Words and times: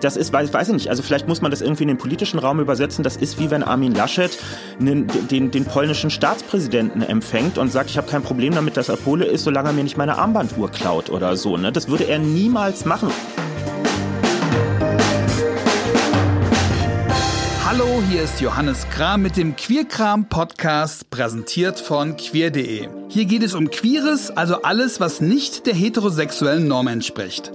Das 0.00 0.16
ist, 0.16 0.32
weiß, 0.32 0.52
weiß 0.52 0.68
ich 0.68 0.74
nicht, 0.74 0.88
also 0.88 1.02
vielleicht 1.02 1.28
muss 1.28 1.42
man 1.42 1.50
das 1.50 1.60
irgendwie 1.60 1.82
in 1.82 1.88
den 1.88 1.98
politischen 1.98 2.38
Raum 2.38 2.58
übersetzen. 2.58 3.04
Das 3.04 3.16
ist 3.16 3.38
wie 3.38 3.50
wenn 3.50 3.62
Armin 3.62 3.94
Laschet 3.94 4.38
den, 4.78 5.06
den, 5.30 5.50
den 5.50 5.64
polnischen 5.66 6.10
Staatspräsidenten 6.10 7.02
empfängt 7.02 7.58
und 7.58 7.70
sagt, 7.70 7.90
ich 7.90 7.98
habe 7.98 8.08
kein 8.10 8.22
Problem 8.22 8.54
damit, 8.54 8.78
dass 8.78 8.88
er 8.88 8.96
Pole 8.96 9.26
ist, 9.26 9.44
solange 9.44 9.68
er 9.68 9.72
mir 9.74 9.84
nicht 9.84 9.98
meine 9.98 10.16
Armbanduhr 10.16 10.70
klaut 10.70 11.10
oder 11.10 11.36
so. 11.36 11.58
Ne? 11.58 11.70
Das 11.70 11.88
würde 11.88 12.04
er 12.04 12.18
niemals 12.18 12.86
machen. 12.86 13.10
Hallo, 17.66 18.02
hier 18.10 18.22
ist 18.22 18.40
Johannes 18.40 18.88
Kram 18.88 19.22
mit 19.22 19.36
dem 19.36 19.54
Queerkram 19.54 20.28
Podcast, 20.28 21.10
präsentiert 21.10 21.78
von 21.78 22.16
queer.de. 22.16 22.88
Hier 23.08 23.24
geht 23.26 23.42
es 23.42 23.54
um 23.54 23.70
Queeres, 23.70 24.30
also 24.30 24.62
alles, 24.62 24.98
was 24.98 25.20
nicht 25.20 25.66
der 25.66 25.74
heterosexuellen 25.74 26.66
Norm 26.66 26.88
entspricht. 26.88 27.52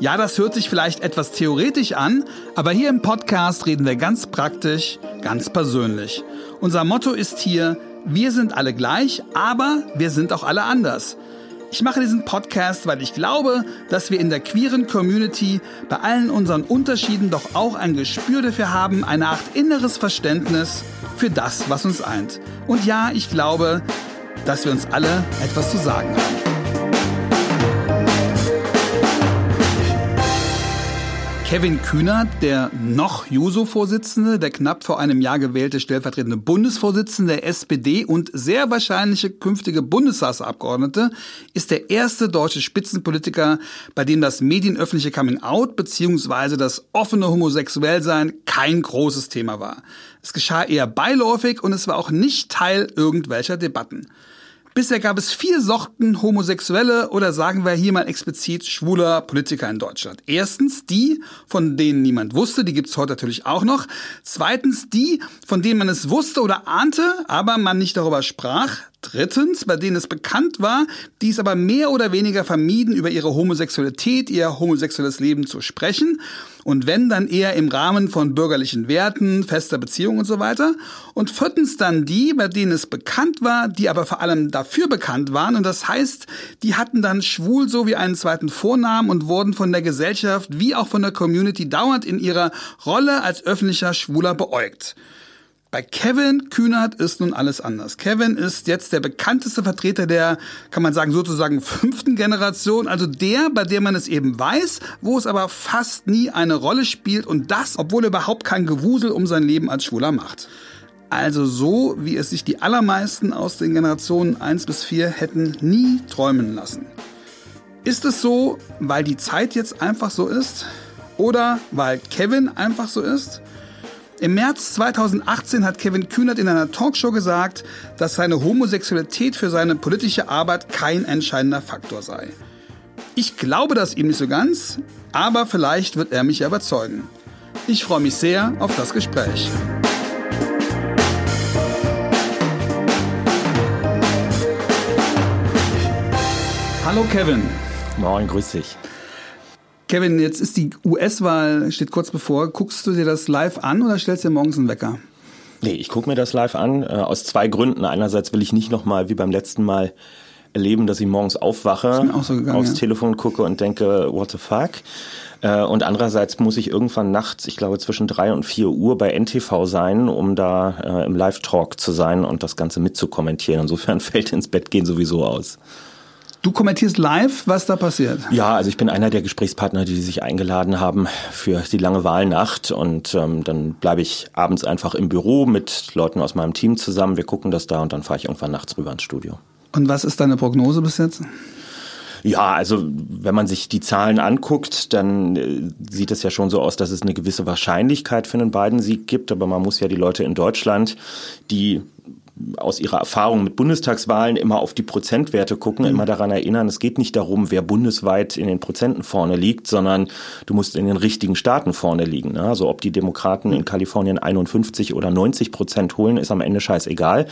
Ja, 0.00 0.16
das 0.16 0.36
hört 0.38 0.54
sich 0.54 0.68
vielleicht 0.68 1.00
etwas 1.00 1.30
theoretisch 1.30 1.92
an, 1.92 2.24
aber 2.56 2.72
hier 2.72 2.88
im 2.88 3.00
Podcast 3.00 3.66
reden 3.66 3.86
wir 3.86 3.96
ganz 3.96 4.26
praktisch, 4.26 4.98
ganz 5.22 5.50
persönlich. 5.50 6.24
Unser 6.60 6.84
Motto 6.84 7.12
ist 7.12 7.38
hier, 7.38 7.76
wir 8.04 8.32
sind 8.32 8.56
alle 8.56 8.74
gleich, 8.74 9.22
aber 9.34 9.82
wir 9.94 10.10
sind 10.10 10.32
auch 10.32 10.42
alle 10.42 10.64
anders. 10.64 11.16
Ich 11.70 11.82
mache 11.82 12.00
diesen 12.00 12.24
Podcast, 12.24 12.86
weil 12.86 13.02
ich 13.02 13.14
glaube, 13.14 13.64
dass 13.88 14.10
wir 14.10 14.20
in 14.20 14.30
der 14.30 14.40
queeren 14.40 14.86
Community 14.86 15.60
bei 15.88 15.96
allen 15.96 16.30
unseren 16.30 16.62
Unterschieden 16.62 17.30
doch 17.30 17.54
auch 17.54 17.74
ein 17.74 17.96
Gespür 17.96 18.42
dafür 18.42 18.72
haben, 18.72 19.04
eine 19.04 19.28
Art 19.28 19.42
inneres 19.54 19.96
Verständnis 19.96 20.84
für 21.16 21.30
das, 21.30 21.70
was 21.70 21.84
uns 21.84 22.02
eint. 22.02 22.40
Und 22.66 22.84
ja, 22.84 23.10
ich 23.12 23.30
glaube, 23.30 23.82
dass 24.44 24.64
wir 24.64 24.72
uns 24.72 24.86
alle 24.90 25.24
etwas 25.42 25.70
zu 25.70 25.78
sagen 25.78 26.10
haben. 26.10 26.53
Kevin 31.54 31.80
Kühnert, 31.80 32.26
der 32.42 32.72
noch 32.82 33.30
Juso-Vorsitzende, 33.30 34.40
der 34.40 34.50
knapp 34.50 34.82
vor 34.82 34.98
einem 34.98 35.20
Jahr 35.20 35.38
gewählte 35.38 35.78
stellvertretende 35.78 36.36
Bundesvorsitzende 36.36 37.34
der 37.34 37.46
SPD 37.46 38.04
und 38.04 38.28
sehr 38.32 38.72
wahrscheinliche 38.72 39.30
künftige 39.30 39.80
Bundestagsabgeordnete, 39.80 41.12
ist 41.52 41.70
der 41.70 41.90
erste 41.90 42.28
deutsche 42.28 42.60
Spitzenpolitiker, 42.60 43.60
bei 43.94 44.04
dem 44.04 44.20
das 44.20 44.40
medienöffentliche 44.40 45.12
Coming-out 45.12 45.76
bzw. 45.76 46.56
das 46.56 46.86
offene 46.92 47.28
Homosexuellsein 47.28 48.32
kein 48.46 48.82
großes 48.82 49.28
Thema 49.28 49.60
war. 49.60 49.84
Es 50.22 50.32
geschah 50.32 50.64
eher 50.64 50.88
beiläufig 50.88 51.62
und 51.62 51.72
es 51.72 51.86
war 51.86 51.98
auch 51.98 52.10
nicht 52.10 52.50
Teil 52.50 52.88
irgendwelcher 52.96 53.56
Debatten. 53.56 54.08
Bisher 54.74 54.98
gab 54.98 55.18
es 55.18 55.32
vier 55.32 55.60
Sorten 55.60 56.20
homosexuelle 56.20 57.10
oder 57.10 57.32
sagen 57.32 57.64
wir 57.64 57.74
hier 57.74 57.92
mal 57.92 58.08
explizit 58.08 58.66
schwuler 58.66 59.20
Politiker 59.20 59.70
in 59.70 59.78
Deutschland. 59.78 60.20
Erstens 60.26 60.84
die, 60.84 61.22
von 61.46 61.76
denen 61.76 62.02
niemand 62.02 62.34
wusste, 62.34 62.64
die 62.64 62.72
gibt's 62.72 62.96
heute 62.96 63.12
natürlich 63.12 63.46
auch 63.46 63.62
noch. 63.62 63.86
Zweitens 64.24 64.90
die, 64.90 65.22
von 65.46 65.62
denen 65.62 65.78
man 65.78 65.88
es 65.88 66.10
wusste 66.10 66.42
oder 66.42 66.66
ahnte, 66.66 67.24
aber 67.28 67.56
man 67.56 67.78
nicht 67.78 67.96
darüber 67.96 68.24
sprach. 68.24 68.78
Drittens, 69.04 69.66
bei 69.66 69.76
denen 69.76 69.96
es 69.96 70.06
bekannt 70.06 70.60
war, 70.60 70.86
die 71.20 71.28
es 71.28 71.38
aber 71.38 71.54
mehr 71.56 71.90
oder 71.90 72.10
weniger 72.10 72.42
vermieden, 72.42 72.96
über 72.96 73.10
ihre 73.10 73.34
Homosexualität, 73.34 74.30
ihr 74.30 74.58
homosexuelles 74.58 75.20
Leben 75.20 75.46
zu 75.46 75.60
sprechen. 75.60 76.22
Und 76.64 76.86
wenn, 76.86 77.10
dann 77.10 77.28
eher 77.28 77.52
im 77.52 77.68
Rahmen 77.68 78.08
von 78.08 78.34
bürgerlichen 78.34 78.88
Werten, 78.88 79.44
fester 79.44 79.76
Beziehung 79.76 80.16
und 80.16 80.24
so 80.24 80.38
weiter. 80.38 80.74
Und 81.12 81.30
viertens 81.30 81.76
dann 81.76 82.06
die, 82.06 82.32
bei 82.32 82.48
denen 82.48 82.72
es 82.72 82.86
bekannt 82.86 83.42
war, 83.42 83.68
die 83.68 83.90
aber 83.90 84.06
vor 84.06 84.22
allem 84.22 84.50
dafür 84.50 84.88
bekannt 84.88 85.34
waren. 85.34 85.54
Und 85.54 85.64
das 85.64 85.86
heißt, 85.86 86.26
die 86.62 86.74
hatten 86.74 87.02
dann 87.02 87.20
schwul 87.20 87.68
so 87.68 87.86
wie 87.86 87.96
einen 87.96 88.14
zweiten 88.14 88.48
Vornamen 88.48 89.10
und 89.10 89.26
wurden 89.26 89.52
von 89.52 89.70
der 89.70 89.82
Gesellschaft 89.82 90.48
wie 90.58 90.74
auch 90.74 90.88
von 90.88 91.02
der 91.02 91.12
Community 91.12 91.68
dauernd 91.68 92.06
in 92.06 92.18
ihrer 92.18 92.52
Rolle 92.86 93.22
als 93.22 93.44
öffentlicher 93.44 93.92
Schwuler 93.92 94.34
beäugt. 94.34 94.96
Bei 95.74 95.82
Kevin 95.82 96.50
Kühnert 96.50 96.94
ist 97.00 97.18
nun 97.18 97.34
alles 97.34 97.60
anders. 97.60 97.96
Kevin 97.96 98.36
ist 98.36 98.68
jetzt 98.68 98.92
der 98.92 99.00
bekannteste 99.00 99.64
Vertreter 99.64 100.06
der, 100.06 100.38
kann 100.70 100.84
man 100.84 100.94
sagen, 100.94 101.10
sozusagen 101.10 101.60
fünften 101.60 102.14
Generation, 102.14 102.86
also 102.86 103.08
der, 103.08 103.50
bei 103.52 103.64
der 103.64 103.80
man 103.80 103.96
es 103.96 104.06
eben 104.06 104.38
weiß, 104.38 104.78
wo 105.00 105.18
es 105.18 105.26
aber 105.26 105.48
fast 105.48 106.06
nie 106.06 106.30
eine 106.30 106.54
Rolle 106.54 106.84
spielt 106.84 107.26
und 107.26 107.50
das, 107.50 107.76
obwohl 107.76 108.04
er 108.04 108.10
überhaupt 108.10 108.44
kein 108.44 108.66
Gewusel 108.66 109.10
um 109.10 109.26
sein 109.26 109.42
Leben 109.42 109.68
als 109.68 109.82
Schwuler 109.82 110.12
macht. 110.12 110.48
Also 111.10 111.44
so, 111.44 111.96
wie 111.98 112.16
es 112.16 112.30
sich 112.30 112.44
die 112.44 112.62
allermeisten 112.62 113.32
aus 113.32 113.58
den 113.58 113.74
Generationen 113.74 114.40
1 114.40 114.66
bis 114.66 114.84
4 114.84 115.08
hätten 115.08 115.56
nie 115.60 116.02
träumen 116.08 116.54
lassen. 116.54 116.86
Ist 117.82 118.04
es 118.04 118.22
so, 118.22 118.58
weil 118.78 119.02
die 119.02 119.16
Zeit 119.16 119.56
jetzt 119.56 119.82
einfach 119.82 120.12
so 120.12 120.28
ist? 120.28 120.66
Oder 121.16 121.58
weil 121.72 121.98
Kevin 121.98 122.48
einfach 122.56 122.86
so 122.86 123.00
ist? 123.00 123.42
Im 124.24 124.32
März 124.32 124.72
2018 124.72 125.66
hat 125.66 125.76
Kevin 125.76 126.08
Kühnert 126.08 126.38
in 126.38 126.48
einer 126.48 126.72
Talkshow 126.72 127.12
gesagt, 127.12 127.62
dass 127.98 128.14
seine 128.14 128.42
Homosexualität 128.42 129.36
für 129.36 129.50
seine 129.50 129.74
politische 129.74 130.30
Arbeit 130.30 130.72
kein 130.72 131.04
entscheidender 131.04 131.60
Faktor 131.60 132.00
sei. 132.00 132.28
Ich 133.14 133.36
glaube 133.36 133.74
das 133.74 133.94
ihm 133.94 134.06
nicht 134.06 134.16
so 134.16 134.26
ganz, 134.26 134.78
aber 135.12 135.44
vielleicht 135.44 135.96
wird 135.96 136.10
er 136.10 136.24
mich 136.24 136.40
überzeugen. 136.40 137.02
Ich 137.66 137.84
freue 137.84 138.00
mich 138.00 138.14
sehr 138.14 138.54
auf 138.60 138.74
das 138.76 138.94
Gespräch. 138.94 139.50
Hallo 146.86 147.04
Kevin. 147.12 147.42
Moin, 147.98 148.26
grüß 148.26 148.52
dich. 148.52 148.78
Kevin, 149.88 150.18
jetzt 150.18 150.40
ist 150.40 150.56
die 150.56 150.70
US-Wahl, 150.84 151.70
steht 151.70 151.90
kurz 151.90 152.10
bevor. 152.10 152.48
Guckst 152.48 152.86
du 152.86 152.92
dir 152.92 153.04
das 153.04 153.28
live 153.28 153.58
an 153.58 153.82
oder 153.82 153.98
stellst 153.98 154.24
du 154.24 154.28
dir 154.28 154.34
morgens 154.34 154.56
einen 154.56 154.68
Wecker? 154.68 154.98
Nee, 155.60 155.72
ich 155.72 155.88
gucke 155.88 156.08
mir 156.08 156.14
das 156.14 156.32
live 156.32 156.54
an, 156.54 156.82
äh, 156.82 156.86
aus 156.86 157.24
zwei 157.24 157.48
Gründen. 157.48 157.84
Einerseits 157.84 158.32
will 158.32 158.42
ich 158.42 158.52
nicht 158.52 158.70
nochmal 158.70 159.08
wie 159.08 159.14
beim 159.14 159.30
letzten 159.30 159.62
Mal 159.62 159.92
erleben, 160.52 160.86
dass 160.86 161.00
ich 161.00 161.06
morgens 161.06 161.36
aufwache, 161.36 162.08
so 162.22 162.36
gegangen, 162.36 162.56
aufs 162.56 162.70
ja. 162.70 162.74
Telefon 162.76 163.16
gucke 163.16 163.42
und 163.42 163.60
denke, 163.60 164.12
what 164.12 164.30
the 164.30 164.38
fuck? 164.38 164.70
Äh, 165.40 165.62
und 165.62 165.82
andererseits 165.82 166.38
muss 166.38 166.56
ich 166.56 166.70
irgendwann 166.70 167.10
nachts, 167.10 167.46
ich 167.46 167.56
glaube 167.56 167.78
zwischen 167.78 168.06
drei 168.06 168.32
und 168.32 168.44
vier 168.44 168.70
Uhr 168.70 168.96
bei 168.96 169.10
NTV 169.10 169.66
sein, 169.66 170.08
um 170.08 170.36
da 170.36 170.76
äh, 170.82 171.06
im 171.06 171.16
Live-Talk 171.16 171.78
zu 171.78 171.92
sein 171.92 172.24
und 172.24 172.42
das 172.42 172.56
Ganze 172.56 172.80
mitzukommentieren. 172.80 173.62
Insofern 173.62 174.00
fällt 174.00 174.32
ins 174.32 174.48
Bett 174.48 174.70
gehen 174.70 174.86
sowieso 174.86 175.24
aus. 175.24 175.58
Du 176.44 176.52
kommentierst 176.52 176.98
live, 176.98 177.46
was 177.46 177.64
da 177.64 177.74
passiert? 177.74 178.20
Ja, 178.30 178.54
also 178.54 178.68
ich 178.68 178.76
bin 178.76 178.90
einer 178.90 179.08
der 179.08 179.22
Gesprächspartner, 179.22 179.86
die 179.86 179.98
sich 179.98 180.22
eingeladen 180.22 180.78
haben 180.78 181.08
für 181.30 181.62
die 181.72 181.78
lange 181.78 182.04
Wahlnacht 182.04 182.70
und 182.70 183.14
ähm, 183.14 183.44
dann 183.44 183.72
bleibe 183.72 184.02
ich 184.02 184.26
abends 184.34 184.62
einfach 184.62 184.94
im 184.94 185.08
Büro 185.08 185.46
mit 185.46 185.94
Leuten 185.94 186.20
aus 186.20 186.34
meinem 186.34 186.52
Team 186.52 186.76
zusammen. 186.76 187.16
Wir 187.16 187.24
gucken 187.24 187.50
das 187.50 187.66
da 187.66 187.80
und 187.80 187.94
dann 187.94 188.02
fahre 188.02 188.18
ich 188.18 188.26
irgendwann 188.26 188.50
nachts 188.50 188.76
rüber 188.76 188.92
ins 188.92 189.02
Studio. 189.02 189.38
Und 189.72 189.88
was 189.88 190.04
ist 190.04 190.20
deine 190.20 190.36
Prognose 190.36 190.82
bis 190.82 190.98
jetzt? 190.98 191.22
Ja, 192.24 192.52
also 192.52 192.84
wenn 192.90 193.34
man 193.34 193.46
sich 193.46 193.70
die 193.70 193.80
Zahlen 193.80 194.18
anguckt, 194.18 194.92
dann 194.92 195.36
äh, 195.36 195.70
sieht 195.90 196.10
es 196.10 196.22
ja 196.22 196.30
schon 196.30 196.50
so 196.50 196.60
aus, 196.60 196.76
dass 196.76 196.90
es 196.90 197.00
eine 197.00 197.14
gewisse 197.14 197.46
Wahrscheinlichkeit 197.46 198.26
für 198.26 198.38
einen 198.38 198.50
beiden 198.50 198.82
Sieg 198.82 199.06
gibt. 199.06 199.32
Aber 199.32 199.46
man 199.46 199.62
muss 199.62 199.80
ja 199.80 199.88
die 199.88 199.96
Leute 199.96 200.24
in 200.24 200.34
Deutschland, 200.34 200.96
die 201.50 201.80
aus 202.56 202.80
ihrer 202.80 202.98
Erfahrung 202.98 203.44
mit 203.44 203.54
Bundestagswahlen 203.54 204.36
immer 204.36 204.58
auf 204.58 204.74
die 204.74 204.82
Prozentwerte 204.82 205.56
gucken, 205.56 205.84
mhm. 205.84 205.92
immer 205.92 206.04
daran 206.04 206.32
erinnern, 206.32 206.66
es 206.66 206.80
geht 206.80 206.98
nicht 206.98 207.14
darum, 207.14 207.52
wer 207.52 207.62
bundesweit 207.62 208.36
in 208.36 208.48
den 208.48 208.58
Prozenten 208.58 209.04
vorne 209.04 209.36
liegt, 209.36 209.68
sondern 209.68 210.08
du 210.46 210.54
musst 210.54 210.74
in 210.74 210.86
den 210.86 210.96
richtigen 210.96 211.36
Staaten 211.36 211.72
vorne 211.72 212.04
liegen. 212.04 212.32
Ne? 212.32 212.42
Also 212.42 212.68
ob 212.68 212.80
die 212.80 212.90
Demokraten 212.90 213.52
in 213.52 213.64
Kalifornien 213.64 214.18
51 214.18 214.94
oder 214.94 215.10
90 215.10 215.52
Prozent 215.52 215.96
holen, 215.96 216.16
ist 216.16 216.32
am 216.32 216.40
Ende 216.40 216.60
scheißegal. 216.60 217.26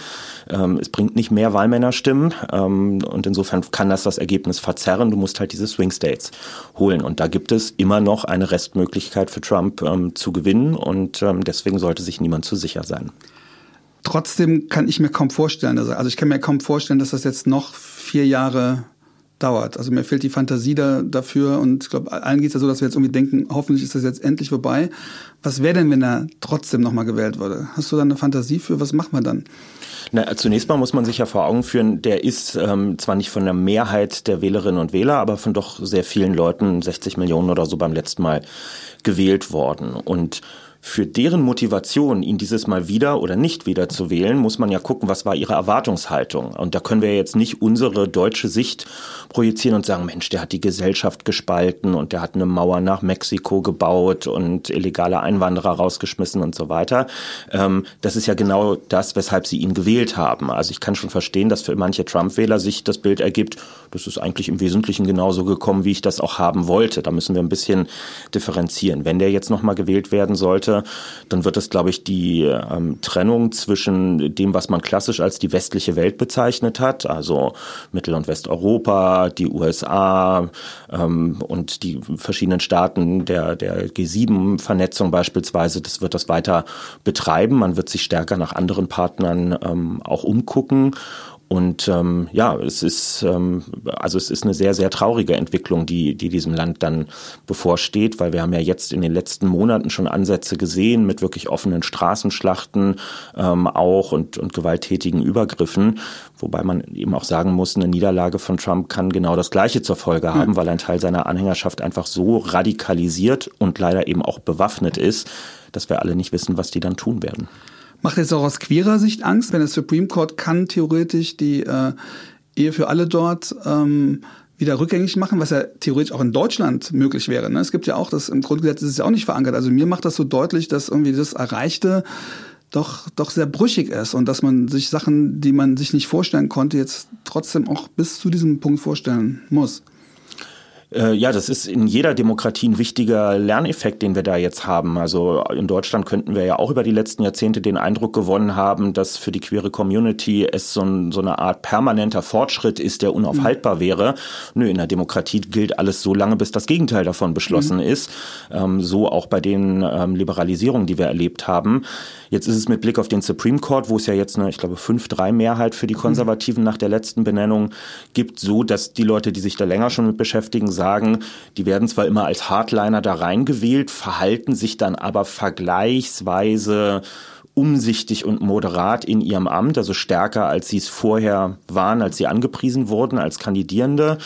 Ähm, 0.48 0.78
es 0.80 0.88
bringt 0.88 1.16
nicht 1.16 1.32
mehr 1.32 1.52
Wahlmännerstimmen 1.52 2.32
ähm, 2.52 3.02
und 3.02 3.26
insofern 3.26 3.62
kann 3.72 3.90
das 3.90 4.04
das 4.04 4.18
Ergebnis 4.18 4.60
verzerren. 4.60 5.10
Du 5.10 5.16
musst 5.16 5.40
halt 5.40 5.52
diese 5.52 5.66
Swing 5.66 5.90
States 5.90 6.30
holen 6.78 7.02
und 7.02 7.18
da 7.18 7.26
gibt 7.26 7.50
es 7.50 7.72
immer 7.72 8.00
noch 8.00 8.22
eine 8.24 8.52
Restmöglichkeit 8.52 9.30
für 9.30 9.40
Trump 9.40 9.82
ähm, 9.82 10.14
zu 10.14 10.30
gewinnen 10.30 10.76
und 10.76 11.22
ähm, 11.22 11.42
deswegen 11.42 11.80
sollte 11.80 12.02
sich 12.04 12.20
niemand 12.20 12.44
zu 12.44 12.54
sicher 12.54 12.84
sein. 12.84 13.10
Trotzdem 14.04 14.68
kann 14.68 14.88
ich 14.88 15.00
mir 15.00 15.08
kaum 15.08 15.30
vorstellen, 15.30 15.78
also, 15.78 15.92
also 15.92 16.08
ich 16.08 16.16
kann 16.16 16.28
mir 16.28 16.40
kaum 16.40 16.60
vorstellen, 16.60 16.98
dass 16.98 17.10
das 17.10 17.24
jetzt 17.24 17.46
noch 17.46 17.74
vier 17.74 18.26
Jahre 18.26 18.84
dauert. 19.42 19.76
Also 19.76 19.90
mir 19.90 20.04
fehlt 20.04 20.22
die 20.22 20.30
Fantasie 20.30 20.74
da, 20.74 21.02
dafür 21.02 21.58
und 21.58 21.84
ich 21.84 21.90
glaube, 21.90 22.12
allen 22.12 22.40
geht 22.40 22.48
es 22.48 22.54
ja 22.54 22.60
so, 22.60 22.68
dass 22.68 22.80
wir 22.80 22.88
jetzt 22.88 22.94
irgendwie 22.94 23.12
denken, 23.12 23.46
hoffentlich 23.50 23.84
ist 23.84 23.94
das 23.94 24.04
jetzt 24.04 24.22
endlich 24.22 24.50
vorbei. 24.50 24.90
Was 25.42 25.62
wäre 25.62 25.74
denn, 25.74 25.90
wenn 25.90 26.02
er 26.02 26.26
trotzdem 26.40 26.80
nochmal 26.80 27.04
gewählt 27.04 27.38
würde? 27.38 27.68
Hast 27.74 27.90
du 27.90 27.96
da 27.96 28.02
eine 28.02 28.16
Fantasie 28.16 28.58
für? 28.58 28.80
Was 28.80 28.92
machen 28.92 29.10
wir 29.12 29.20
dann? 29.20 29.44
Na, 30.12 30.36
zunächst 30.36 30.68
mal 30.68 30.76
muss 30.76 30.92
man 30.92 31.04
sich 31.04 31.18
ja 31.18 31.26
vor 31.26 31.46
Augen 31.46 31.62
führen, 31.62 32.02
der 32.02 32.24
ist 32.24 32.56
ähm, 32.56 32.98
zwar 32.98 33.14
nicht 33.14 33.30
von 33.30 33.44
der 33.44 33.54
Mehrheit 33.54 34.26
der 34.26 34.42
Wählerinnen 34.42 34.80
und 34.80 34.92
Wähler, 34.92 35.16
aber 35.16 35.36
von 35.36 35.54
doch 35.54 35.84
sehr 35.84 36.04
vielen 36.04 36.34
Leuten, 36.34 36.82
60 36.82 37.16
Millionen 37.16 37.50
oder 37.50 37.66
so 37.66 37.76
beim 37.76 37.92
letzten 37.92 38.22
Mal 38.22 38.42
gewählt 39.02 39.52
worden. 39.52 39.94
Und 39.94 40.40
für 40.84 41.06
deren 41.06 41.42
Motivation, 41.42 42.24
ihn 42.24 42.38
dieses 42.38 42.66
Mal 42.66 42.88
wieder 42.88 43.20
oder 43.20 43.36
nicht 43.36 43.66
wieder 43.66 43.88
zu 43.88 44.10
wählen, 44.10 44.36
muss 44.36 44.58
man 44.58 44.68
ja 44.68 44.80
gucken, 44.80 45.08
was 45.08 45.24
war 45.24 45.36
ihre 45.36 45.52
Erwartungshaltung. 45.52 46.56
Und 46.56 46.74
da 46.74 46.80
können 46.80 47.02
wir 47.02 47.14
jetzt 47.14 47.36
nicht 47.36 47.62
unsere 47.62 48.08
deutsche 48.08 48.48
Sicht 48.48 48.86
projizieren 49.28 49.76
und 49.76 49.86
sagen, 49.86 50.04
Mensch, 50.04 50.28
der 50.28 50.42
hat 50.42 50.50
die 50.50 50.60
Gesellschaft 50.60 51.24
gespalten 51.24 51.94
und 51.94 52.12
der 52.12 52.20
hat 52.20 52.34
eine 52.34 52.46
Mauer 52.46 52.80
nach 52.80 53.00
Mexiko 53.00 53.62
gebaut 53.62 54.26
und 54.26 54.70
illegale 54.70 55.20
Einwanderer 55.20 55.70
rausgeschmissen 55.70 56.42
und 56.42 56.56
so 56.56 56.68
weiter. 56.68 57.06
Ähm, 57.52 57.86
das 58.00 58.16
ist 58.16 58.26
ja 58.26 58.34
genau 58.34 58.74
das, 58.74 59.14
weshalb 59.14 59.46
sie 59.46 59.58
ihn 59.58 59.74
gewählt 59.74 60.16
haben. 60.16 60.50
Also 60.50 60.72
ich 60.72 60.80
kann 60.80 60.96
schon 60.96 61.10
verstehen, 61.10 61.48
dass 61.48 61.62
für 61.62 61.76
manche 61.76 62.04
Trump-Wähler 62.04 62.58
sich 62.58 62.82
das 62.82 62.98
Bild 62.98 63.20
ergibt, 63.20 63.56
das 63.92 64.08
ist 64.08 64.18
eigentlich 64.18 64.48
im 64.48 64.58
Wesentlichen 64.58 65.06
genauso 65.06 65.44
gekommen, 65.44 65.84
wie 65.84 65.92
ich 65.92 66.00
das 66.00 66.20
auch 66.20 66.40
haben 66.40 66.66
wollte. 66.66 67.02
Da 67.02 67.12
müssen 67.12 67.36
wir 67.36 67.42
ein 67.42 67.48
bisschen 67.48 67.86
differenzieren. 68.34 69.04
Wenn 69.04 69.20
der 69.20 69.30
jetzt 69.30 69.48
nochmal 69.48 69.76
gewählt 69.76 70.10
werden 70.10 70.34
sollte, 70.34 70.71
sollte, 70.72 70.88
dann 71.28 71.44
wird 71.44 71.56
es, 71.56 71.70
glaube 71.70 71.90
ich, 71.90 72.04
die 72.04 72.42
ähm, 72.42 73.00
Trennung 73.00 73.52
zwischen 73.52 74.34
dem, 74.34 74.54
was 74.54 74.68
man 74.68 74.80
klassisch 74.80 75.20
als 75.20 75.38
die 75.38 75.52
westliche 75.52 75.96
Welt 75.96 76.18
bezeichnet 76.18 76.80
hat, 76.80 77.06
also 77.06 77.52
Mittel- 77.92 78.14
und 78.14 78.28
Westeuropa, 78.28 79.28
die 79.30 79.48
USA 79.48 80.48
ähm, 80.90 81.38
und 81.46 81.82
die 81.82 82.00
verschiedenen 82.16 82.60
Staaten 82.60 83.24
der, 83.24 83.56
der 83.56 83.88
G7-Vernetzung 83.88 85.10
beispielsweise, 85.10 85.80
das 85.80 86.00
wird 86.00 86.14
das 86.14 86.28
weiter 86.28 86.64
betreiben. 87.04 87.56
Man 87.56 87.76
wird 87.76 87.88
sich 87.88 88.02
stärker 88.02 88.36
nach 88.36 88.52
anderen 88.52 88.88
Partnern 88.88 89.58
ähm, 89.62 90.02
auch 90.02 90.24
umgucken. 90.24 90.94
Und 91.52 91.86
ähm, 91.86 92.30
ja, 92.32 92.56
es 92.56 92.82
ist 92.82 93.22
ähm, 93.24 93.62
also 93.84 94.16
es 94.16 94.30
ist 94.30 94.44
eine 94.44 94.54
sehr 94.54 94.72
sehr 94.72 94.88
traurige 94.88 95.36
Entwicklung, 95.36 95.84
die 95.84 96.14
die 96.14 96.30
diesem 96.30 96.54
Land 96.54 96.82
dann 96.82 97.08
bevorsteht, 97.46 98.18
weil 98.20 98.32
wir 98.32 98.40
haben 98.40 98.54
ja 98.54 98.58
jetzt 98.58 98.90
in 98.90 99.02
den 99.02 99.12
letzten 99.12 99.48
Monaten 99.48 99.90
schon 99.90 100.08
Ansätze 100.08 100.56
gesehen 100.56 101.04
mit 101.04 101.20
wirklich 101.20 101.50
offenen 101.50 101.82
Straßenschlachten 101.82 102.96
ähm, 103.36 103.66
auch 103.66 104.12
und 104.12 104.38
und 104.38 104.54
gewalttätigen 104.54 105.22
Übergriffen, 105.22 106.00
wobei 106.38 106.62
man 106.62 106.80
eben 106.94 107.14
auch 107.14 107.24
sagen 107.24 107.52
muss, 107.52 107.76
eine 107.76 107.86
Niederlage 107.86 108.38
von 108.38 108.56
Trump 108.56 108.88
kann 108.88 109.10
genau 109.10 109.36
das 109.36 109.50
Gleiche 109.50 109.82
zur 109.82 109.96
Folge 109.96 110.32
haben, 110.32 110.52
ja. 110.52 110.56
weil 110.56 110.70
ein 110.70 110.78
Teil 110.78 111.00
seiner 111.00 111.26
Anhängerschaft 111.26 111.82
einfach 111.82 112.06
so 112.06 112.38
radikalisiert 112.38 113.50
und 113.58 113.78
leider 113.78 114.08
eben 114.08 114.22
auch 114.22 114.38
bewaffnet 114.38 114.96
ist, 114.96 115.30
dass 115.70 115.90
wir 115.90 116.00
alle 116.00 116.16
nicht 116.16 116.32
wissen, 116.32 116.56
was 116.56 116.70
die 116.70 116.80
dann 116.80 116.96
tun 116.96 117.22
werden. 117.22 117.46
Macht 118.02 118.16
jetzt 118.18 118.32
auch 118.32 118.42
aus 118.42 118.58
queerer 118.58 118.98
Sicht 118.98 119.22
Angst, 119.22 119.52
wenn 119.52 119.60
der 119.60 119.68
Supreme 119.68 120.08
Court 120.08 120.36
kann 120.36 120.66
theoretisch 120.66 121.36
die 121.36 121.62
äh, 121.62 121.92
Ehe 122.56 122.72
für 122.72 122.88
alle 122.88 123.06
dort 123.06 123.54
ähm, 123.64 124.22
wieder 124.58 124.78
rückgängig 124.78 125.16
machen, 125.16 125.40
was 125.40 125.50
ja 125.50 125.62
theoretisch 125.62 126.12
auch 126.12 126.20
in 126.20 126.32
Deutschland 126.32 126.92
möglich 126.92 127.28
wäre. 127.28 127.48
Ne? 127.48 127.60
Es 127.60 127.72
gibt 127.72 127.86
ja 127.86 127.96
auch, 127.96 128.10
das 128.10 128.28
im 128.28 128.42
Grundgesetz 128.42 128.82
ist 128.82 128.90
es 128.90 128.96
ja 128.98 129.04
auch 129.04 129.10
nicht 129.10 129.24
verankert. 129.24 129.54
Also 129.54 129.70
mir 129.70 129.86
macht 129.86 130.04
das 130.04 130.16
so 130.16 130.24
deutlich, 130.24 130.68
dass 130.68 130.88
irgendwie 130.88 131.12
das 131.12 131.32
Erreichte 131.32 132.04
doch, 132.70 133.08
doch 133.10 133.30
sehr 133.30 133.46
brüchig 133.46 133.90
ist 133.90 134.14
und 134.14 134.26
dass 134.26 134.42
man 134.42 134.66
sich 134.68 134.88
Sachen, 134.88 135.40
die 135.40 135.52
man 135.52 135.76
sich 135.76 135.92
nicht 135.92 136.06
vorstellen 136.06 136.48
konnte, 136.48 136.78
jetzt 136.78 137.08
trotzdem 137.24 137.68
auch 137.68 137.88
bis 137.88 138.18
zu 138.18 138.30
diesem 138.30 138.60
Punkt 138.60 138.80
vorstellen 138.80 139.42
muss. 139.50 139.82
Äh, 140.94 141.14
ja, 141.14 141.32
das 141.32 141.48
ist 141.48 141.66
in 141.66 141.86
jeder 141.86 142.14
Demokratie 142.14 142.68
ein 142.68 142.78
wichtiger 142.78 143.38
Lerneffekt, 143.38 144.02
den 144.02 144.14
wir 144.14 144.22
da 144.22 144.36
jetzt 144.36 144.66
haben. 144.66 144.98
Also 144.98 145.42
in 145.54 145.66
Deutschland 145.66 146.06
könnten 146.06 146.34
wir 146.34 146.44
ja 146.44 146.58
auch 146.58 146.70
über 146.70 146.82
die 146.82 146.90
letzten 146.90 147.22
Jahrzehnte 147.22 147.60
den 147.60 147.76
Eindruck 147.76 148.12
gewonnen 148.12 148.56
haben, 148.56 148.92
dass 148.92 149.16
für 149.16 149.32
die 149.32 149.40
queere 149.40 149.70
Community 149.70 150.46
es 150.50 150.72
so, 150.72 150.82
ein, 150.82 151.12
so 151.12 151.20
eine 151.20 151.38
Art 151.38 151.62
permanenter 151.62 152.22
Fortschritt 152.22 152.80
ist, 152.80 153.02
der 153.02 153.14
unaufhaltbar 153.14 153.76
mhm. 153.76 153.80
wäre. 153.80 154.14
Nö, 154.54 154.68
in 154.68 154.76
der 154.76 154.86
Demokratie 154.86 155.40
gilt 155.40 155.78
alles 155.78 156.02
so 156.02 156.14
lange, 156.14 156.36
bis 156.36 156.50
das 156.52 156.66
Gegenteil 156.66 157.04
davon 157.04 157.34
beschlossen 157.34 157.78
mhm. 157.78 157.84
ist. 157.84 158.10
Ähm, 158.50 158.80
so 158.80 159.08
auch 159.08 159.26
bei 159.26 159.40
den 159.40 159.82
ähm, 159.82 160.14
Liberalisierungen, 160.14 160.86
die 160.86 160.98
wir 160.98 161.06
erlebt 161.06 161.48
haben. 161.48 161.84
Jetzt 162.30 162.46
ist 162.46 162.56
es 162.56 162.68
mit 162.68 162.80
Blick 162.80 162.98
auf 162.98 163.08
den 163.08 163.20
Supreme 163.20 163.58
Court, 163.58 163.90
wo 163.90 163.96
es 163.96 164.06
ja 164.06 164.14
jetzt 164.14 164.38
eine, 164.38 164.48
ich 164.48 164.56
glaube, 164.56 164.76
5-3 164.76 165.32
Mehrheit 165.32 165.74
für 165.74 165.86
die 165.86 165.94
mhm. 165.94 166.00
Konservativen 166.00 166.64
nach 166.64 166.76
der 166.76 166.88
letzten 166.88 167.24
Benennung 167.24 167.70
gibt, 168.14 168.40
so 168.40 168.62
dass 168.62 168.92
die 168.92 169.02
Leute, 169.02 169.32
die 169.32 169.40
sich 169.40 169.56
da 169.56 169.64
länger 169.64 169.90
schon 169.90 170.06
mit 170.06 170.16
beschäftigen, 170.16 170.70
sagen, 170.82 171.20
die 171.56 171.64
werden 171.64 171.86
zwar 171.86 172.06
immer 172.06 172.24
als 172.24 172.50
Hardliner 172.50 173.00
da 173.00 173.14
reingewählt, 173.14 173.92
verhalten 173.92 174.56
sich 174.56 174.78
dann 174.78 174.96
aber 174.96 175.24
vergleichsweise 175.24 177.02
umsichtig 177.54 178.24
und 178.24 178.40
moderat 178.40 179.04
in 179.04 179.20
ihrem 179.20 179.46
Amt, 179.46 179.76
also 179.76 179.92
stärker 179.92 180.46
als 180.46 180.68
sie 180.68 180.78
es 180.78 180.88
vorher 180.88 181.58
waren, 181.68 182.02
als 182.02 182.16
sie 182.16 182.26
angepriesen 182.26 182.88
wurden 182.88 183.18
als 183.18 183.38
Kandidierende. 183.38 184.18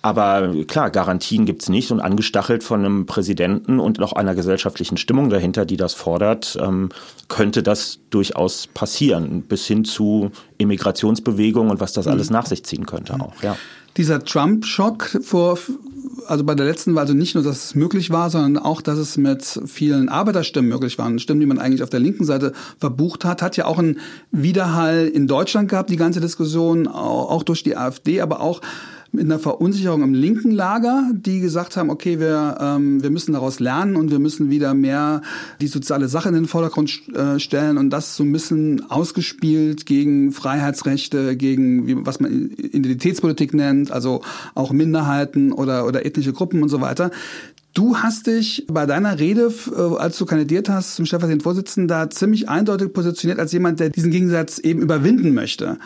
Aber 0.00 0.54
klar, 0.66 0.90
Garantien 0.90 1.44
gibt's 1.44 1.68
nicht 1.68 1.90
und 1.90 2.00
angestachelt 2.00 2.62
von 2.62 2.80
einem 2.80 3.06
Präsidenten 3.06 3.80
und 3.80 3.98
noch 3.98 4.12
einer 4.12 4.36
gesellschaftlichen 4.36 4.96
Stimmung 4.96 5.28
dahinter, 5.28 5.66
die 5.66 5.76
das 5.76 5.94
fordert, 5.94 6.56
ähm, 6.62 6.90
könnte 7.26 7.64
das 7.64 7.98
durchaus 8.10 8.68
passieren, 8.68 9.42
bis 9.42 9.66
hin 9.66 9.84
zu 9.84 10.30
Immigrationsbewegungen 10.56 11.72
und 11.72 11.80
was 11.80 11.92
das 11.92 12.06
alles 12.06 12.30
mhm. 12.30 12.34
nach 12.34 12.46
sich 12.46 12.64
ziehen 12.64 12.86
könnte 12.86 13.14
auch. 13.14 13.42
Ja. 13.42 13.56
Dieser 13.96 14.22
Trump-Schock 14.24 15.18
vor 15.22 15.58
also 16.26 16.44
bei 16.44 16.54
der 16.54 16.66
letzten 16.66 16.94
Wahl, 16.94 17.02
also 17.02 17.14
nicht 17.14 17.34
nur, 17.34 17.44
dass 17.44 17.66
es 17.66 17.74
möglich 17.74 18.10
war, 18.10 18.30
sondern 18.30 18.62
auch, 18.62 18.82
dass 18.82 18.98
es 18.98 19.16
mit 19.16 19.60
vielen 19.66 20.08
Arbeiterstimmen 20.08 20.68
möglich 20.68 20.98
waren. 20.98 21.18
Stimmen, 21.18 21.40
die 21.40 21.46
man 21.46 21.58
eigentlich 21.58 21.82
auf 21.82 21.90
der 21.90 22.00
linken 22.00 22.24
Seite 22.24 22.52
verbucht 22.78 23.24
hat, 23.24 23.42
hat 23.42 23.56
ja 23.56 23.66
auch 23.66 23.78
einen 23.78 24.00
Widerhall 24.30 25.06
in 25.06 25.26
Deutschland 25.26 25.68
gehabt, 25.68 25.90
die 25.90 25.96
ganze 25.96 26.20
Diskussion, 26.20 26.86
auch 26.86 27.42
durch 27.42 27.62
die 27.62 27.76
AfD, 27.76 28.20
aber 28.20 28.40
auch 28.40 28.60
mit 29.12 29.24
einer 29.24 29.38
Verunsicherung 29.38 30.02
im 30.02 30.14
linken 30.14 30.50
Lager, 30.50 31.10
die 31.12 31.40
gesagt 31.40 31.76
haben, 31.76 31.90
okay, 31.90 32.20
wir, 32.20 32.58
ähm, 32.60 33.02
wir 33.02 33.10
müssen 33.10 33.32
daraus 33.32 33.58
lernen 33.58 33.96
und 33.96 34.10
wir 34.10 34.18
müssen 34.18 34.50
wieder 34.50 34.74
mehr 34.74 35.22
die 35.60 35.66
soziale 35.66 36.08
Sache 36.08 36.28
in 36.28 36.34
den 36.34 36.46
Vordergrund 36.46 37.02
äh, 37.14 37.38
stellen 37.38 37.78
und 37.78 37.90
das 37.90 38.16
so 38.16 38.24
ein 38.24 38.32
bisschen 38.32 38.90
ausgespielt 38.90 39.86
gegen 39.86 40.32
Freiheitsrechte, 40.32 41.36
gegen 41.36 41.86
wie, 41.86 42.06
was 42.06 42.20
man 42.20 42.50
Identitätspolitik 42.50 43.54
nennt, 43.54 43.90
also 43.90 44.22
auch 44.54 44.72
Minderheiten 44.72 45.52
oder, 45.52 45.86
oder 45.86 46.04
ethnische 46.04 46.32
Gruppen 46.32 46.62
und 46.62 46.68
so 46.68 46.80
weiter. 46.80 47.10
Du 47.74 47.96
hast 47.96 48.26
dich 48.26 48.66
bei 48.68 48.86
deiner 48.86 49.18
Rede, 49.18 49.52
äh, 49.70 49.96
als 49.98 50.18
du 50.18 50.26
kandidiert 50.26 50.68
hast 50.68 50.96
zum 50.96 51.06
stellvertretenden 51.06 51.44
Vorsitzenden, 51.44 51.88
da 51.88 52.10
ziemlich 52.10 52.48
eindeutig 52.48 52.92
positioniert 52.92 53.38
als 53.38 53.52
jemand, 53.52 53.80
der 53.80 53.90
diesen 53.90 54.10
Gegensatz 54.10 54.58
eben 54.58 54.82
überwinden 54.82 55.32
möchte. 55.32 55.78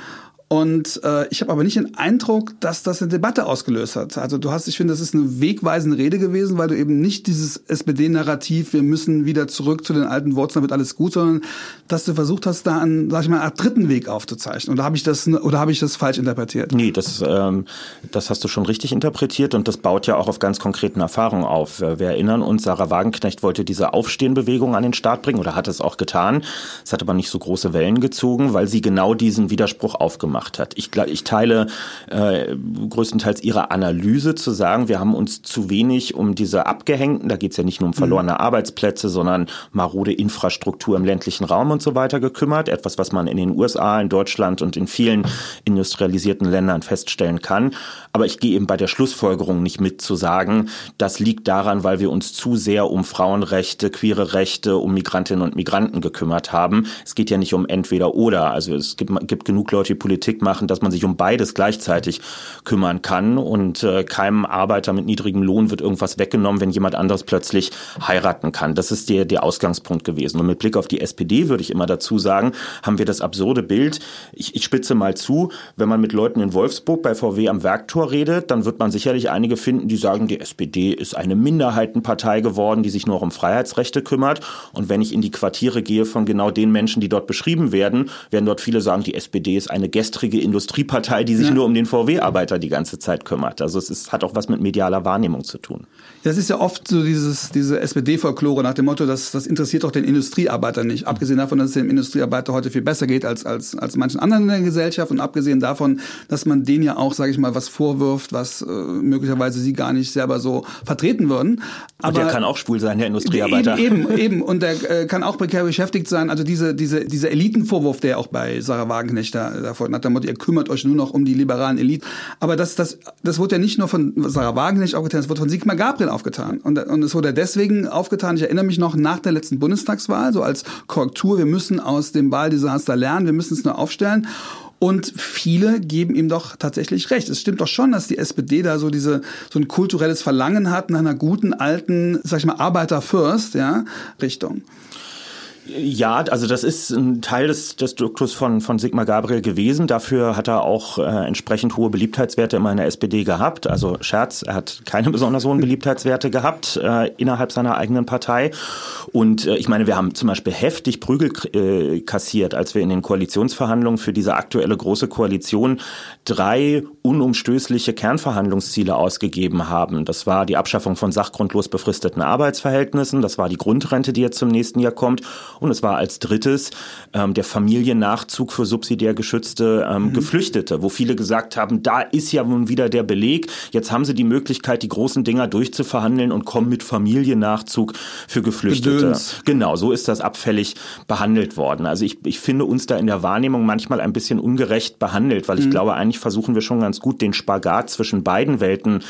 Und 0.53 1.01
äh, 1.03 1.27
ich 1.29 1.41
habe 1.41 1.51
aber 1.51 1.65
nicht 1.65 1.77
den 1.77 1.95
Eindruck, 1.97 2.53
dass 2.61 2.83
das 2.83 3.01
eine 3.01 3.11
Debatte 3.11 3.47
ausgelöst 3.47 3.97
hat. 3.97 4.19
Also 4.19 4.37
du 4.37 4.51
hast, 4.51 4.69
ich 4.69 4.77
finde, 4.77 4.93
das 4.93 5.01
ist 5.01 5.15
eine 5.15 5.41
wegweisende 5.41 5.97
Rede 5.97 6.19
gewesen, 6.19 6.59
weil 6.59 6.69
du 6.69 6.77
eben 6.77 7.01
nicht 7.01 7.27
dieses 7.27 7.57
SPD-Narrativ, 7.57 8.75
wir 8.75 8.83
müssen 8.83 9.25
wieder 9.25 9.49
zurück 9.49 9.83
zu 9.83 9.95
den 9.95 10.03
alten 10.03 10.37
Wurzeln, 10.37 10.63
wird 10.63 10.73
alles 10.73 10.95
gut, 10.95 11.15
sondern 11.15 11.41
dass 11.89 12.05
du 12.05 12.13
versucht 12.13 12.45
hast, 12.45 12.67
da 12.67 12.83
einen, 12.83 13.09
sag 13.09 13.23
ich 13.23 13.31
mal, 13.31 13.41
einen 13.41 13.55
dritten 13.57 13.89
Weg 13.89 14.09
aufzuzeichnen. 14.09 14.75
Oder 14.75 14.85
habe 14.85 14.95
ich 14.95 15.03
das 15.03 15.27
oder 15.27 15.59
habe 15.59 15.73
ich 15.73 15.79
das 15.79 15.97
falsch 15.97 16.19
interpretiert? 16.19 16.73
Nee, 16.73 16.91
das, 16.91 17.25
ähm, 17.27 17.65
das 18.11 18.29
hast 18.29 18.45
du 18.45 18.49
schon 18.49 18.67
richtig 18.67 18.93
interpretiert 18.93 19.55
und 19.55 19.69
das 19.69 19.79
baut 19.79 20.07
ja 20.07 20.17
auch 20.17 20.29
auf 20.29 20.39
ganz 20.39 20.61
konkreten 20.61 21.01
Erfahrungen 21.01 21.45
auf. 21.45 21.81
Wir 21.81 22.09
erinnern 22.09 22.43
uns, 22.43 22.65
Sarah 22.65 22.91
Wagenknecht 22.91 23.43
wollte 23.43 23.65
diese 23.65 23.95
Aufstehenbewegung 23.95 24.77
an 24.77 24.83
den 24.83 24.93
Start 24.93 25.23
bringen 25.23 25.39
oder 25.39 25.55
hat 25.55 25.67
es 25.67 25.81
auch 25.81 25.97
getan. 25.97 26.45
Es 26.85 26.93
hat 26.93 27.01
aber 27.01 27.15
nicht 27.15 27.31
so 27.31 27.39
große 27.39 27.73
Wellen 27.73 28.01
gezogen, 28.01 28.53
weil 28.53 28.69
sie 28.69 28.83
genau 28.83 29.15
diesen 29.15 29.49
Widerspruch 29.49 29.95
aufgemacht 29.95 30.42
gemacht 30.43 30.59
hat. 30.59 30.75
Ich, 30.77 30.91
ich 31.07 31.25
teile 31.25 31.67
äh, 32.11 32.55
größtenteils 32.89 33.43
ihre 33.43 33.71
Analyse 33.71 34.35
zu 34.35 34.51
sagen, 34.51 34.89
wir 34.89 34.99
haben 34.99 35.15
uns 35.15 35.43
zu 35.43 35.71
wenig 35.71 36.15
um 36.15 36.35
diese 36.35 36.67
Abgehängten, 36.67 37.29
da 37.29 37.37
geht 37.37 37.53
es 37.53 37.57
ja 37.57 37.65
nicht 37.65 37.81
nur 37.81 37.89
um 37.89 37.95
verlorene 37.95 38.33
mhm. 38.33 38.39
Arbeitsplätze, 38.39 39.09
sondern 39.09 39.47
marode 39.73 40.13
Infrastruktur 40.13 40.97
im 40.97 41.05
ländlichen 41.05 41.45
Raum 41.45 41.71
und 41.71 41.83
so 41.83 41.95
weiter 41.95 42.21
gekümmert. 42.21 42.69
Etwas, 42.69 42.99
was 42.99 43.13
man 43.13 43.27
in 43.27 43.37
den 43.37 43.57
USA, 43.57 44.01
in 44.01 44.09
Deutschland 44.09 44.63
und 44.63 44.77
in 44.77 44.87
vielen 44.87 45.27
industrialisierten 45.65 46.51
Ländern 46.51 46.83
feststellen 46.83 47.41
kann. 47.41 47.75
Aber 48.13 48.27
ich 48.27 48.39
gehe 48.39 48.55
eben 48.55 48.67
bei 48.67 48.77
der 48.77 48.89
Schlussfolgerung 48.89 49.63
nicht 49.63 49.81
mit 49.81 50.03
zu 50.03 50.17
sagen, 50.17 50.69
das 50.99 51.19
liegt 51.19 51.49
daran, 51.49 51.85
weil 51.85 52.01
wir 52.01 52.11
uns 52.11 52.33
zu 52.33 52.57
sehr 52.57 52.91
um 52.91 53.05
Frauenrechte, 53.05 53.91
queere 53.91 54.35
Rechte, 54.35 54.77
um 54.77 54.95
Migrantinnen 54.95 55.43
und 55.43 55.57
Migranten 55.57 56.01
gekümmert 56.01 56.53
haben. 56.53 56.87
Es 57.05 57.15
geht 57.15 57.31
ja 57.31 57.39
nicht 57.39 57.55
um 57.55 57.67
entweder 57.67 58.15
oder. 58.15 58.51
Also 58.51 58.75
es 58.75 58.97
gibt, 58.97 59.13
gibt 59.29 59.45
genug 59.45 59.71
Leute, 59.73 59.93
die 59.95 59.99
Politik 59.99 60.32
Politik 60.33 60.43
machen, 60.43 60.69
dass 60.69 60.81
man 60.81 60.91
sich 60.91 61.05
um 61.05 61.17
beides 61.17 61.55
gleichzeitig 61.55 62.21
kümmern 62.65 63.03
kann 63.03 63.39
und 63.39 63.83
äh, 63.83 64.05
keinem 64.05 64.47
Arbeiter 64.47 64.93
mit 64.93 65.05
niedrigem 65.05 65.43
Lohn 65.43 65.71
wird 65.71 65.81
irgendwas 65.81 66.19
weggenommen, 66.19 66.61
wenn 66.61 66.71
jemand 66.71 66.95
anderes 66.95 67.25
plötzlich 67.25 67.71
heiraten 68.07 68.53
kann. 68.53 68.75
Das 68.75 68.91
ist 68.91 69.11
der, 69.11 69.25
der 69.25 69.43
Ausgangspunkt 69.43 70.05
gewesen. 70.05 70.41
Und 70.41 70.47
mit 70.47 70.59
Blick 70.59 70.77
auf 70.77 70.89
die 70.89 71.01
SPD 71.01 71.49
würde 71.49 71.63
ich 71.63 71.71
immer 71.71 71.87
dazu 71.87 72.19
sagen, 72.19 72.53
haben 72.83 72.99
wir 72.99 73.05
das 73.05 73.21
absurde 73.21 73.63
Bild. 73.63 74.01
Ich, 74.33 74.55
ich 74.55 74.65
spitze 74.65 74.95
mal 74.95 75.15
zu, 75.15 75.51
wenn 75.77 75.89
man 75.89 76.01
mit 76.01 76.13
Leuten 76.13 76.41
in 76.41 76.55
Wolfsburg 76.55 77.03
bei 77.03 77.15
VW 77.15 77.49
am 77.49 77.63
Werktor 77.63 78.11
redet, 78.11 78.51
dann 78.51 78.65
wird 78.65 78.79
man 78.79 78.91
sicherlich 78.91 79.31
einige 79.31 79.57
finden, 79.57 79.89
die 79.89 79.97
sagen, 79.97 80.29
die 80.29 80.41
SPD 80.41 80.93
ist 80.93 81.15
eine 81.15 81.37
Minderheitenpartei 81.37 82.41
geworden, 82.41 82.83
die 82.83 82.91
sich 82.91 83.07
nur 83.07 83.21
um 83.21 83.31
Freiheitsrechte 83.31 84.03
kümmert. 84.03 84.41
Und 84.73 84.89
wenn 84.89 85.03
ich 85.03 85.13
in 85.13 85.21
die 85.21 85.31
Quartiere 85.31 85.83
gehe 85.83 86.05
von 86.05 86.25
genau 86.25 86.51
den 86.51 86.73
Menschen, 86.73 87.01
die 87.01 87.09
dort 87.09 87.27
beschrieben 87.27 87.73
werden, 87.73 88.11
werden 88.31 88.47
dort 88.47 88.61
viele 88.61 88.81
sagen, 88.81 89.03
die 89.03 89.15
SPD 89.15 89.57
ist 89.57 89.71
eine 89.71 89.89
gestrige 89.89 90.22
blauäugrige 90.23 90.41
Industriepartei, 90.41 91.25
die 91.25 91.35
sich 91.35 91.49
ja. 91.49 91.55
nur 91.55 91.65
um 91.65 91.75
den 91.75 91.87
VW-Arbeiter 91.87 92.59
die 92.59 92.69
ganze 92.69 92.99
Zeit 92.99 93.25
kümmert. 93.25 93.61
Also 93.61 93.79
es 93.79 93.91
ist, 93.91 94.13
hat 94.13 94.25
auch 94.25 94.35
was 94.35 94.49
mit 94.49 94.61
medialer 94.61 95.05
Wahrnehmung 95.05 95.45
zu 95.45 95.59
tun. 95.59 95.87
Das 96.23 96.37
ist 96.39 96.49
ja 96.49 96.61
oft 96.61 96.87
so 96.87 97.03
dieses, 97.03 97.51
diese 97.51 97.81
SPD-Folklore 97.81 98.63
nach 98.63 98.75
dem 98.75 98.85
Motto, 98.85 99.07
dass 99.07 99.33
das 99.33 99.47
interessiert 99.47 99.83
doch 99.85 99.91
den 99.91 100.05
Industriearbeiter 100.05 100.85
nicht. 100.85 101.07
Abgesehen 101.07 101.39
davon, 101.39 101.59
dass 101.59 101.69
es 101.69 101.75
dem 101.75 101.91
Industriearbeiter 101.91 102.53
heute 102.53 102.71
viel 102.71 102.83
besser 102.83 103.07
geht 103.07 103.25
als, 103.25 103.45
als, 103.45 103.77
als 103.77 103.97
manchen 103.97 104.21
anderen 104.21 104.45
in 104.45 104.49
der 104.49 104.61
Gesellschaft 104.61 105.11
und 105.11 105.21
abgesehen 105.21 105.59
davon, 105.59 106.01
dass 106.29 106.47
man 106.47 106.65
denen 106.65 106.85
ja 106.85 106.97
auch, 106.97 107.15
sage 107.15 107.33
ich 107.33 107.39
mal, 107.39 107.55
was 107.55 107.69
vorwirft, 107.69 108.33
was 108.33 108.63
äh, 108.63 108.67
möglicherweise 108.67 109.59
sie 109.59 109.73
gar 109.73 109.93
nicht 109.93 110.13
selber 110.13 110.39
so 110.39 110.65
vertreten 110.85 111.29
würden. 111.29 111.63
Aber 111.99 112.09
und 112.09 112.17
der 112.19 112.27
kann 112.27 112.45
auch 112.45 112.57
schwul 112.57 112.79
sein, 112.79 112.99
der 112.99 113.09
Industriearbeiter. 113.09 113.79
Eben, 113.79 114.09
eben, 114.09 114.19
eben. 114.19 114.43
Und 114.43 114.63
der 114.63 115.03
äh, 115.03 115.07
kann 115.07 115.23
auch 115.23 115.37
prekär 115.37 115.65
beschäftigt 115.65 116.09
sein. 116.09 116.31
Also 116.31 116.45
diese, 116.45 116.75
diese, 116.75 117.05
dieser 117.05 117.31
Elitenvorwurf, 117.31 118.01
der 118.01 118.19
auch 118.19 118.29
bei 118.29 118.61
Sarah 118.61 118.89
Wagenknecht 118.89 119.35
da, 119.35 119.51
davor 119.51 119.89
nach 120.05 120.11
dem 120.11 120.15
Motto, 120.15 120.29
ihr 120.29 120.35
kümmert 120.35 120.69
euch 120.69 120.85
nur 120.85 120.97
noch 120.97 121.11
um 121.11 121.25
die 121.25 121.35
liberalen 121.35 121.79
Eliten. 121.79 122.07
Aber 122.41 122.57
das, 122.57 122.75
das, 122.75 122.99
das 123.23 123.39
wurde 123.39 123.57
ja 123.57 123.59
nicht 123.59 123.79
nur 123.79 123.89
von 123.89 124.13
Sarah 124.29 124.55
Wagenknecht 124.55 124.95
aufgetan, 124.95 125.21
es 125.21 125.29
wurde 125.29 125.41
von 125.41 125.49
Sigmar 125.49 125.77
Gabriel 125.77 126.09
aufgetan. 126.09 126.59
Und, 126.59 126.79
und 126.79 127.03
es 127.03 127.15
wurde 127.15 127.33
deswegen 127.33 127.87
aufgetan, 127.87 128.37
ich 128.37 128.43
erinnere 128.43 128.65
mich 128.65 128.79
noch, 128.79 128.95
nach 128.97 129.19
der 129.19 129.33
letzten 129.33 129.59
Bundestagswahl, 129.59 130.33
so 130.33 130.43
als 130.43 130.65
Korrektur, 130.87 131.39
wir 131.39 131.47
müssen 131.47 131.81
aus 131.81 132.13
dem 132.13 132.31
Wahldesaster 132.31 132.97
lernen, 132.97 133.27
wir 133.27 133.33
müssen 133.33 133.55
es 133.55 133.65
nur 133.65 133.79
aufstellen. 133.79 134.27
Und 134.83 135.13
viele 135.17 135.79
geben 135.79 136.17
ihm 136.17 136.29
doch 136.29 136.57
tatsächlich 136.57 137.13
recht. 137.13 137.29
Es 137.29 137.41
stimmt 137.41 137.61
doch 137.61 137.69
schon, 137.69 137.93
dass 137.93 138.09
die 138.09 138.19
SPD 138.19 138.63
da 138.63 138.81
so 138.81 138.91
diese 138.91 139.21
so 139.49 139.61
ein 139.61 139.69
kulturelles 139.69 140.23
Verlangen 140.23 140.73
hat 140.73 140.91
nach 140.91 140.99
einer 140.99 141.15
guten 141.15 141.55
alten, 141.55 142.19
sag 142.25 142.41
ich 142.41 142.47
mal, 142.47 142.57
Arbeiter 142.57 143.01
First, 143.01 143.55
ja, 143.55 143.85
Richtung. 144.21 144.63
Ja, 145.65 146.17
also 146.17 146.49
das 146.49 146.65
ist 146.65 146.91
ein 146.91 147.23
Teil 147.23 147.47
des, 147.47 147.77
des 147.77 147.95
Duktus 147.95 148.35
von, 148.35 148.61
von 148.61 148.81
Sigmar 148.81 149.05
Gabriel 149.05 149.43
gewesen. 149.43 149.87
Dafür 149.87 150.37
hat 150.37 150.49
er 150.49 150.63
auch 150.63 150.99
äh, 150.99 151.03
entsprechend 151.03 151.77
hohe 151.77 151.89
Beliebtheitswerte 151.89 152.57
immer 152.57 152.73
in 152.73 152.79
der 152.79 152.87
SPD 152.87 153.23
gehabt. 153.23 153.69
Also 153.69 153.97
Scherz, 154.01 154.43
er 154.43 154.55
hat 154.55 154.83
keine 154.87 155.11
besonders 155.11 155.45
hohen 155.45 155.61
Beliebtheitswerte 155.61 156.31
gehabt 156.31 156.81
äh, 156.83 157.13
innerhalb 157.17 157.53
seiner 157.53 157.77
eigenen 157.77 158.07
Partei. 158.07 158.51
Und 159.13 159.47
äh, 159.47 159.55
ich 159.55 159.69
meine, 159.69 159.87
wir 159.87 159.97
haben 159.97 160.17
zum 160.17 160.27
Beispiel 160.27 160.53
heftig 160.53 160.99
Prügel 160.99 161.31
äh, 161.55 162.01
kassiert, 162.01 162.55
als 162.55 162.75
wir 162.75 162.83
in 162.83 162.89
den 162.89 163.03
Koalitionsverhandlungen 163.03 163.99
für 163.99 164.13
diese 164.13 164.35
aktuelle 164.35 164.77
große 164.77 165.07
Koalition 165.07 165.81
drei 166.25 166.83
unumstößliche 167.03 167.93
Kernverhandlungsziele 167.93 168.97
ausgegeben 168.97 169.69
haben. 169.69 170.05
Das 170.05 170.27
war 170.27 170.45
die 170.45 170.57
Abschaffung 170.57 170.97
von 170.97 171.13
sachgrundlos 171.13 171.69
befristeten 171.69 172.21
Arbeitsverhältnissen, 172.21 173.23
das 173.23 173.39
war 173.39 173.49
die 173.49 173.57
Grundrente, 173.57 174.13
die 174.13 174.23
jetzt 174.23 174.39
zum 174.39 174.49
nächsten 174.49 174.81
Jahr 174.81 174.93
kommt 174.93 175.23
und 175.63 175.71
es 175.71 175.83
war 175.83 175.97
als 175.97 176.19
drittes 176.19 176.71
ähm, 177.13 177.35
der 177.35 177.45
Familiennachzug 177.45 178.53
für 178.53 178.67
subsidiär 178.67 179.15
geschützte 179.15 179.89
ähm, 179.91 180.05
mhm. 180.05 180.13
Geflüchtete, 180.13 180.83
wo 180.83 180.89
viele 180.89 181.17
gesagt 181.17 181.57
haben, 181.57 181.83
da 181.83 182.01
ist 182.01 182.33
ja 182.33 182.45
nun 182.45 182.69
wieder 182.69 182.89
der 182.89 183.03
Beleg. 183.03 183.51
Jetzt 183.71 183.93
haben 183.93 184.05
sie 184.05 184.15
die 184.15 184.25
Möglichkeit, 184.25 184.83
die 184.83 184.89
großen 184.89 185.25
Dinger 185.25 185.49
durchzuverhandeln 185.49 186.33
und 186.33 186.45
kommen 186.45 186.69
mit 186.69 186.83
Familiennachzug 186.83 187.95
für 188.29 188.43
Geflüchtete. 188.43 188.97
Gedöns. 188.97 189.41
Genau, 189.45 189.77
so 189.77 189.93
ist 189.93 190.09
das 190.09 190.21
abfällig 190.21 190.75
behandelt 191.07 191.57
worden. 191.57 191.87
Also 191.87 192.05
ich, 192.05 192.19
ich 192.27 192.41
finde 192.41 192.65
uns 192.65 192.87
da 192.87 192.97
in 192.97 193.07
der 193.07 193.23
Wahrnehmung 193.23 193.65
manchmal 193.67 194.01
ein 194.01 194.13
bisschen 194.13 194.39
ungerecht 194.39 194.99
behandelt, 194.99 195.49
weil 195.49 195.59
ich 195.59 195.67
mhm. 195.67 195.71
glaube, 195.71 195.95
eigentlich 195.95 196.19
versuchen 196.19 196.55
wir 196.55 196.63
schon 196.63 196.81
ganz 196.81 197.01
gut, 197.01 197.21
den 197.21 197.33
Spagat 197.33 197.91
zwischen 197.91 198.23
beiden 198.23 198.61
Welten 198.61 199.01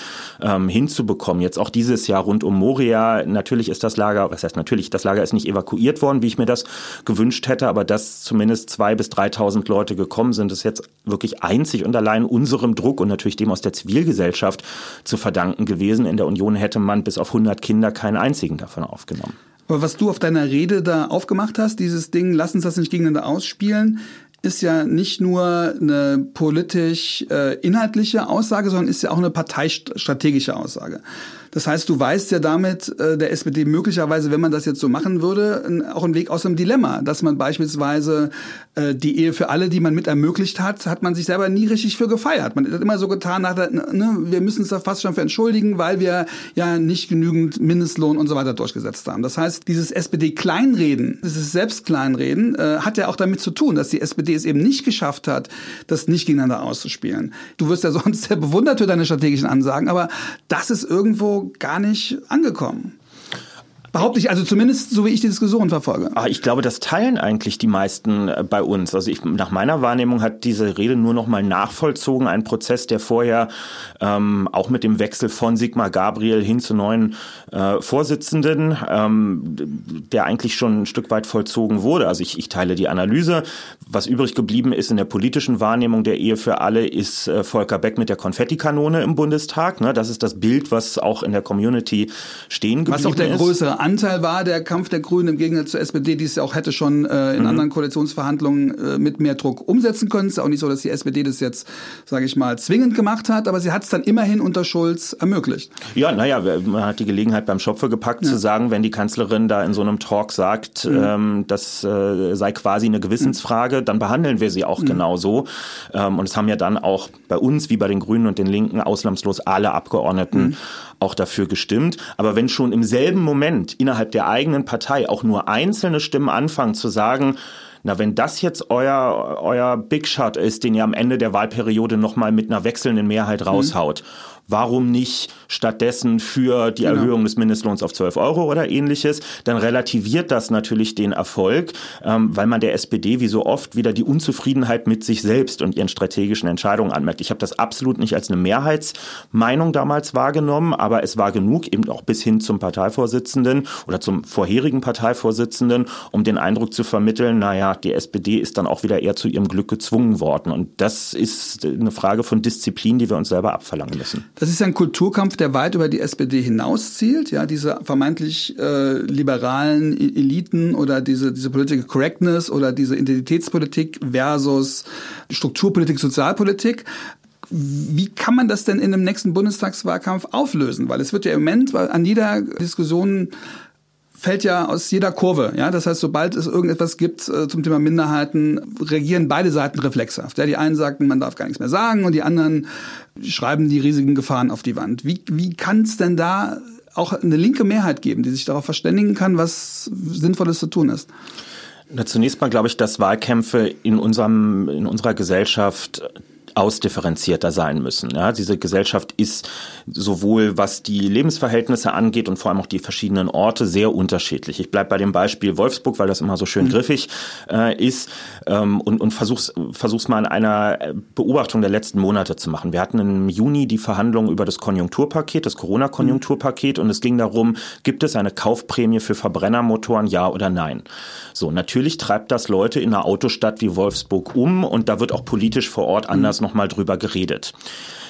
ähm, 0.40 0.68
hinzubekommen. 0.68 1.42
Jetzt 1.42 1.58
auch 1.58 1.70
dieses 1.70 2.06
Jahr 2.06 2.22
rund 2.22 2.44
um 2.44 2.56
Moria. 2.56 3.24
Natürlich 3.24 3.68
ist 3.68 3.84
das 3.84 3.96
Lager, 3.96 4.30
was 4.30 4.44
heißt 4.44 4.56
natürlich, 4.56 4.90
das 4.90 5.04
Lager 5.04 5.22
ist 5.22 5.32
nicht 5.32 5.48
evakuiert 5.48 6.02
worden, 6.02 6.22
wie 6.22 6.26
ich 6.26 6.38
mir 6.38 6.41
das 6.46 6.64
gewünscht 7.04 7.48
hätte, 7.48 7.68
aber 7.68 7.84
dass 7.84 8.22
zumindest 8.22 8.70
zwei 8.70 8.94
bis 8.94 9.08
3.000 9.08 9.68
Leute 9.68 9.96
gekommen 9.96 10.32
sind, 10.32 10.52
ist 10.52 10.62
jetzt 10.62 10.82
wirklich 11.04 11.42
einzig 11.42 11.84
und 11.84 11.94
allein 11.96 12.24
unserem 12.24 12.74
Druck 12.74 13.00
und 13.00 13.08
natürlich 13.08 13.36
dem 13.36 13.50
aus 13.50 13.60
der 13.60 13.72
Zivilgesellschaft 13.72 14.62
zu 15.04 15.16
verdanken 15.16 15.66
gewesen. 15.66 16.06
In 16.06 16.16
der 16.16 16.26
Union 16.26 16.54
hätte 16.54 16.78
man 16.78 17.04
bis 17.04 17.18
auf 17.18 17.28
100 17.28 17.60
Kinder 17.62 17.92
keinen 17.92 18.16
einzigen 18.16 18.56
davon 18.56 18.84
aufgenommen. 18.84 19.34
Aber 19.68 19.82
was 19.82 19.96
du 19.96 20.10
auf 20.10 20.18
deiner 20.18 20.44
Rede 20.44 20.82
da 20.82 21.06
aufgemacht 21.06 21.58
hast, 21.58 21.78
dieses 21.78 22.10
Ding, 22.10 22.32
lass 22.32 22.54
uns 22.54 22.64
das 22.64 22.76
nicht 22.76 22.90
gegeneinander 22.90 23.26
ausspielen, 23.26 24.00
ist 24.42 24.60
ja 24.60 24.84
nicht 24.84 25.20
nur 25.20 25.74
eine 25.80 26.26
politisch 26.34 27.24
äh, 27.30 27.54
inhaltliche 27.60 28.28
Aussage, 28.28 28.70
sondern 28.70 28.88
ist 28.88 29.02
ja 29.02 29.10
auch 29.10 29.18
eine 29.18 29.30
parteistrategische 29.30 30.56
Aussage. 30.56 31.00
Das 31.52 31.66
heißt, 31.66 31.88
du 31.88 32.00
weißt 32.00 32.30
ja 32.30 32.38
damit 32.38 32.98
äh, 32.98 33.18
der 33.18 33.30
SPD 33.30 33.66
möglicherweise, 33.66 34.30
wenn 34.30 34.40
man 34.40 34.50
das 34.50 34.64
jetzt 34.64 34.80
so 34.80 34.88
machen 34.88 35.20
würde, 35.20 35.92
auch 35.94 36.02
einen 36.02 36.14
Weg 36.14 36.30
aus 36.30 36.42
dem 36.42 36.56
Dilemma, 36.56 37.02
dass 37.02 37.22
man 37.22 37.36
beispielsweise 37.36 38.30
äh, 38.74 38.94
die 38.94 39.18
Ehe 39.18 39.34
für 39.34 39.50
alle, 39.50 39.68
die 39.68 39.80
man 39.80 39.94
mit 39.94 40.06
ermöglicht 40.06 40.60
hat, 40.60 40.86
hat 40.86 41.02
man 41.02 41.14
sich 41.14 41.26
selber 41.26 41.50
nie 41.50 41.66
richtig 41.66 41.98
für 41.98 42.08
gefeiert. 42.08 42.56
Man 42.56 42.72
hat 42.72 42.80
immer 42.80 42.96
so 42.96 43.06
getan, 43.06 43.42
nach 43.42 43.54
der, 43.54 43.70
ne, 43.70 44.16
wir 44.22 44.40
müssen 44.40 44.60
uns 44.60 44.70
da 44.70 44.80
fast 44.80 45.02
schon 45.02 45.14
für 45.14 45.20
entschuldigen, 45.20 45.76
weil 45.76 46.00
wir 46.00 46.24
ja 46.54 46.78
nicht 46.78 47.10
genügend 47.10 47.60
Mindestlohn 47.60 48.16
und 48.16 48.28
so 48.28 48.34
weiter 48.34 48.54
durchgesetzt 48.54 49.06
haben. 49.06 49.22
Das 49.22 49.36
heißt, 49.36 49.68
dieses 49.68 49.90
SPD-Kleinreden, 49.90 51.20
dieses 51.22 51.52
Selbstkleinreden, 51.52 52.54
äh, 52.54 52.78
hat 52.78 52.96
ja 52.96 53.08
auch 53.08 53.16
damit 53.16 53.42
zu 53.42 53.50
tun, 53.50 53.74
dass 53.74 53.90
die 53.90 54.00
SPD 54.00 54.32
es 54.32 54.46
eben 54.46 54.62
nicht 54.62 54.86
geschafft 54.86 55.28
hat, 55.28 55.50
das 55.86 56.08
nicht 56.08 56.24
gegeneinander 56.24 56.62
auszuspielen. 56.62 57.34
Du 57.58 57.68
wirst 57.68 57.84
ja 57.84 57.90
sonst 57.90 58.22
sehr 58.22 58.38
bewundert 58.38 58.78
für 58.78 58.86
deine 58.86 59.04
strategischen 59.04 59.46
Ansagen, 59.46 59.90
aber 59.90 60.08
das 60.48 60.70
ist 60.70 60.84
irgendwo 60.84 61.41
gar 61.58 61.78
nicht 61.78 62.18
angekommen. 62.28 62.98
Behaupte 63.92 64.18
ich, 64.18 64.30
also 64.30 64.42
zumindest 64.42 64.90
so 64.90 65.04
wie 65.04 65.10
ich 65.10 65.20
die 65.20 65.26
Diskussion 65.26 65.68
verfolge. 65.68 66.10
Ah, 66.14 66.26
ich 66.26 66.40
glaube, 66.40 66.62
das 66.62 66.80
teilen 66.80 67.18
eigentlich 67.18 67.58
die 67.58 67.66
meisten 67.66 68.28
äh, 68.28 68.42
bei 68.48 68.62
uns. 68.62 68.94
Also 68.94 69.10
ich, 69.10 69.22
nach 69.22 69.50
meiner 69.50 69.82
Wahrnehmung 69.82 70.22
hat 70.22 70.44
diese 70.44 70.78
Rede 70.78 70.96
nur 70.96 71.12
noch 71.12 71.26
mal 71.26 71.42
nachvollzogen, 71.42 72.26
ein 72.26 72.42
Prozess, 72.42 72.86
der 72.86 73.00
vorher 73.00 73.48
ähm, 74.00 74.48
auch 74.50 74.70
mit 74.70 74.82
dem 74.82 74.98
Wechsel 74.98 75.28
von 75.28 75.58
Sigmar 75.58 75.90
Gabriel 75.90 76.42
hin 76.42 76.58
zu 76.58 76.72
neuen 76.72 77.16
äh, 77.50 77.82
Vorsitzenden, 77.82 78.78
ähm, 78.88 79.56
der 80.10 80.24
eigentlich 80.24 80.54
schon 80.54 80.82
ein 80.82 80.86
Stück 80.86 81.10
weit 81.10 81.26
vollzogen 81.26 81.82
wurde. 81.82 82.08
Also 82.08 82.22
ich, 82.22 82.38
ich 82.38 82.48
teile 82.48 82.74
die 82.76 82.88
Analyse. 82.88 83.42
Was 83.86 84.06
übrig 84.06 84.34
geblieben 84.34 84.72
ist 84.72 84.90
in 84.90 84.96
der 84.96 85.04
politischen 85.04 85.60
Wahrnehmung 85.60 86.02
der 86.02 86.18
Ehe 86.18 86.38
für 86.38 86.62
alle, 86.62 86.86
ist 86.86 87.28
äh, 87.28 87.44
Volker 87.44 87.78
Beck 87.78 87.98
mit 87.98 88.08
der 88.08 88.16
Konfettikanone 88.16 89.02
im 89.02 89.16
Bundestag. 89.16 89.82
Ne? 89.82 89.92
Das 89.92 90.08
ist 90.08 90.22
das 90.22 90.40
Bild, 90.40 90.70
was 90.70 90.96
auch 90.96 91.22
in 91.22 91.32
der 91.32 91.42
Community 91.42 92.10
stehen 92.48 92.86
geblieben 92.86 92.98
ist. 92.98 93.04
Was 93.04 93.12
auch 93.12 93.14
der 93.14 93.36
größere 93.36 93.81
Anteil 93.82 94.22
war 94.22 94.44
der 94.44 94.62
Kampf 94.62 94.88
der 94.88 95.00
Grünen 95.00 95.28
im 95.30 95.36
Gegensatz 95.36 95.72
zur 95.72 95.80
SPD, 95.80 96.14
die 96.14 96.24
es 96.24 96.36
ja 96.36 96.44
auch 96.44 96.54
hätte 96.54 96.70
schon 96.70 97.04
äh, 97.04 97.34
in 97.34 97.42
mhm. 97.42 97.48
anderen 97.48 97.70
Koalitionsverhandlungen 97.70 98.78
äh, 98.78 98.98
mit 98.98 99.18
mehr 99.18 99.34
Druck 99.34 99.66
umsetzen 99.68 100.08
können. 100.08 100.28
Es 100.28 100.34
ist 100.34 100.38
auch 100.38 100.48
nicht 100.48 100.60
so, 100.60 100.68
dass 100.68 100.82
die 100.82 100.90
SPD 100.90 101.24
das 101.24 101.40
jetzt, 101.40 101.66
sage 102.04 102.24
ich 102.24 102.36
mal, 102.36 102.56
zwingend 102.58 102.94
gemacht 102.94 103.28
hat, 103.28 103.48
aber 103.48 103.58
sie 103.58 103.72
hat 103.72 103.82
es 103.82 103.88
dann 103.88 104.04
immerhin 104.04 104.40
unter 104.40 104.64
Schulz 104.64 105.14
ermöglicht. 105.14 105.72
Ja, 105.96 106.12
naja, 106.12 106.40
man 106.64 106.84
hat 106.84 107.00
die 107.00 107.04
Gelegenheit 107.04 107.44
beim 107.44 107.58
Schopfe 107.58 107.88
gepackt 107.88 108.24
ja. 108.24 108.30
zu 108.30 108.38
sagen, 108.38 108.70
wenn 108.70 108.84
die 108.84 108.90
Kanzlerin 108.90 109.48
da 109.48 109.64
in 109.64 109.74
so 109.74 109.80
einem 109.80 109.98
Talk 109.98 110.30
sagt, 110.30 110.84
mhm. 110.84 111.02
ähm, 111.02 111.44
das 111.48 111.82
äh, 111.82 112.34
sei 112.36 112.52
quasi 112.52 112.86
eine 112.86 113.00
Gewissensfrage, 113.00 113.80
mhm. 113.80 113.84
dann 113.84 113.98
behandeln 113.98 114.38
wir 114.38 114.52
sie 114.52 114.64
auch 114.64 114.80
mhm. 114.80 114.86
genauso. 114.86 115.46
Ähm, 115.92 116.20
und 116.20 116.28
es 116.28 116.36
haben 116.36 116.48
ja 116.48 116.56
dann 116.56 116.78
auch 116.78 117.08
bei 117.26 117.36
uns 117.36 117.68
wie 117.68 117.76
bei 117.76 117.88
den 117.88 117.98
Grünen 117.98 118.28
und 118.28 118.38
den 118.38 118.46
Linken 118.46 118.80
ausnahmslos 118.80 119.40
alle 119.40 119.72
Abgeordneten 119.72 120.42
mhm. 120.42 120.56
auch 121.00 121.14
dafür 121.14 121.48
gestimmt. 121.48 121.96
Aber 122.16 122.36
wenn 122.36 122.48
schon 122.48 122.72
im 122.72 122.84
selben 122.84 123.20
Moment 123.20 123.71
innerhalb 123.80 124.12
der 124.12 124.28
eigenen 124.28 124.64
Partei 124.64 125.08
auch 125.08 125.22
nur 125.22 125.48
einzelne 125.48 126.00
Stimmen 126.00 126.28
anfangen 126.28 126.74
zu 126.74 126.88
sagen, 126.88 127.36
na, 127.84 127.98
wenn 127.98 128.14
das 128.14 128.42
jetzt 128.42 128.70
euer, 128.70 129.38
euer 129.40 129.76
Big 129.76 130.06
Shot 130.06 130.36
ist, 130.36 130.62
den 130.62 130.74
ihr 130.74 130.84
am 130.84 130.94
Ende 130.94 131.18
der 131.18 131.32
Wahlperiode 131.32 131.96
nochmal 131.96 132.30
mit 132.30 132.48
einer 132.48 132.62
wechselnden 132.62 133.08
Mehrheit 133.08 133.44
raushaut, 133.44 134.02
mhm 134.02 134.31
warum 134.48 134.90
nicht 134.90 135.32
stattdessen 135.48 136.20
für 136.20 136.70
die 136.70 136.82
genau. 136.82 136.96
Erhöhung 136.96 137.24
des 137.24 137.36
Mindestlohns 137.36 137.82
auf 137.82 137.92
12 137.92 138.16
Euro 138.16 138.50
oder 138.50 138.68
ähnliches, 138.68 139.20
dann 139.44 139.56
relativiert 139.56 140.30
das 140.30 140.50
natürlich 140.50 140.94
den 140.94 141.12
Erfolg, 141.12 141.72
ähm, 142.04 142.36
weil 142.36 142.46
man 142.46 142.60
der 142.60 142.74
SPD 142.74 143.20
wie 143.20 143.28
so 143.28 143.46
oft 143.46 143.76
wieder 143.76 143.92
die 143.92 144.04
Unzufriedenheit 144.04 144.86
mit 144.86 145.04
sich 145.04 145.22
selbst 145.22 145.62
und 145.62 145.76
ihren 145.76 145.88
strategischen 145.88 146.48
Entscheidungen 146.48 146.92
anmerkt. 146.92 147.20
Ich 147.20 147.30
habe 147.30 147.38
das 147.38 147.58
absolut 147.58 147.98
nicht 147.98 148.14
als 148.14 148.30
eine 148.30 148.40
Mehrheitsmeinung 148.40 149.72
damals 149.72 150.14
wahrgenommen, 150.14 150.74
aber 150.74 151.02
es 151.02 151.16
war 151.16 151.32
genug, 151.32 151.72
eben 151.72 151.88
auch 151.88 152.02
bis 152.02 152.22
hin 152.22 152.40
zum 152.40 152.58
Parteivorsitzenden 152.58 153.66
oder 153.86 154.00
zum 154.00 154.24
vorherigen 154.24 154.80
Parteivorsitzenden, 154.80 155.86
um 156.10 156.24
den 156.24 156.38
Eindruck 156.38 156.72
zu 156.74 156.84
vermitteln, 156.84 157.38
naja, 157.38 157.74
die 157.74 157.92
SPD 157.92 158.36
ist 158.36 158.58
dann 158.58 158.66
auch 158.66 158.82
wieder 158.82 159.02
eher 159.02 159.16
zu 159.16 159.28
ihrem 159.28 159.48
Glück 159.48 159.68
gezwungen 159.68 160.20
worden. 160.20 160.52
Und 160.52 160.80
das 160.80 161.14
ist 161.14 161.64
eine 161.64 161.90
Frage 161.90 162.22
von 162.22 162.42
Disziplin, 162.42 162.98
die 162.98 163.08
wir 163.08 163.16
uns 163.16 163.28
selber 163.28 163.52
abverlangen 163.52 163.96
müssen. 163.98 164.24
Das 164.34 164.48
ist 164.48 164.62
ein 164.62 164.72
Kulturkampf, 164.72 165.36
der 165.36 165.52
weit 165.52 165.74
über 165.74 165.88
die 165.88 166.00
SPD 166.00 166.40
hinauszielt. 166.40 167.30
Ja, 167.30 167.44
diese 167.44 167.80
vermeintlich 167.82 168.58
äh, 168.58 168.98
liberalen 168.98 169.92
e-, 169.92 170.18
Eliten 170.18 170.74
oder 170.74 171.00
diese, 171.00 171.32
diese 171.32 171.50
Political 171.50 171.84
Correctness 171.84 172.50
oder 172.50 172.72
diese 172.72 172.96
Identitätspolitik 172.96 174.00
versus 174.10 174.84
Strukturpolitik, 175.30 175.98
Sozialpolitik. 175.98 176.84
Wie 177.50 178.08
kann 178.08 178.34
man 178.34 178.48
das 178.48 178.64
denn 178.64 178.78
in 178.78 178.92
dem 178.92 179.04
nächsten 179.04 179.34
Bundestagswahlkampf 179.34 180.26
auflösen? 180.30 180.88
Weil 180.88 181.02
es 181.02 181.12
wird 181.12 181.26
ja 181.26 181.32
im 181.32 181.40
Moment 181.40 181.74
an 181.74 182.04
jeder 182.06 182.40
Diskussion 182.40 183.28
fällt 184.22 184.44
ja 184.44 184.66
aus 184.66 184.88
jeder 184.92 185.10
Kurve. 185.10 185.52
Ja, 185.56 185.72
das 185.72 185.86
heißt, 185.86 186.00
sobald 186.00 186.36
es 186.36 186.46
irgendetwas 186.46 186.96
gibt 186.96 187.28
äh, 187.28 187.48
zum 187.48 187.64
Thema 187.64 187.80
Minderheiten, 187.80 188.60
reagieren 188.80 189.26
beide 189.26 189.50
Seiten 189.50 189.80
reflexhaft. 189.80 190.38
Ja, 190.38 190.46
die 190.46 190.56
einen 190.56 190.76
sagten, 190.76 191.08
man 191.08 191.18
darf 191.18 191.34
gar 191.34 191.46
nichts 191.46 191.58
mehr 191.58 191.68
sagen 191.68 192.04
und 192.04 192.12
die 192.12 192.22
anderen 192.22 192.68
schreiben 193.20 193.68
die 193.68 193.80
riesigen 193.80 194.14
Gefahren 194.14 194.52
auf 194.52 194.62
die 194.62 194.76
Wand. 194.76 195.04
Wie, 195.04 195.20
wie 195.28 195.54
kann 195.54 195.82
es 195.82 195.96
denn 195.96 196.16
da 196.16 196.58
auch 196.94 197.12
eine 197.12 197.36
linke 197.36 197.64
Mehrheit 197.64 198.00
geben, 198.00 198.22
die 198.22 198.30
sich 198.30 198.44
darauf 198.44 198.64
verständigen 198.64 199.14
kann, 199.14 199.38
was 199.38 199.90
Sinnvolles 200.12 200.60
zu 200.60 200.68
tun 200.68 200.88
ist? 200.88 201.08
Na, 201.90 202.06
zunächst 202.06 202.40
mal 202.40 202.48
glaube 202.48 202.68
ich, 202.68 202.76
dass 202.76 203.00
Wahlkämpfe 203.00 203.74
in 203.82 203.98
unserem 203.98 204.68
in 204.68 204.86
unserer 204.86 205.14
Gesellschaft 205.14 206.00
ausdifferenzierter 206.54 207.50
sein 207.50 207.82
müssen. 207.82 208.10
Ja, 208.10 208.32
diese 208.32 208.58
Gesellschaft 208.58 209.12
ist 209.16 209.48
sowohl 209.86 210.58
was 210.58 210.82
die 210.82 211.00
Lebensverhältnisse 211.00 211.92
angeht 211.92 212.28
und 212.28 212.36
vor 212.36 212.50
allem 212.50 212.60
auch 212.60 212.66
die 212.66 212.78
verschiedenen 212.78 213.28
Orte 213.28 213.66
sehr 213.66 213.94
unterschiedlich. 213.94 214.60
Ich 214.60 214.70
bleibe 214.70 214.90
bei 214.90 214.98
dem 214.98 215.12
Beispiel 215.12 215.56
Wolfsburg, 215.56 215.98
weil 215.98 216.08
das 216.08 216.20
immer 216.20 216.36
so 216.36 216.46
schön 216.46 216.66
mhm. 216.66 216.70
griffig 216.70 217.08
äh, 217.50 217.74
ist 217.74 218.10
ähm, 218.46 218.80
und, 218.80 219.00
und 219.00 219.12
versuch's, 219.12 219.52
versuch's 219.72 220.08
mal 220.08 220.18
in 220.20 220.26
einer 220.26 220.78
Beobachtung 221.14 221.60
der 221.60 221.70
letzten 221.70 221.98
Monate 222.00 222.36
zu 222.36 222.50
machen. 222.50 222.72
Wir 222.72 222.80
hatten 222.80 222.98
im 222.98 223.28
Juni 223.28 223.66
die 223.66 223.78
Verhandlungen 223.78 224.30
über 224.30 224.44
das 224.44 224.58
Konjunkturpaket, 224.58 225.46
das 225.46 225.56
Corona-Konjunkturpaket 225.56 226.78
und 226.78 226.90
es 226.90 227.00
ging 227.00 227.18
darum, 227.18 227.56
gibt 227.82 228.02
es 228.02 228.16
eine 228.16 228.30
Kaufprämie 228.30 229.00
für 229.00 229.14
Verbrennermotoren, 229.14 230.06
ja 230.06 230.28
oder 230.28 230.50
nein? 230.50 230.82
So, 231.32 231.50
natürlich 231.50 231.96
treibt 231.96 232.30
das 232.30 232.48
Leute 232.48 232.80
in 232.80 232.92
einer 232.92 233.04
Autostadt 233.04 233.60
wie 233.60 233.74
Wolfsburg 233.76 234.36
um 234.36 234.64
und 234.64 234.88
da 234.88 235.00
wird 235.00 235.12
auch 235.12 235.24
politisch 235.24 235.68
vor 235.68 235.86
Ort 235.86 236.08
anders 236.08 236.40
mhm. 236.40 236.41
Nochmal 236.42 236.68
drüber 236.68 236.98
geredet. 236.98 237.54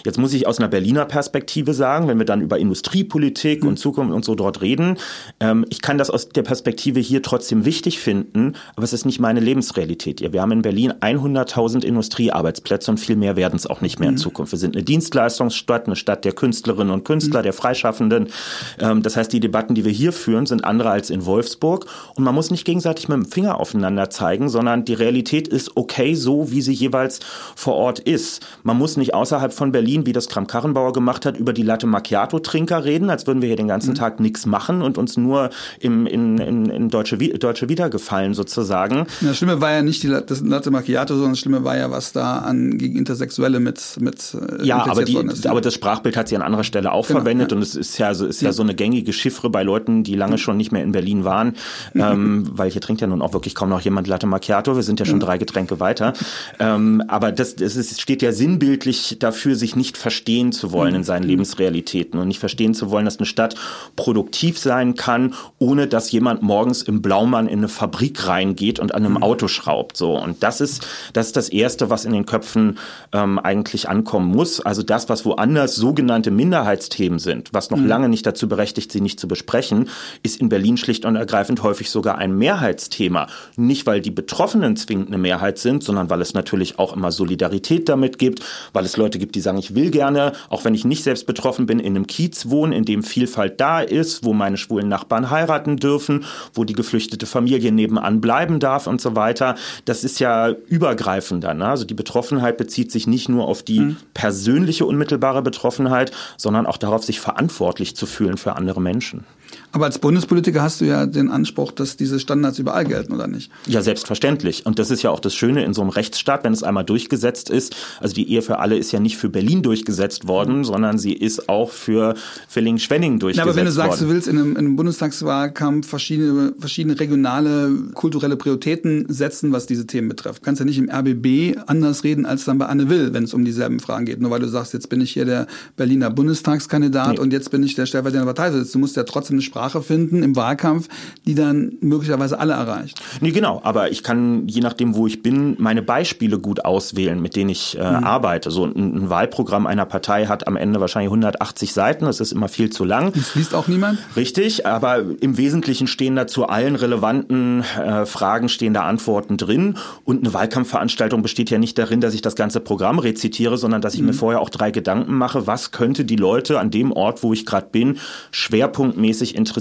Jetzt 0.04 0.18
muss 0.18 0.32
ich 0.32 0.46
aus 0.46 0.58
einer 0.58 0.68
Berliner 0.68 1.04
Perspektive 1.04 1.74
sagen, 1.74 2.08
wenn 2.08 2.18
wir 2.18 2.26
dann 2.26 2.40
über 2.40 2.58
Industriepolitik 2.58 3.62
mhm. 3.62 3.70
und 3.70 3.76
Zukunft 3.78 4.12
und 4.12 4.24
so 4.24 4.34
dort 4.34 4.60
reden, 4.60 4.98
ähm, 5.40 5.64
ich 5.68 5.80
kann 5.80 5.98
das 5.98 6.10
aus 6.10 6.28
der 6.28 6.42
Perspektive 6.42 7.00
hier 7.00 7.22
trotzdem 7.22 7.64
wichtig 7.64 8.00
finden, 8.00 8.54
aber 8.74 8.84
es 8.84 8.92
ist 8.92 9.04
nicht 9.04 9.20
meine 9.20 9.40
Lebensrealität. 9.40 10.20
Wir 10.20 10.40
haben 10.40 10.52
in 10.52 10.62
Berlin 10.62 10.92
100.000 11.00 11.84
Industriearbeitsplätze 11.84 12.90
und 12.90 12.98
viel 12.98 13.16
mehr 13.16 13.36
werden 13.36 13.56
es 13.56 13.66
auch 13.66 13.80
nicht 13.80 14.00
mehr 14.00 14.08
mhm. 14.08 14.16
in 14.16 14.18
Zukunft. 14.18 14.52
Wir 14.52 14.58
sind 14.58 14.76
eine 14.76 14.84
Dienstleistungsstadt, 14.84 15.86
eine 15.86 15.96
Stadt 15.96 16.24
der 16.24 16.32
Künstlerinnen 16.32 16.92
und 16.92 17.04
Künstler, 17.04 17.40
mhm. 17.40 17.44
der 17.44 17.52
Freischaffenden. 17.52 18.28
Ähm, 18.78 19.02
das 19.02 19.16
heißt, 19.16 19.32
die 19.32 19.40
Debatten, 19.40 19.74
die 19.74 19.84
wir 19.84 19.92
hier 19.92 20.12
führen, 20.12 20.46
sind 20.46 20.64
andere 20.64 20.90
als 20.90 21.10
in 21.10 21.26
Wolfsburg 21.26 21.86
und 22.14 22.24
man 22.24 22.34
muss 22.34 22.50
nicht 22.50 22.64
gegenseitig 22.64 23.08
mit 23.08 23.16
dem 23.16 23.26
Finger 23.26 23.60
aufeinander 23.60 24.10
zeigen, 24.10 24.48
sondern 24.48 24.84
die 24.84 24.94
Realität 24.94 25.48
ist 25.48 25.76
okay 25.76 26.14
so, 26.14 26.50
wie 26.50 26.62
sie 26.62 26.72
jeweils 26.72 27.20
vor 27.54 27.74
Ort 27.74 27.98
ist. 27.98 28.46
Man 28.62 28.78
muss 28.78 28.96
nicht 28.96 29.14
außerhalb 29.14 29.52
von 29.52 29.72
Berlin 29.72 29.91
Berlin, 29.92 30.06
wie 30.06 30.12
das 30.12 30.28
Kram-Karrenbauer 30.28 30.92
gemacht 30.92 31.26
hat, 31.26 31.36
über 31.36 31.52
die 31.52 31.62
Latte 31.62 31.86
Macchiato-Trinker 31.86 32.84
reden, 32.84 33.10
als 33.10 33.26
würden 33.26 33.42
wir 33.42 33.48
hier 33.48 33.56
den 33.56 33.68
ganzen 33.68 33.90
mhm. 33.90 33.96
Tag 33.96 34.20
nichts 34.20 34.46
machen 34.46 34.80
und 34.80 34.96
uns 34.96 35.16
nur 35.16 35.50
im, 35.80 36.06
in, 36.06 36.38
in, 36.38 36.66
in 36.66 36.88
deutsche, 36.88 37.18
deutsche 37.18 37.68
Wiedergefallen 37.68 38.34
sozusagen. 38.34 39.06
Das 39.20 39.36
Schlimme 39.36 39.60
war 39.60 39.72
ja 39.72 39.82
nicht 39.82 40.02
die 40.02 40.08
das 40.08 40.40
Latte 40.40 40.70
Macchiato, 40.70 41.14
sondern 41.14 41.32
das 41.32 41.40
Schlimme 41.40 41.64
war 41.64 41.76
ja, 41.76 41.90
was 41.90 42.12
da 42.12 42.38
an 42.38 42.78
gegen 42.78 42.96
Intersexuelle 42.96 43.60
mit 43.60 43.96
mit 44.00 44.34
äh, 44.34 44.64
Ja, 44.64 44.86
aber, 44.86 45.04
die, 45.04 45.16
ist, 45.16 45.46
aber 45.46 45.60
das 45.60 45.74
Sprachbild 45.74 46.16
hat 46.16 46.28
sie 46.28 46.36
an 46.36 46.42
anderer 46.42 46.64
Stelle 46.64 46.92
auch 46.92 47.06
genau, 47.06 47.20
verwendet 47.20 47.50
ja. 47.50 47.56
und 47.56 47.62
es 47.62 47.74
ist 47.74 47.98
ja, 47.98 48.14
so, 48.14 48.26
ist 48.26 48.40
ja. 48.40 48.48
ja 48.48 48.52
so 48.52 48.62
eine 48.62 48.74
gängige 48.74 49.12
Chiffre 49.12 49.50
bei 49.50 49.62
Leuten, 49.62 50.04
die 50.04 50.14
lange 50.14 50.38
schon 50.38 50.56
nicht 50.56 50.72
mehr 50.72 50.82
in 50.82 50.92
Berlin 50.92 51.24
waren, 51.24 51.54
ähm, 51.94 52.48
weil 52.52 52.70
hier 52.70 52.80
trinkt 52.80 53.00
ja 53.00 53.06
nun 53.06 53.20
auch 53.20 53.32
wirklich 53.32 53.54
kaum 53.54 53.68
noch 53.68 53.80
jemand 53.80 54.06
Latte 54.06 54.26
Macchiato. 54.26 54.76
Wir 54.76 54.82
sind 54.82 55.00
ja 55.00 55.06
schon 55.06 55.20
drei 55.20 55.38
Getränke 55.38 55.80
weiter. 55.80 56.12
Ähm, 56.58 57.02
aber 57.08 57.32
das, 57.32 57.56
das 57.56 57.76
ist, 57.76 58.00
steht 58.00 58.22
ja 58.22 58.32
sinnbildlich 58.32 59.16
dafür, 59.18 59.56
sich 59.56 59.76
nicht 59.76 59.81
nicht 59.82 59.96
verstehen 59.96 60.52
zu 60.52 60.70
wollen 60.70 60.94
in 60.94 61.02
seinen 61.02 61.24
mhm. 61.24 61.30
Lebensrealitäten 61.30 62.20
und 62.20 62.28
nicht 62.28 62.38
verstehen 62.38 62.72
zu 62.72 62.92
wollen, 62.92 63.04
dass 63.04 63.18
eine 63.18 63.26
Stadt 63.26 63.56
produktiv 63.96 64.60
sein 64.60 64.94
kann, 64.94 65.34
ohne 65.58 65.88
dass 65.88 66.12
jemand 66.12 66.40
morgens 66.40 66.82
im 66.82 67.02
Blaumann 67.02 67.48
in 67.48 67.58
eine 67.58 67.68
Fabrik 67.68 68.28
reingeht 68.28 68.78
und 68.78 68.94
an 68.94 69.04
einem 69.04 69.14
mhm. 69.14 69.24
Auto 69.24 69.48
schraubt. 69.48 69.96
So 69.96 70.16
und 70.16 70.44
das 70.44 70.60
ist 70.60 70.86
das 71.14 71.26
ist 71.26 71.36
das 71.36 71.48
erste, 71.48 71.90
was 71.90 72.04
in 72.04 72.12
den 72.12 72.26
Köpfen 72.26 72.78
ähm, 73.12 73.40
eigentlich 73.40 73.88
ankommen 73.88 74.30
muss. 74.30 74.60
Also 74.60 74.84
das, 74.84 75.08
was 75.08 75.24
woanders 75.24 75.74
sogenannte 75.74 76.30
Minderheitsthemen 76.30 77.18
sind, 77.18 77.52
was 77.52 77.72
noch 77.72 77.78
mhm. 77.78 77.88
lange 77.88 78.08
nicht 78.08 78.24
dazu 78.24 78.48
berechtigt, 78.48 78.92
sie 78.92 79.00
nicht 79.00 79.18
zu 79.18 79.26
besprechen, 79.26 79.88
ist 80.22 80.40
in 80.40 80.48
Berlin 80.48 80.76
schlicht 80.76 81.04
und 81.04 81.16
ergreifend 81.16 81.64
häufig 81.64 81.90
sogar 81.90 82.18
ein 82.18 82.38
Mehrheitsthema. 82.38 83.26
Nicht 83.56 83.84
weil 83.86 84.00
die 84.00 84.12
Betroffenen 84.12 84.76
zwingend 84.76 85.08
eine 85.08 85.18
Mehrheit 85.18 85.58
sind, 85.58 85.82
sondern 85.82 86.08
weil 86.08 86.20
es 86.20 86.34
natürlich 86.34 86.78
auch 86.78 86.94
immer 86.94 87.10
Solidarität 87.10 87.88
damit 87.88 88.18
gibt, 88.18 88.42
weil 88.72 88.84
es 88.84 88.96
Leute 88.96 89.18
gibt, 89.18 89.34
die 89.34 89.40
sagen, 89.40 89.58
ich 89.58 89.71
will 89.74 89.90
gerne, 89.90 90.32
auch 90.48 90.64
wenn 90.64 90.74
ich 90.74 90.84
nicht 90.84 91.04
selbst 91.04 91.26
betroffen 91.26 91.66
bin, 91.66 91.78
in 91.78 91.96
einem 91.96 92.06
Kiez 92.06 92.48
wohnen, 92.48 92.72
in 92.72 92.84
dem 92.84 93.02
Vielfalt 93.02 93.60
da 93.60 93.80
ist, 93.80 94.24
wo 94.24 94.32
meine 94.32 94.56
schwulen 94.56 94.88
Nachbarn 94.88 95.30
heiraten 95.30 95.76
dürfen, 95.76 96.24
wo 96.54 96.64
die 96.64 96.72
geflüchtete 96.72 97.26
Familie 97.26 97.72
nebenan 97.72 98.20
bleiben 98.20 98.60
darf 98.60 98.86
und 98.86 99.00
so 99.00 99.16
weiter. 99.16 99.56
Das 99.84 100.04
ist 100.04 100.20
ja 100.20 100.48
übergreifender. 100.48 101.54
Ne? 101.54 101.66
Also 101.66 101.84
die 101.84 101.94
Betroffenheit 101.94 102.56
bezieht 102.56 102.92
sich 102.92 103.06
nicht 103.06 103.28
nur 103.28 103.46
auf 103.46 103.62
die 103.62 103.80
mhm. 103.80 103.96
persönliche 104.14 104.86
unmittelbare 104.86 105.42
Betroffenheit, 105.42 106.12
sondern 106.36 106.66
auch 106.66 106.76
darauf, 106.76 107.04
sich 107.04 107.20
verantwortlich 107.20 107.96
zu 107.96 108.06
fühlen 108.06 108.36
für 108.36 108.56
andere 108.56 108.80
Menschen. 108.80 109.24
Aber 109.72 109.86
als 109.86 109.98
Bundespolitiker 109.98 110.62
hast 110.62 110.82
du 110.82 110.84
ja 110.84 111.06
den 111.06 111.30
Anspruch, 111.30 111.72
dass 111.72 111.96
diese 111.96 112.20
Standards 112.20 112.58
überall 112.58 112.84
gelten, 112.84 113.14
oder 113.14 113.26
nicht? 113.26 113.50
Ja, 113.66 113.80
selbstverständlich. 113.80 114.66
Und 114.66 114.78
das 114.78 114.90
ist 114.90 115.02
ja 115.02 115.10
auch 115.10 115.20
das 115.20 115.34
Schöne 115.34 115.64
in 115.64 115.72
so 115.72 115.80
einem 115.80 115.88
Rechtsstaat, 115.88 116.44
wenn 116.44 116.52
es 116.52 116.62
einmal 116.62 116.84
durchgesetzt 116.84 117.48
ist. 117.48 117.74
Also 117.98 118.14
die 118.14 118.30
Ehe 118.30 118.42
für 118.42 118.58
alle 118.58 118.76
ist 118.76 118.92
ja 118.92 119.00
nicht 119.00 119.16
für 119.16 119.30
Berlin 119.30 119.62
durchgesetzt 119.62 120.28
worden, 120.28 120.58
mhm. 120.58 120.64
sondern 120.64 120.98
sie 120.98 121.14
ist 121.14 121.48
auch 121.48 121.70
für 121.70 122.14
Villingen-Schwenningen 122.48 123.18
durchgesetzt 123.18 123.46
worden. 123.46 123.50
aber 123.50 123.56
wenn 123.56 123.64
du 123.64 123.72
sagst, 123.72 124.00
worden. 124.00 124.08
du 124.08 124.14
willst 124.14 124.28
in 124.28 124.38
einem, 124.38 124.50
in 124.52 124.58
einem 124.58 124.76
Bundestagswahlkampf 124.76 125.88
verschiedene, 125.88 126.52
verschiedene 126.58 127.00
regionale, 127.00 127.70
kulturelle 127.94 128.36
Prioritäten 128.36 129.06
setzen, 129.08 129.52
was 129.52 129.64
diese 129.64 129.86
Themen 129.86 130.10
betrifft. 130.10 130.42
Du 130.42 130.44
kannst 130.44 130.60
ja 130.60 130.66
nicht 130.66 130.78
im 130.78 130.90
RBB 130.90 131.58
anders 131.66 132.04
reden 132.04 132.26
als 132.26 132.44
dann 132.44 132.58
bei 132.58 132.66
Anne 132.66 132.90
Will, 132.90 133.14
wenn 133.14 133.24
es 133.24 133.32
um 133.32 133.46
dieselben 133.46 133.80
Fragen 133.80 134.04
geht. 134.04 134.20
Nur 134.20 134.30
weil 134.30 134.40
du 134.40 134.48
sagst, 134.48 134.74
jetzt 134.74 134.90
bin 134.90 135.00
ich 135.00 135.12
hier 135.12 135.24
der 135.24 135.46
Berliner 135.76 136.10
Bundestagskandidat 136.10 137.12
nee. 137.12 137.18
und 137.18 137.32
jetzt 137.32 137.50
bin 137.50 137.62
ich 137.62 137.74
der 137.74 137.86
stellvertretende 137.86 138.34
Parteivorsitz. 138.34 138.72
Du 138.72 138.78
musst 138.78 138.96
ja 138.96 139.04
trotzdem 139.04 139.36
eine 139.36 139.42
Sprache 139.42 139.61
finden 139.70 140.22
im 140.22 140.36
Wahlkampf, 140.36 140.88
die 141.26 141.34
dann 141.34 141.72
möglicherweise 141.80 142.38
alle 142.38 142.54
erreicht. 142.54 143.00
Nee, 143.20 143.30
genau. 143.30 143.60
Aber 143.64 143.90
ich 143.90 144.02
kann, 144.02 144.48
je 144.48 144.60
nachdem, 144.60 144.94
wo 144.94 145.06
ich 145.06 145.22
bin, 145.22 145.56
meine 145.58 145.82
Beispiele 145.82 146.38
gut 146.38 146.64
auswählen, 146.64 147.20
mit 147.20 147.36
denen 147.36 147.50
ich 147.50 147.78
äh, 147.78 147.78
mhm. 147.78 148.04
arbeite. 148.04 148.50
So 148.50 148.64
ein, 148.64 148.74
ein, 148.76 149.10
Wahlprogramm 149.10 149.66
einer 149.66 149.86
Partei 149.86 150.26
hat 150.26 150.46
am 150.46 150.56
Ende 150.56 150.80
wahrscheinlich 150.80 151.08
180 151.08 151.72
Seiten. 151.72 152.04
Das 152.04 152.20
ist 152.20 152.32
immer 152.32 152.48
viel 152.48 152.70
zu 152.70 152.84
lang. 152.84 153.12
Das 153.12 153.34
liest 153.34 153.54
auch 153.54 153.68
niemand? 153.68 153.98
Richtig. 154.16 154.66
Aber 154.66 155.02
im 155.20 155.36
Wesentlichen 155.36 155.86
stehen 155.86 156.16
da 156.16 156.26
zu 156.26 156.46
allen 156.46 156.76
relevanten 156.76 157.64
äh, 157.78 158.06
Fragen 158.06 158.48
stehen 158.48 158.74
da 158.74 158.82
Antworten 158.82 159.36
drin. 159.36 159.76
Und 160.04 160.20
eine 160.20 160.34
Wahlkampfveranstaltung 160.34 161.22
besteht 161.22 161.50
ja 161.50 161.58
nicht 161.58 161.78
darin, 161.78 162.00
dass 162.00 162.14
ich 162.14 162.22
das 162.22 162.36
ganze 162.36 162.60
Programm 162.60 162.98
rezitiere, 162.98 163.58
sondern 163.58 163.80
dass 163.80 163.94
ich 163.94 164.00
mhm. 164.00 164.08
mir 164.08 164.14
vorher 164.14 164.40
auch 164.40 164.50
drei 164.50 164.70
Gedanken 164.70 165.14
mache, 165.14 165.46
was 165.46 165.70
könnte 165.70 166.04
die 166.04 166.16
Leute 166.16 166.58
an 166.58 166.70
dem 166.70 166.92
Ort, 166.92 167.22
wo 167.22 167.32
ich 167.32 167.46
gerade 167.46 167.68
bin, 167.70 167.98
schwerpunktmäßig 168.30 169.34
interessieren. 169.34 169.51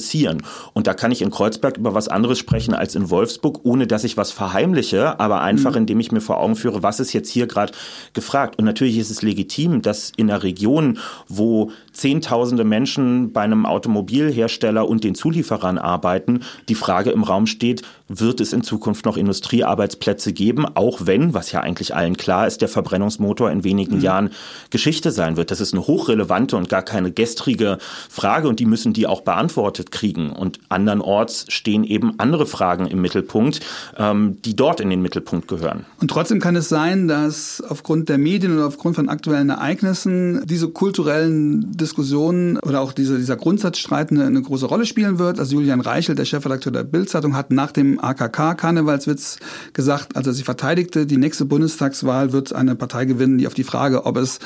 Und 0.73 0.87
da 0.87 0.93
kann 0.93 1.11
ich 1.11 1.21
in 1.21 1.31
Kreuzberg 1.31 1.77
über 1.77 1.93
was 1.93 2.07
anderes 2.07 2.39
sprechen 2.39 2.73
als 2.73 2.95
in 2.95 3.09
Wolfsburg, 3.09 3.61
ohne 3.63 3.87
dass 3.87 4.03
ich 4.03 4.17
was 4.17 4.31
verheimliche, 4.31 5.19
aber 5.19 5.41
einfach, 5.41 5.71
mhm. 5.71 5.77
indem 5.77 5.99
ich 5.99 6.11
mir 6.11 6.21
vor 6.21 6.39
Augen 6.39 6.55
führe, 6.55 6.83
was 6.83 6.99
ist 6.99 7.13
jetzt 7.13 7.29
hier 7.29 7.47
gerade 7.47 7.73
gefragt. 8.13 8.57
Und 8.57 8.65
natürlich 8.65 8.97
ist 8.97 9.11
es 9.11 9.21
legitim, 9.21 9.81
dass 9.81 10.11
in 10.15 10.29
einer 10.29 10.43
Region, 10.43 10.99
wo 11.27 11.71
Zehntausende 11.93 12.63
Menschen 12.63 13.33
bei 13.33 13.41
einem 13.41 13.65
Automobilhersteller 13.65 14.87
und 14.87 15.03
den 15.03 15.15
Zulieferern 15.15 15.77
arbeiten, 15.77 16.41
die 16.69 16.75
Frage 16.75 17.11
im 17.11 17.23
Raum 17.23 17.47
steht, 17.47 17.83
wird 18.07 18.41
es 18.41 18.53
in 18.53 18.63
Zukunft 18.63 19.05
noch 19.05 19.17
Industriearbeitsplätze 19.17 20.33
geben, 20.33 20.65
auch 20.65 21.05
wenn, 21.05 21.33
was 21.33 21.51
ja 21.51 21.61
eigentlich 21.61 21.95
allen 21.95 22.17
klar 22.17 22.47
ist, 22.47 22.61
der 22.61 22.69
Verbrennungsmotor 22.69 23.51
in 23.51 23.63
wenigen 23.63 23.97
mhm. 23.97 24.01
Jahren 24.01 24.29
Geschichte 24.69 25.11
sein 25.11 25.37
wird. 25.37 25.51
Das 25.51 25.61
ist 25.61 25.73
eine 25.73 25.87
hochrelevante 25.87 26.57
und 26.57 26.69
gar 26.69 26.81
keine 26.81 27.11
gestrige 27.11 27.77
Frage 28.09 28.47
und 28.47 28.59
die 28.59 28.65
müssen 28.65 28.93
die 28.93 29.07
auch 29.07 29.21
beantwortet 29.21 29.91
kriegen. 29.91 30.31
Und 30.31 30.59
andernorts 30.69 31.45
stehen 31.49 31.83
eben 31.83 32.19
andere 32.19 32.45
Fragen 32.45 32.85
im 32.85 33.01
Mittelpunkt, 33.01 33.61
ähm, 33.97 34.37
die 34.43 34.55
dort 34.55 34.79
in 34.79 34.89
den 34.89 35.01
Mittelpunkt 35.01 35.47
gehören. 35.47 35.85
Und 35.99 36.09
trotzdem 36.09 36.39
kann 36.39 36.55
es 36.55 36.69
sein, 36.69 37.07
dass 37.07 37.61
aufgrund 37.61 38.09
der 38.09 38.17
Medien 38.17 38.55
oder 38.55 38.67
aufgrund 38.67 38.95
von 38.95 39.09
aktuellen 39.09 39.49
Ereignissen 39.49 40.45
diese 40.45 40.69
kulturellen 40.69 41.71
Diskussionen 41.81 42.57
oder 42.59 42.81
auch 42.81 42.93
diese, 42.93 43.17
dieser 43.17 43.35
Grundsatzstreit 43.35 44.11
eine, 44.11 44.25
eine 44.25 44.41
große 44.41 44.65
Rolle 44.65 44.85
spielen 44.85 45.19
wird. 45.19 45.39
Also 45.39 45.55
Julian 45.55 45.81
Reichel, 45.81 46.15
der 46.15 46.25
Chefredakteur 46.25 46.71
der 46.71 46.83
Bildzeitung, 46.83 47.35
hat 47.35 47.51
nach 47.51 47.71
dem 47.71 47.99
AKK-Karnevalswitz 47.99 49.39
gesagt, 49.73 50.15
als 50.15 50.27
er 50.27 50.33
sie 50.33 50.43
verteidigte, 50.43 51.05
die 51.05 51.17
nächste 51.17 51.45
Bundestagswahl 51.45 52.31
wird 52.31 52.53
eine 52.53 52.75
Partei 52.75 53.05
gewinnen, 53.05 53.37
die 53.37 53.47
auf 53.47 53.53
die 53.53 53.63
Frage, 53.63 54.05
ob 54.05 54.17
es 54.17 54.39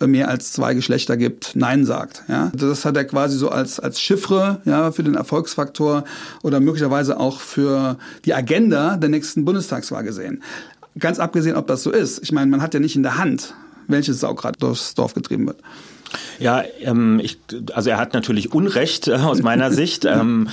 mehr 0.00 0.28
als 0.28 0.52
zwei 0.52 0.74
Geschlechter 0.74 1.16
gibt, 1.16 1.56
Nein 1.56 1.84
sagt. 1.84 2.22
Ja, 2.28 2.50
das 2.54 2.84
hat 2.84 2.96
er 2.96 3.04
quasi 3.04 3.36
so 3.36 3.48
als 3.48 3.80
als 3.80 4.00
Chiffre 4.00 4.60
ja 4.64 4.92
für 4.92 5.02
den 5.02 5.14
Erfolgsfaktor 5.14 6.04
oder 6.42 6.60
möglicherweise 6.60 7.18
auch 7.18 7.40
für 7.40 7.98
die 8.24 8.34
Agenda 8.34 8.96
der 8.96 9.08
nächsten 9.08 9.44
Bundestagswahl 9.44 10.04
gesehen. 10.04 10.42
Ganz 10.98 11.18
abgesehen, 11.18 11.56
ob 11.56 11.66
das 11.66 11.82
so 11.82 11.90
ist. 11.90 12.22
Ich 12.22 12.32
meine, 12.32 12.50
man 12.50 12.62
hat 12.62 12.74
ja 12.74 12.80
nicht 12.80 12.96
in 12.96 13.02
der 13.02 13.18
Hand, 13.18 13.54
welches 13.86 14.20
Saugrad 14.20 14.56
durchs 14.60 14.94
Dorf 14.94 15.14
getrieben 15.14 15.46
wird. 15.46 15.60
Ja, 16.38 16.62
ähm, 16.80 17.20
ich, 17.22 17.38
also 17.72 17.90
er 17.90 17.98
hat 17.98 18.14
natürlich 18.14 18.52
Unrecht 18.52 19.08
äh, 19.08 19.14
aus 19.14 19.42
meiner 19.42 19.70
Sicht. 19.70 20.06
Ähm, 20.18 20.48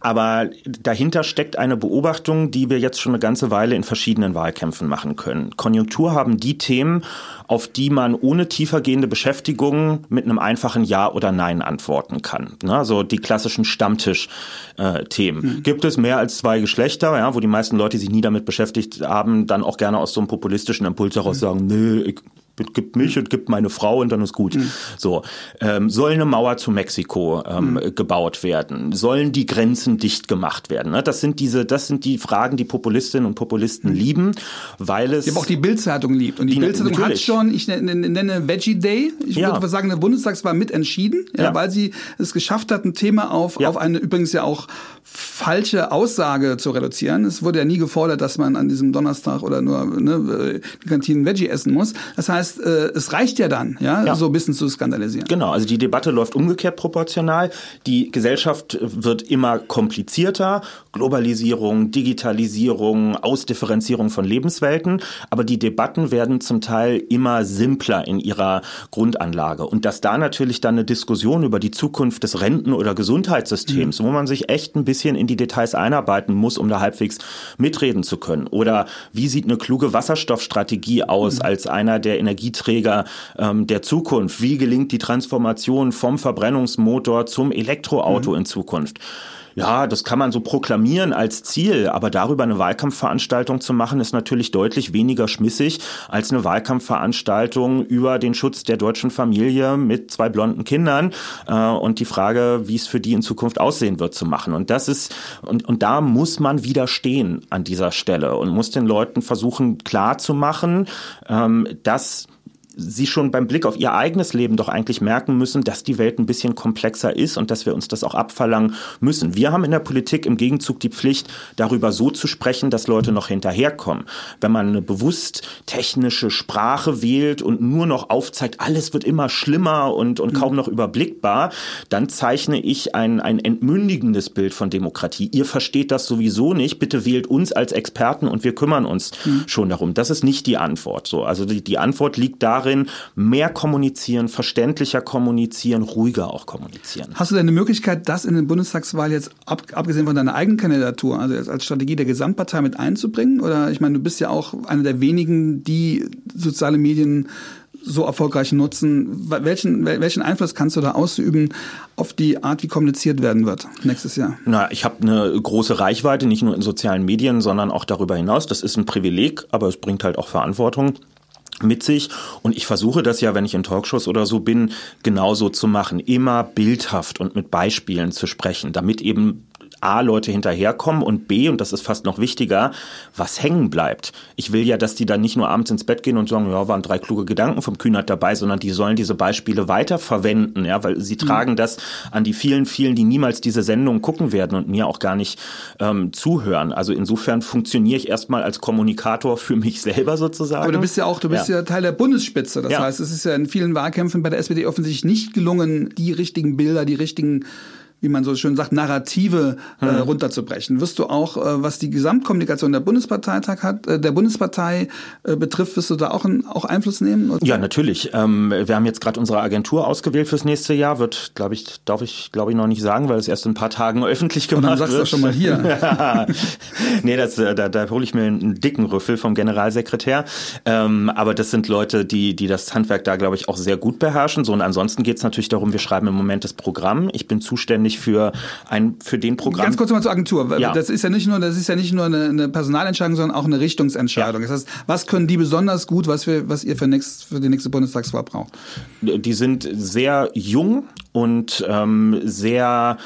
Aber 0.00 0.48
dahinter 0.64 1.24
steckt 1.24 1.58
eine 1.58 1.76
Beobachtung, 1.76 2.52
die 2.52 2.70
wir 2.70 2.78
jetzt 2.78 3.00
schon 3.00 3.12
eine 3.12 3.18
ganze 3.18 3.50
Weile 3.50 3.74
in 3.74 3.82
verschiedenen 3.82 4.34
Wahlkämpfen 4.34 4.86
machen 4.86 5.16
können. 5.16 5.56
Konjunktur 5.56 6.12
haben 6.12 6.36
die 6.36 6.56
Themen, 6.56 7.04
auf 7.48 7.66
die 7.66 7.90
man 7.90 8.14
ohne 8.14 8.48
tiefergehende 8.48 9.08
Beschäftigung 9.08 10.04
mit 10.08 10.24
einem 10.24 10.38
einfachen 10.38 10.84
Ja 10.84 11.10
oder 11.10 11.32
Nein 11.32 11.62
antworten 11.62 12.22
kann. 12.22 12.56
Also 12.68 13.02
die 13.02 13.18
klassischen 13.18 13.64
Stammtisch-Themen. 13.64 15.42
Mhm. 15.42 15.62
Gibt 15.64 15.84
es 15.84 15.96
mehr 15.96 16.18
als 16.18 16.38
zwei 16.38 16.60
Geschlechter, 16.60 17.16
ja, 17.18 17.34
wo 17.34 17.40
die 17.40 17.48
meisten 17.48 17.76
Leute, 17.76 17.96
die 17.96 18.02
sich 18.02 18.10
nie 18.10 18.20
damit 18.20 18.44
beschäftigt 18.44 19.00
haben, 19.00 19.48
dann 19.48 19.64
auch 19.64 19.78
gerne 19.78 19.98
aus 19.98 20.12
so 20.12 20.20
einem 20.20 20.28
populistischen 20.28 20.86
Impuls 20.86 21.16
heraus 21.16 21.36
mhm. 21.36 21.40
sagen, 21.40 21.66
nö, 21.66 22.02
ich 22.06 22.20
gibt 22.64 22.96
mich 22.96 23.18
und 23.18 23.30
gibt 23.30 23.48
meine 23.48 23.70
Frau 23.70 24.00
und 24.00 24.10
dann 24.10 24.22
ist 24.22 24.32
gut. 24.32 24.54
Mhm. 24.54 24.70
So 24.96 25.22
ähm, 25.60 25.90
soll 25.90 26.12
eine 26.12 26.24
Mauer 26.24 26.56
zu 26.56 26.70
Mexiko 26.70 27.42
ähm, 27.46 27.74
mhm. 27.74 27.94
gebaut 27.94 28.42
werden? 28.42 28.92
Sollen 28.92 29.32
die 29.32 29.46
Grenzen 29.46 29.98
dicht 29.98 30.28
gemacht 30.28 30.70
werden? 30.70 30.92
Ne? 30.92 31.02
Das 31.02 31.20
sind 31.20 31.40
diese, 31.40 31.64
das 31.64 31.86
sind 31.86 32.04
die 32.04 32.18
Fragen, 32.18 32.56
die 32.56 32.64
Populistinnen 32.64 33.26
und 33.26 33.34
Populisten 33.34 33.90
mhm. 33.90 33.96
lieben, 33.96 34.32
weil 34.78 35.12
es 35.12 35.24
die 35.24 35.30
aber 35.30 35.40
auch 35.40 35.46
die 35.46 35.56
Bildzeitung 35.56 36.14
liebt 36.14 36.40
und 36.40 36.48
die, 36.48 36.54
die 36.54 36.60
Bildzeitung 36.60 36.98
hat 36.98 37.18
schon, 37.18 37.52
ich 37.52 37.68
nenne, 37.68 37.94
nenne 37.94 38.48
Veggie 38.48 38.76
Day. 38.76 39.12
Ich 39.26 39.36
ja. 39.36 39.52
würde 39.52 39.68
sagen, 39.68 39.88
der 39.88 39.96
Bundestagswahl 39.96 40.54
mitentschieden, 40.54 41.26
ja, 41.36 41.44
ja. 41.44 41.54
weil 41.54 41.70
sie 41.70 41.92
es 42.18 42.32
geschafft 42.32 42.70
hat, 42.72 42.84
ein 42.84 42.94
Thema 42.94 43.30
auf 43.30 43.58
ja. 43.60 43.68
auf 43.68 43.76
eine 43.76 43.98
übrigens 43.98 44.32
ja 44.32 44.42
auch 44.42 44.66
falsche 45.10 45.92
Aussage 45.92 46.56
zu 46.56 46.70
reduzieren. 46.70 47.24
Es 47.24 47.42
wurde 47.42 47.60
ja 47.60 47.64
nie 47.64 47.78
gefordert, 47.78 48.20
dass 48.20 48.38
man 48.38 48.56
an 48.56 48.68
diesem 48.68 48.92
Donnerstag 48.92 49.42
oder 49.42 49.62
nur 49.62 49.84
ne, 49.84 50.60
die 50.82 50.88
Kantinen 50.88 51.24
Veggie 51.24 51.48
essen 51.48 51.72
muss. 51.72 51.92
Das 52.16 52.28
heißt 52.28 52.38
heißt, 52.38 52.60
äh, 52.60 52.92
es 52.94 53.12
reicht 53.12 53.38
ja 53.38 53.48
dann, 53.48 53.76
ja, 53.80 54.04
ja, 54.04 54.14
so 54.14 54.26
ein 54.26 54.32
bisschen 54.32 54.54
zu 54.54 54.68
skandalisieren. 54.68 55.26
Genau, 55.28 55.50
also 55.50 55.66
die 55.66 55.78
Debatte 55.78 56.10
läuft 56.10 56.34
umgekehrt 56.34 56.76
proportional. 56.76 57.50
Die 57.86 58.10
Gesellschaft 58.10 58.78
wird 58.80 59.22
immer 59.22 59.58
komplizierter. 59.58 60.62
Globalisierung, 60.92 61.90
Digitalisierung, 61.90 63.16
Ausdifferenzierung 63.16 64.10
von 64.10 64.24
Lebenswelten. 64.24 65.02
Aber 65.30 65.44
die 65.44 65.58
Debatten 65.58 66.10
werden 66.10 66.40
zum 66.40 66.60
Teil 66.60 67.02
immer 67.08 67.44
simpler 67.44 68.06
in 68.06 68.18
ihrer 68.18 68.62
Grundanlage. 68.90 69.66
Und 69.66 69.84
dass 69.84 70.00
da 70.00 70.18
natürlich 70.18 70.60
dann 70.60 70.76
eine 70.76 70.84
Diskussion 70.84 71.42
über 71.42 71.58
die 71.58 71.70
Zukunft 71.70 72.22
des 72.22 72.40
Renten- 72.40 72.72
oder 72.72 72.94
Gesundheitssystems, 72.94 74.00
mhm. 74.00 74.04
wo 74.04 74.10
man 74.10 74.26
sich 74.26 74.48
echt 74.48 74.76
ein 74.76 74.84
bisschen 74.84 74.97
in 75.04 75.26
die 75.26 75.36
Details 75.36 75.74
einarbeiten 75.74 76.34
muss, 76.34 76.58
um 76.58 76.68
da 76.68 76.80
halbwegs 76.80 77.18
mitreden 77.58 78.02
zu 78.02 78.16
können. 78.16 78.46
Oder 78.46 78.86
wie 79.12 79.28
sieht 79.28 79.44
eine 79.44 79.58
kluge 79.58 79.92
Wasserstoffstrategie 79.92 81.04
aus 81.04 81.36
mhm. 81.36 81.42
als 81.42 81.66
einer 81.66 81.98
der 81.98 82.18
Energie 82.18 82.38
Energieträger 82.38 83.04
ähm, 83.38 83.66
der 83.66 83.82
Zukunft? 83.82 84.40
Wie 84.40 84.58
gelingt 84.58 84.92
die 84.92 84.98
Transformation 84.98 85.92
vom 85.92 86.18
Verbrennungsmotor 86.18 87.26
zum 87.26 87.52
Elektroauto 87.52 88.30
mhm. 88.30 88.38
in 88.38 88.46
Zukunft? 88.46 88.98
Ja, 89.58 89.88
das 89.88 90.04
kann 90.04 90.20
man 90.20 90.30
so 90.30 90.38
proklamieren 90.38 91.12
als 91.12 91.42
Ziel, 91.42 91.88
aber 91.88 92.10
darüber 92.10 92.44
eine 92.44 92.60
Wahlkampfveranstaltung 92.60 93.60
zu 93.60 93.72
machen, 93.72 93.98
ist 93.98 94.12
natürlich 94.12 94.52
deutlich 94.52 94.92
weniger 94.92 95.26
schmissig 95.26 95.80
als 96.08 96.30
eine 96.30 96.44
Wahlkampfveranstaltung 96.44 97.84
über 97.84 98.20
den 98.20 98.34
Schutz 98.34 98.62
der 98.62 98.76
deutschen 98.76 99.10
Familie 99.10 99.76
mit 99.76 100.12
zwei 100.12 100.28
blonden 100.28 100.62
Kindern 100.62 101.12
äh, 101.48 101.54
und 101.54 101.98
die 101.98 102.04
Frage, 102.04 102.62
wie 102.66 102.76
es 102.76 102.86
für 102.86 103.00
die 103.00 103.14
in 103.14 103.22
Zukunft 103.22 103.60
aussehen 103.60 103.98
wird, 103.98 104.14
zu 104.14 104.26
machen. 104.26 104.54
Und 104.54 104.70
das 104.70 104.86
ist, 104.86 105.12
und, 105.42 105.64
und 105.66 105.82
da 105.82 106.00
muss 106.00 106.38
man 106.38 106.62
widerstehen 106.62 107.44
an 107.50 107.64
dieser 107.64 107.90
Stelle 107.90 108.36
und 108.36 108.50
muss 108.50 108.70
den 108.70 108.86
Leuten 108.86 109.22
versuchen 109.22 109.78
klar 109.78 110.18
zu 110.18 110.34
machen, 110.34 110.86
ähm, 111.28 111.66
dass 111.82 112.28
sie 112.78 113.06
schon 113.06 113.30
beim 113.32 113.48
Blick 113.48 113.66
auf 113.66 113.76
ihr 113.76 113.92
eigenes 113.92 114.32
Leben 114.32 114.56
doch 114.56 114.68
eigentlich 114.68 115.00
merken 115.00 115.36
müssen, 115.36 115.62
dass 115.64 115.82
die 115.82 115.98
Welt 115.98 116.18
ein 116.18 116.26
bisschen 116.26 116.54
komplexer 116.54 117.14
ist 117.14 117.36
und 117.36 117.50
dass 117.50 117.66
wir 117.66 117.74
uns 117.74 117.88
das 117.88 118.04
auch 118.04 118.14
abverlangen 118.14 118.74
müssen. 119.00 119.34
Wir 119.34 119.52
haben 119.52 119.64
in 119.64 119.72
der 119.72 119.80
Politik 119.80 120.24
im 120.24 120.36
Gegenzug 120.36 120.78
die 120.80 120.88
Pflicht, 120.88 121.28
darüber 121.56 121.90
so 121.90 122.10
zu 122.10 122.28
sprechen, 122.28 122.70
dass 122.70 122.86
Leute 122.86 123.10
noch 123.10 123.28
hinterherkommen. 123.28 124.04
Wenn 124.40 124.52
man 124.52 124.68
eine 124.68 124.82
bewusst 124.82 125.42
technische 125.66 126.30
Sprache 126.30 127.02
wählt 127.02 127.42
und 127.42 127.60
nur 127.60 127.86
noch 127.86 128.10
aufzeigt, 128.10 128.60
alles 128.60 128.92
wird 128.92 129.02
immer 129.02 129.28
schlimmer 129.28 129.94
und, 129.94 130.20
und 130.20 130.32
kaum 130.32 130.54
noch 130.54 130.68
überblickbar, 130.68 131.50
dann 131.88 132.08
zeichne 132.08 132.60
ich 132.60 132.94
ein, 132.94 133.20
ein 133.20 133.40
entmündigendes 133.40 134.30
Bild 134.30 134.54
von 134.54 134.70
Demokratie. 134.70 135.28
Ihr 135.32 135.44
versteht 135.44 135.90
das 135.90 136.06
sowieso 136.06 136.54
nicht, 136.54 136.78
bitte 136.78 137.04
wählt 137.04 137.26
uns 137.26 137.50
als 137.50 137.72
Experten 137.72 138.28
und 138.28 138.44
wir 138.44 138.54
kümmern 138.54 138.86
uns 138.86 139.10
mhm. 139.24 139.44
schon 139.46 139.68
darum. 139.68 139.94
Das 139.94 140.10
ist 140.10 140.22
nicht 140.22 140.46
die 140.46 140.56
Antwort. 140.56 141.08
So, 141.08 141.24
also 141.24 141.44
die, 141.44 141.62
die 141.62 141.78
Antwort 141.78 142.16
liegt 142.16 142.42
darin, 142.42 142.67
darin, 142.68 142.88
mehr 143.14 143.48
kommunizieren, 143.48 144.28
verständlicher 144.28 145.00
kommunizieren, 145.00 145.82
ruhiger 145.82 146.32
auch 146.32 146.46
kommunizieren. 146.46 147.10
Hast 147.14 147.30
du 147.30 147.34
denn 147.34 147.42
eine 147.42 147.52
Möglichkeit, 147.52 148.08
das 148.08 148.24
in 148.24 148.34
den 148.34 148.46
Bundestagswahl 148.46 149.12
jetzt, 149.12 149.30
ab, 149.46 149.62
abgesehen 149.72 150.06
von 150.06 150.14
deiner 150.14 150.34
eigenen 150.34 150.58
Kandidatur, 150.58 151.18
also 151.18 151.50
als 151.50 151.64
Strategie 151.64 151.96
der 151.96 152.06
Gesamtpartei 152.06 152.60
mit 152.60 152.78
einzubringen? 152.78 153.40
Oder 153.40 153.70
ich 153.70 153.80
meine, 153.80 153.94
du 153.94 154.00
bist 154.00 154.20
ja 154.20 154.28
auch 154.30 154.54
einer 154.64 154.82
der 154.82 155.00
wenigen, 155.00 155.64
die 155.64 156.08
soziale 156.34 156.78
Medien 156.78 157.28
so 157.80 158.04
erfolgreich 158.04 158.52
nutzen. 158.52 159.30
Welchen, 159.30 159.86
welchen 159.86 160.20
Einfluss 160.20 160.54
kannst 160.54 160.76
du 160.76 160.80
da 160.80 160.92
ausüben 160.92 161.50
auf 161.96 162.12
die 162.12 162.42
Art, 162.42 162.62
wie 162.62 162.66
kommuniziert 162.66 163.22
werden 163.22 163.46
wird 163.46 163.68
nächstes 163.84 164.16
Jahr? 164.16 164.36
Na, 164.44 164.70
ich 164.72 164.84
habe 164.84 164.96
eine 165.00 165.40
große 165.40 165.78
Reichweite, 165.78 166.26
nicht 166.26 166.42
nur 166.42 166.54
in 166.56 166.60
sozialen 166.60 167.04
Medien, 167.04 167.40
sondern 167.40 167.70
auch 167.70 167.84
darüber 167.84 168.16
hinaus. 168.16 168.46
Das 168.46 168.62
ist 168.62 168.76
ein 168.76 168.84
Privileg, 168.84 169.44
aber 169.52 169.68
es 169.68 169.76
bringt 169.76 170.04
halt 170.04 170.18
auch 170.18 170.28
Verantwortung 170.28 170.94
mit 171.62 171.82
sich. 171.82 172.10
Und 172.42 172.56
ich 172.56 172.66
versuche 172.66 173.02
das 173.02 173.20
ja, 173.20 173.34
wenn 173.34 173.44
ich 173.44 173.54
in 173.54 173.62
Talkshows 173.62 174.08
oder 174.08 174.26
so 174.26 174.40
bin, 174.40 174.72
genauso 175.02 175.48
zu 175.48 175.66
machen. 175.66 176.00
Immer 176.00 176.44
bildhaft 176.44 177.20
und 177.20 177.34
mit 177.34 177.50
Beispielen 177.50 178.12
zu 178.12 178.26
sprechen, 178.26 178.72
damit 178.72 179.00
eben 179.00 179.47
A, 179.80 180.00
Leute 180.00 180.32
hinterherkommen 180.32 181.02
und 181.02 181.28
B, 181.28 181.48
und 181.48 181.60
das 181.60 181.72
ist 181.72 181.82
fast 181.82 182.04
noch 182.04 182.18
wichtiger, 182.18 182.72
was 183.16 183.42
hängen 183.42 183.70
bleibt. 183.70 184.12
Ich 184.36 184.52
will 184.52 184.62
ja, 184.62 184.76
dass 184.76 184.94
die 184.94 185.06
dann 185.06 185.20
nicht 185.20 185.36
nur 185.36 185.48
abends 185.48 185.70
ins 185.70 185.84
Bett 185.84 186.02
gehen 186.02 186.16
und 186.16 186.28
sagen, 186.28 186.50
ja, 186.50 186.68
waren 186.68 186.82
drei 186.82 186.98
kluge 186.98 187.24
Gedanken 187.24 187.62
vom 187.62 187.78
Kühnert 187.78 188.10
dabei, 188.10 188.34
sondern 188.34 188.58
die 188.58 188.70
sollen 188.70 188.96
diese 188.96 189.14
Beispiele 189.14 189.68
weiterverwenden, 189.68 190.64
ja, 190.64 190.82
weil 190.82 191.00
sie 191.00 191.14
mhm. 191.14 191.18
tragen 191.18 191.56
das 191.56 191.78
an 192.10 192.24
die 192.24 192.32
vielen, 192.32 192.66
vielen, 192.66 192.94
die 192.94 193.04
niemals 193.04 193.40
diese 193.40 193.62
Sendung 193.62 194.02
gucken 194.02 194.32
werden 194.32 194.56
und 194.56 194.68
mir 194.68 194.86
auch 194.86 194.98
gar 194.98 195.16
nicht 195.16 195.38
ähm, 195.80 196.12
zuhören. 196.12 196.72
Also 196.72 196.92
insofern 196.92 197.42
funktioniere 197.42 197.96
ich 197.96 198.08
erstmal 198.08 198.42
als 198.42 198.60
Kommunikator 198.60 199.36
für 199.36 199.56
mich 199.56 199.80
selber 199.82 200.16
sozusagen. 200.16 200.62
Aber 200.62 200.72
du 200.72 200.80
bist 200.80 200.96
ja 200.96 201.04
auch, 201.04 201.20
du 201.20 201.28
bist 201.28 201.48
ja, 201.48 201.56
ja 201.56 201.62
Teil 201.62 201.82
der 201.82 201.92
Bundesspitze. 201.92 202.62
Das 202.62 202.72
ja. 202.72 202.80
heißt, 202.80 203.00
es 203.00 203.12
ist 203.12 203.24
ja 203.24 203.34
in 203.34 203.46
vielen 203.46 203.74
Wahlkämpfen 203.74 204.22
bei 204.22 204.30
der 204.30 204.38
SPD 204.38 204.66
offensichtlich 204.66 205.04
nicht 205.04 205.34
gelungen, 205.34 205.90
die 205.96 206.12
richtigen 206.12 206.56
Bilder, 206.56 206.84
die 206.84 206.94
richtigen 206.94 207.44
wie 208.00 208.08
man 208.08 208.22
so 208.22 208.34
schön 208.36 208.54
sagt, 208.54 208.72
Narrative 208.72 209.56
äh, 209.80 209.86
runterzubrechen. 209.86 210.80
Wirst 210.80 210.98
du 210.98 211.06
auch, 211.06 211.36
äh, 211.36 211.62
was 211.62 211.78
die 211.78 211.90
Gesamtkommunikation 211.90 212.70
der 212.72 212.80
Bundesparteitag 212.80 213.62
hat, 213.62 213.86
äh, 213.86 213.98
der 213.98 214.12
Bundespartei 214.12 214.88
äh, 215.24 215.34
betrifft, 215.36 215.76
wirst 215.76 215.90
du 215.90 215.96
da 215.96 216.10
auch, 216.10 216.24
ein, 216.24 216.46
auch 216.46 216.64
Einfluss 216.64 217.00
nehmen? 217.00 217.30
Oder? 217.30 217.44
Ja, 217.44 217.58
natürlich. 217.58 218.10
Ähm, 218.14 218.52
wir 218.52 218.74
haben 218.76 218.86
jetzt 218.86 219.00
gerade 219.00 219.18
unsere 219.18 219.40
Agentur 219.40 219.86
ausgewählt 219.86 220.28
fürs 220.28 220.44
nächste 220.44 220.74
Jahr. 220.74 220.98
Wird, 221.00 221.32
glaube 221.34 221.54
ich, 221.54 221.80
darf 221.84 222.02
ich, 222.02 222.30
glaube 222.30 222.52
ich, 222.52 222.56
noch 222.56 222.68
nicht 222.68 222.82
sagen, 222.82 223.08
weil 223.08 223.18
es 223.18 223.26
erst 223.26 223.46
in 223.46 223.52
ein 223.52 223.54
paar 223.54 223.70
Tagen 223.70 224.04
öffentlich 224.04 224.46
gemacht 224.46 224.64
Und 224.64 224.70
dann 224.70 224.78
sagst 224.78 224.92
wird. 224.92 225.02
Du 225.02 225.06
schon 225.06 225.20
mal 225.20 225.32
hier. 225.32 225.58
Nee, 227.02 227.16
das, 227.16 227.38
äh, 227.38 227.54
da, 227.54 227.68
da 227.68 227.88
hole 227.90 228.04
ich 228.04 228.14
mir 228.14 228.24
einen 228.24 228.60
dicken 228.60 228.84
Rüffel 228.84 229.16
vom 229.16 229.34
Generalsekretär. 229.34 230.24
Ähm, 230.64 231.10
aber 231.10 231.34
das 231.34 231.50
sind 231.50 231.68
Leute, 231.68 232.04
die, 232.04 232.34
die 232.36 232.46
das 232.46 232.74
Handwerk 232.74 233.04
da, 233.04 233.16
glaube 233.16 233.36
ich, 233.36 233.48
auch 233.48 233.56
sehr 233.56 233.76
gut 233.76 233.98
beherrschen. 233.98 234.44
So 234.44 234.52
und 234.52 234.60
ansonsten 234.60 235.02
geht 235.02 235.16
es 235.16 235.22
natürlich 235.22 235.48
darum, 235.48 235.72
wir 235.72 235.78
schreiben 235.78 236.06
im 236.06 236.14
Moment 236.14 236.44
das 236.44 236.52
Programm. 236.52 237.08
Ich 237.12 237.28
bin 237.28 237.40
zuständig 237.40 237.87
zuständig 237.88 237.98
für 237.98 238.32
ein 238.68 238.96
für 239.02 239.18
den 239.18 239.36
Programm. 239.36 239.66
Ganz 239.66 239.76
kurz 239.76 239.90
mal 239.90 240.02
zur 240.02 240.12
Agentur. 240.12 240.58
Ja. 240.58 240.72
Das 240.72 240.90
ist 240.90 241.02
ja 241.02 241.10
nicht 241.10 241.26
nur 241.26 241.38
das 241.40 241.56
ist 241.56 241.68
ja 241.68 241.76
nicht 241.76 241.92
nur 241.92 242.04
eine, 242.04 242.24
eine 242.24 242.48
Personalentscheidung, 242.48 243.16
sondern 243.16 243.36
auch 243.36 243.44
eine 243.44 243.60
Richtungsentscheidung. 243.60 244.42
Ja. 244.42 244.48
Das 244.48 244.60
heißt, 244.60 244.68
was 244.86 245.06
können 245.06 245.26
die 245.26 245.36
besonders 245.36 245.86
gut, 245.86 246.06
was 246.06 246.26
wir 246.26 246.48
was 246.48 246.64
ihr 246.64 246.76
für 246.76 246.86
nächst, 246.86 247.24
für 247.24 247.40
die 247.40 247.48
nächste 247.48 247.70
Bundestagswahl 247.70 248.22
braucht? 248.22 248.52
Die 249.00 249.32
sind 249.32 249.68
sehr 249.72 250.30
jung 250.34 250.84
und 251.12 251.64
ähm, 251.68 252.20
sehr 252.24 252.98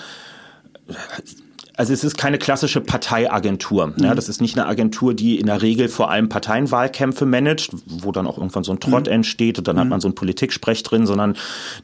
also 1.83 1.93
es 1.93 2.05
ist 2.05 2.17
keine 2.17 2.39
klassische 2.39 2.81
Parteiagentur. 2.81 3.89
Mhm. 3.89 4.05
Ja, 4.05 4.15
das 4.15 4.29
ist 4.29 4.41
nicht 4.41 4.57
eine 4.57 4.69
Agentur, 4.69 5.15
die 5.15 5.41
in 5.41 5.47
der 5.47 5.63
Regel 5.63 5.89
vor 5.89 6.13
allem 6.13 6.29
Parteienwahlkämpfe 6.29 7.27
managt, 7.27 7.73
wo 7.87 8.13
dann 8.13 8.29
auch 8.29 8.39
irgendwann 8.39 8.63
so 8.63 8.71
ein 8.71 8.79
Trott 8.79 9.07
mhm. 9.07 9.15
entsteht 9.15 9.59
und 9.59 9.67
dann 9.67 9.75
mhm. 9.75 9.81
hat 9.81 9.89
man 9.89 10.01
so 10.01 10.07
ein 10.07 10.15
Politiksprech 10.15 10.85
drin, 10.85 11.09
sondern 11.09 11.35